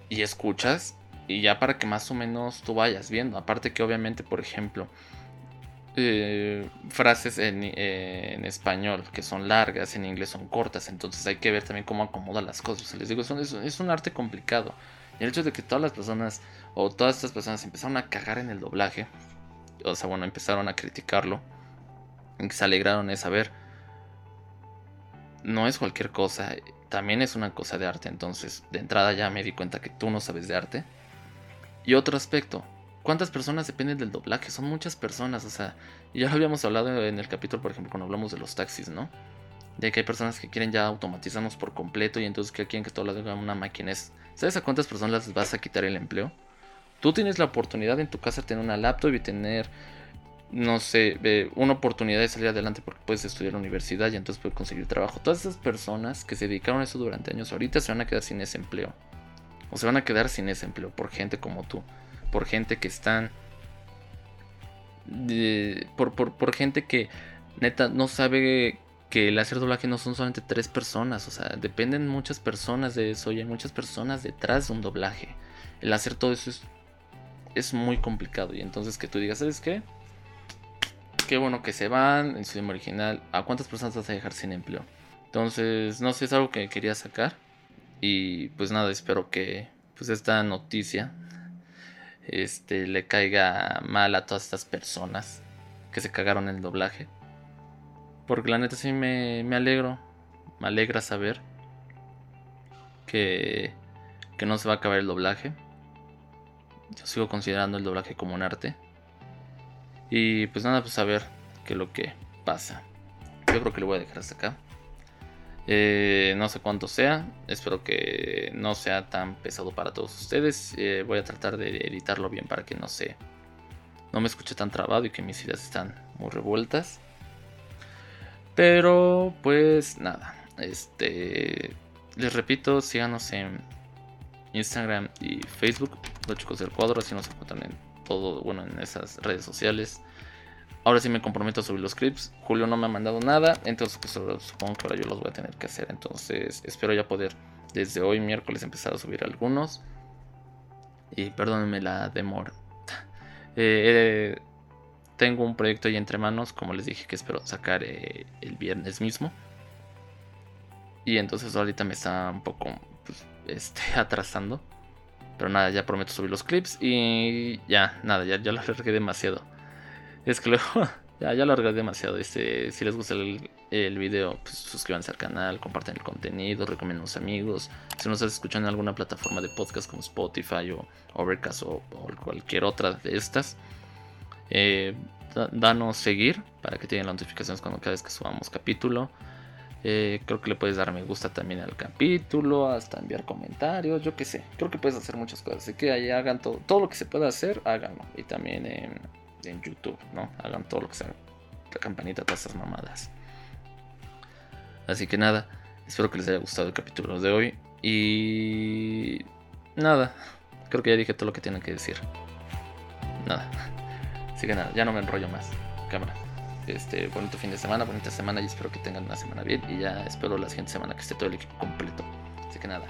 y 0.09 0.23
escuchas 0.23 0.95
y 1.29 1.41
ya 1.41 1.59
para 1.59 1.79
que 1.79 1.87
más 1.87 2.11
o 2.11 2.15
menos 2.15 2.63
tú 2.63 2.75
vayas 2.75 3.11
viendo. 3.11 3.39
Aparte 3.39 3.73
que 3.73 3.83
obviamente, 3.83 4.23
por 4.23 4.41
ejemplo, 4.41 4.89
eh, 5.97 6.69
frases 6.89 7.39
en, 7.39 7.63
en, 7.63 8.45
español 8.45 9.05
que 9.13 9.23
son 9.23 9.49
largas, 9.49 9.95
en 9.95 10.05
inglés 10.05 10.31
son 10.31 10.49
cortas, 10.49 10.89
entonces 10.89 11.27
hay 11.27 11.37
que 11.37 11.51
ver 11.51 11.63
también 11.65 11.85
cómo 11.85 12.03
acomoda 12.03 12.43
las 12.43 12.63
cosas. 12.63 12.95
Les 12.95 13.09
digo, 13.09 13.23
es 13.23 13.81
un 13.81 13.91
arte 13.91 14.13
complicado. 14.13 14.75
Y 15.21 15.25
el 15.25 15.31
hecho 15.31 15.43
de 15.43 15.53
que 15.53 15.63
todas 15.63 15.83
las 15.83 15.93
personas, 15.93 16.41
o 16.75 16.91
todas 16.91 17.17
estas 17.17 17.33
personas 17.33 17.65
empezaron 17.65 17.97
a 17.97 18.09
cagar 18.09 18.39
en 18.39 18.51
el 18.51 18.61
doblaje, 18.61 19.07
o 19.85 19.95
sea, 19.95 20.09
bueno, 20.09 20.25
empezaron 20.25 20.69
a 20.69 20.75
criticarlo, 20.75 21.41
y 22.39 22.51
se 22.51 22.65
alegraron 22.65 23.07
de 23.07 23.17
saber, 23.17 23.51
no 25.45 25.69
es 25.69 25.79
cualquier 25.79 26.11
cosa, 26.11 26.55
también 26.93 27.23
es 27.23 27.37
una 27.37 27.55
cosa 27.55 27.79
de 27.79 27.87
arte, 27.87 28.11
entonces 28.11 28.65
de 28.71 28.79
entrada 28.79 29.15
ya 29.15 29.31
me 29.31 29.43
di 29.43 29.53
cuenta 29.53 29.81
que 29.81 29.89
tú 29.89 30.11
no 30.11 30.21
sabes 30.21 30.47
de 30.47 30.55
arte 30.55 30.85
y 31.87 31.95
otro 31.95 32.19
aspecto, 32.19 32.63
¿cuántas 33.03 33.31
personas 33.31 33.67
dependen 33.67 33.97
del 33.97 34.13
doblaje? 34.13 34.51
Son 34.51 34.67
muchas 34.67 34.95
personas, 34.95 35.47
o 35.47 35.49
sea, 35.49 35.75
ya 36.13 36.29
lo 36.29 36.35
habíamos 36.35 36.63
hablado 36.67 37.03
en 37.03 37.19
el 37.19 37.29
capítulo, 37.29 37.63
por 37.63 37.71
ejemplo, 37.71 37.91
cuando 37.91 38.05
hablamos 38.05 38.31
de 38.31 38.37
los 38.37 38.55
taxis, 38.55 38.91
¿no? 38.91 39.09
De 39.79 39.91
que 39.91 40.01
hay 40.01 40.05
personas 40.05 40.39
que 40.39 40.51
quieren 40.51 40.71
ya 40.71 40.85
automatizarnos 40.85 41.57
por 41.57 41.73
completo 41.73 42.21
y 42.21 42.27
entonces 42.27 42.53
que 42.53 42.67
quieren 42.67 42.85
que 42.85 42.91
todo 42.91 43.07
lo 43.07 43.13
haga 43.13 43.35
una 43.37 43.55
máquina. 43.55 43.95
¿Sabes 44.35 44.59
a 44.59 44.61
cuántas 44.61 44.87
personas 44.87 45.27
les 45.29 45.35
vas 45.35 45.55
a 45.55 45.59
quitar 45.59 45.85
el 45.85 45.97
empleo? 45.97 46.31
Tú 47.01 47.15
tienes 47.15 47.39
la 47.39 47.47
oportunidad 47.47 47.99
en 48.01 48.11
tu 48.11 48.19
casa 48.19 48.43
de 48.43 48.49
tener 48.49 48.63
una 48.63 48.77
laptop 48.77 49.15
y 49.15 49.21
tener, 49.21 49.67
no 50.53 50.81
sé, 50.81 51.51
una 51.57 51.75
oportunidad 51.75 52.21
de 52.21 52.29
salir 52.29 52.49
adelante 52.49 52.83
porque 52.85 53.01
puedes 53.07 53.25
estudiar 53.25 53.49
en 53.49 53.55
la 53.55 53.61
universidad 53.61 54.13
y 54.13 54.17
entonces 54.17 54.41
puedes 54.41 54.57
conseguir 54.57 54.87
trabajo. 54.87 55.21
Todas 55.21 55.41
esas 55.41 55.57
personas 55.57 56.25
que 56.25 56.37
se 56.37 56.47
dedicaron 56.47 56.81
a 56.81 56.85
eso 56.85 56.99
durante 56.99 57.33
años 57.33 57.53
ahorita 57.53 57.81
se 57.81 57.91
van 57.91 58.03
a 58.03 58.07
quedar 58.07 58.23
sin 58.23 58.41
ese 58.41 58.59
empleo 58.59 58.93
o 59.71 59.79
se 59.79 59.87
van 59.87 59.97
a 59.97 60.05
quedar 60.05 60.29
sin 60.29 60.49
ese 60.49 60.67
empleo 60.67 60.91
por 60.91 61.11
gente 61.11 61.39
como 61.39 61.63
tú, 61.65 61.83
por 62.31 62.45
gente 62.45 62.77
que 62.77 62.89
están, 62.89 63.31
por, 65.97 66.13
por, 66.13 66.55
gente 66.55 66.85
que 66.85 67.09
neta 67.61 67.89
no 67.89 68.07
sabe 68.07 68.79
que 69.09 69.29
el 69.29 69.39
hacer 69.39 69.59
doblaje 69.59 69.89
no 69.89 69.97
son 69.97 70.15
solamente 70.15 70.43
tres 70.47 70.69
personas, 70.69 71.27
o 71.29 71.31
sea, 71.31 71.57
dependen 71.61 72.09
muchas 72.09 72.41
personas 72.41 72.95
de 72.95 73.11
eso 73.11 73.33
y 73.33 73.39
hay 73.39 73.45
muchas 73.47 73.73
personas 73.73 74.23
detrás 74.23 74.69
de 74.69 74.75
un 74.75 74.83
doblaje. 74.83 75.35
El 75.81 75.93
hacer 75.93 76.15
todo 76.15 76.33
eso 76.33 76.51
es 76.51 76.63
es 77.55 77.75
muy 77.75 77.99
complicado. 77.99 78.55
Y 78.55 78.61
entonces 78.61 78.99
que 78.99 79.09
tú 79.09 79.19
digas, 79.19 79.39
¿sabes 79.39 79.61
qué? 79.61 79.83
Qué 81.29 81.39
bueno 81.39 81.63
que 81.63 81.73
se 81.73 81.89
van 81.89 82.45
su 82.45 82.59
idioma 82.59 82.71
original. 82.71 83.23
¿A 83.33 83.45
cuántas 83.45 83.69
personas 83.69 83.97
vas 83.97 84.09
a 84.11 84.13
dejar 84.13 84.33
sin 84.33 84.53
empleo? 84.53 84.85
Entonces, 85.27 86.01
no 86.01 86.13
sé, 86.13 86.27
es 86.27 86.33
algo 86.33 86.51
que 86.51 86.69
quería 86.69 86.95
sacar. 86.95 87.35
Y 88.01 88.49
pues 88.49 88.71
nada, 88.71 88.91
espero 88.91 89.31
que 89.31 89.69
pues 89.97 90.11
esta 90.11 90.43
noticia 90.43 91.13
este, 92.27 92.87
le 92.87 93.07
caiga 93.07 93.81
mal 93.87 94.15
a 94.15 94.27
todas 94.27 94.45
estas 94.45 94.65
personas 94.65 95.43
que 95.93 96.01
se 96.01 96.11
cagaron 96.11 96.49
en 96.49 96.57
el 96.57 96.63
doblaje. 96.63 97.07
Porque 98.27 98.51
la 98.51 98.59
neta 98.59 98.77
sí 98.77 98.93
me, 98.93 99.43
me 99.45 99.57
alegro. 99.57 99.99
Me 100.61 100.69
alegra 100.69 101.01
saber 101.01 101.41
que, 103.07 103.73
que 104.37 104.47
no 104.47 104.59
se 104.59 104.69
va 104.69 104.75
a 104.75 104.77
acabar 104.79 104.99
el 104.99 105.07
doblaje. 105.07 105.53
Yo 106.91 107.07
sigo 107.07 107.29
considerando 107.29 107.79
el 107.79 107.85
doblaje 107.85 108.15
como 108.15 108.35
un 108.35 108.43
arte. 108.43 108.75
Y 110.15 110.47
pues 110.49 110.63
nada, 110.63 110.83
pues 110.83 110.99
a 110.99 111.05
ver 111.05 111.23
qué 111.65 111.73
es 111.73 111.79
lo 111.79 111.91
que 111.91 112.13
pasa. 112.45 112.83
Yo 113.51 113.61
creo 113.63 113.73
que 113.73 113.81
lo 113.81 113.87
voy 113.87 113.97
a 113.97 114.01
dejar 114.01 114.19
hasta 114.19 114.35
acá. 114.35 114.57
Eh, 115.67 116.35
no 116.37 116.51
sé 116.51 116.61
cuánto 116.61 116.87
sea. 116.87 117.27
Espero 117.49 117.83
que 117.83 118.53
no 118.55 118.75
sea 118.75 119.09
tan 119.09 119.37
pesado 119.37 119.71
para 119.71 119.95
todos 119.95 120.21
ustedes. 120.21 120.75
Eh, 120.77 121.03
voy 121.07 121.19
a 121.19 121.25
tratar 121.25 121.57
de 121.57 121.79
editarlo 121.79 122.29
bien 122.29 122.45
para 122.47 122.67
que 122.67 122.75
no 122.75 122.89
se. 122.89 123.17
No 124.13 124.21
me 124.21 124.27
escuche 124.27 124.55
tan 124.55 124.71
trabado 124.71 125.07
y 125.07 125.11
que 125.11 125.23
mis 125.23 125.43
ideas 125.47 125.63
están 125.63 125.95
muy 126.19 126.29
revueltas. 126.29 127.01
Pero 128.55 129.35
pues 129.43 129.97
nada. 129.97 130.35
Este. 130.59 131.75
Les 132.17 132.35
repito, 132.35 132.83
síganos 132.83 133.33
en 133.33 133.63
Instagram 134.53 135.09
y 135.21 135.41
Facebook. 135.41 135.97
Los 136.29 136.37
chicos 136.37 136.59
del 136.59 136.69
cuadro. 136.69 137.01
Así 137.01 137.15
nos 137.15 137.27
encuentran 137.29 137.63
en 137.63 137.82
todo. 138.03 138.43
Bueno, 138.43 138.65
en 138.65 138.79
esas 138.81 139.19
redes 139.19 139.45
sociales. 139.45 140.01
Ahora 140.85 140.99
sí 140.99 141.09
me 141.09 141.23
comprometo 141.23 141.61
a 141.61 141.65
subir 141.65 141.81
los 141.81 141.95
clips. 141.95 142.33
Julio 142.43 142.67
no 142.67 142.77
me 142.77 142.87
ha 142.87 142.89
mandado 142.89 143.21
nada, 143.21 143.59
entonces 143.65 143.99
pues, 143.99 144.13
supongo 144.43 144.75
que 144.75 144.87
ahora 144.89 144.97
yo 144.97 145.09
los 145.09 145.21
voy 145.21 145.31
a 145.31 145.33
tener 145.33 145.55
que 145.57 145.67
hacer. 145.67 145.87
Entonces 145.91 146.63
espero 146.65 146.93
ya 146.93 147.07
poder 147.07 147.33
desde 147.73 148.01
hoy 148.01 148.21
miércoles 148.21 148.63
empezar 148.63 148.93
a 148.95 148.99
subir 148.99 149.23
algunos. 149.23 149.83
Y 151.15 151.31
perdónenme 151.31 151.81
la 151.81 152.09
demora. 152.09 152.53
Eh, 153.55 154.39
tengo 155.19 155.45
un 155.45 155.57
proyecto 155.57 155.87
ahí 155.87 155.97
entre 155.97 156.17
manos, 156.17 156.55
como 156.55 156.73
les 156.73 156.87
dije 156.87 157.07
que 157.07 157.17
espero 157.17 157.47
sacar 157.47 157.85
eh, 157.85 158.25
el 158.41 158.57
viernes 158.57 159.03
mismo. 159.03 159.31
Y 161.05 161.19
entonces 161.19 161.55
ahorita 161.55 161.85
me 161.85 161.93
está 161.95 162.31
un 162.31 162.43
poco 162.43 162.71
pues, 163.05 163.27
este, 163.47 163.83
atrasando. 163.95 164.61
Pero 165.39 165.51
nada, 165.51 165.71
ya 165.71 165.87
prometo 165.87 166.13
subir 166.13 166.31
los 166.31 166.45
clips 166.45 166.79
y 166.81 167.61
ya, 167.69 167.99
nada, 168.03 168.25
ya, 168.25 168.37
ya 168.37 168.53
lo 168.53 168.61
alargué 168.61 168.93
demasiado. 168.93 169.43
Es 170.25 170.41
que 170.41 170.51
luego 170.51 170.65
ya, 171.21 171.35
ya 171.35 171.47
largué 171.47 171.73
demasiado. 171.73 172.19
Este, 172.19 172.71
si 172.71 172.85
les 172.85 172.95
gusta 172.95 173.15
el, 173.15 173.51
el 173.73 173.99
video, 173.99 174.39
pues 174.43 174.57
suscríbanse 174.57 175.11
al 175.11 175.17
canal, 175.17 175.59
compartan 175.59 175.97
el 175.97 176.03
contenido, 176.03 176.67
recomienden 176.67 176.99
a 176.99 177.05
los 177.05 177.17
amigos. 177.17 177.71
Si 177.97 178.09
nos 178.09 178.21
estás 178.21 178.35
escuchando 178.35 178.69
en 178.69 178.73
alguna 178.75 178.95
plataforma 178.95 179.41
de 179.41 179.49
podcast 179.49 179.89
como 179.89 180.01
Spotify 180.01 180.71
o 180.73 180.87
Overcast 181.15 181.63
o, 181.63 181.83
cualquier 182.23 182.65
otra 182.65 182.93
de 182.93 183.17
estas, 183.17 183.57
eh, 184.51 184.95
danos 185.53 185.97
seguir 185.97 186.43
para 186.61 186.77
que 186.77 186.87
tengan 186.87 187.07
las 187.07 187.15
notificaciones 187.15 187.63
cuando 187.63 187.81
cada 187.81 187.93
vez 187.93 188.03
que 188.03 188.11
subamos 188.11 188.51
capítulo. 188.51 189.11
Eh, 189.85 190.21
creo 190.25 190.41
que 190.41 190.51
le 190.51 190.57
puedes 190.57 190.77
dar 190.77 190.93
me 190.93 191.03
gusta 191.03 191.29
también 191.29 191.61
al 191.61 191.75
capítulo, 191.77 192.69
hasta 192.69 193.01
enviar 193.01 193.25
comentarios, 193.25 194.03
yo 194.03 194.15
qué 194.15 194.25
sé. 194.25 194.45
Creo 194.57 194.71
que 194.71 194.79
puedes 194.79 194.97
hacer 194.97 195.17
muchas 195.17 195.43
cosas. 195.43 195.63
Así 195.63 195.75
que 195.75 195.91
ahí 195.91 196.11
hagan 196.11 196.39
todo, 196.41 196.61
todo 196.67 196.81
lo 196.81 196.89
que 196.89 196.95
se 196.95 197.07
pueda 197.07 197.29
hacer, 197.29 197.61
háganlo. 197.65 198.05
Y 198.17 198.23
también 198.23 198.67
en 198.67 199.63
YouTube, 199.63 199.99
¿no? 200.15 200.31
Hagan 200.43 200.65
todo 200.65 200.83
lo 200.83 200.89
que 200.89 200.95
sea. 200.95 201.09
La 201.73 201.81
campanita, 201.81 202.23
todas 202.23 202.47
esas 202.47 202.55
mamadas. 202.55 203.11
Así 204.87 205.07
que 205.07 205.17
nada, 205.17 205.49
espero 205.87 206.11
que 206.11 206.19
les 206.19 206.29
haya 206.29 206.39
gustado 206.39 206.69
el 206.69 206.75
capítulo 206.75 207.21
de 207.21 207.33
hoy. 207.33 207.55
Y 207.83 209.25
nada, 209.77 210.15
creo 210.69 210.83
que 210.83 210.91
ya 210.91 210.97
dije 210.97 211.15
todo 211.15 211.27
lo 211.27 211.33
que 211.33 211.41
tienen 211.41 211.63
que 211.63 211.73
decir. 211.73 211.97
Nada. 213.27 213.51
Así 214.35 214.47
que 214.47 214.55
nada, 214.55 214.73
ya 214.75 214.85
no 214.85 214.93
me 214.93 215.01
enrollo 215.01 215.29
más. 215.29 215.49
Cámara. 215.91 216.22
Este, 216.67 217.09
bonito 217.09 217.37
fin 217.39 217.51
de 217.51 217.59
semana, 217.59 217.85
bonita 217.85 218.11
semana 218.11 218.41
y 218.41 218.47
espero 218.47 218.71
que 218.71 218.79
tengan 218.79 219.05
una 219.05 219.17
semana 219.17 219.43
bien. 219.43 219.63
Y 219.69 219.79
ya 219.81 220.05
espero 220.05 220.39
la 220.39 220.49
siguiente 220.49 220.73
semana 220.73 220.95
que 220.95 221.01
esté 221.01 221.15
todo 221.15 221.27
el 221.27 221.35
equipo 221.35 221.57
completo. 221.59 222.05
Así 222.49 222.59
que 222.59 222.69
nada. 222.69 222.87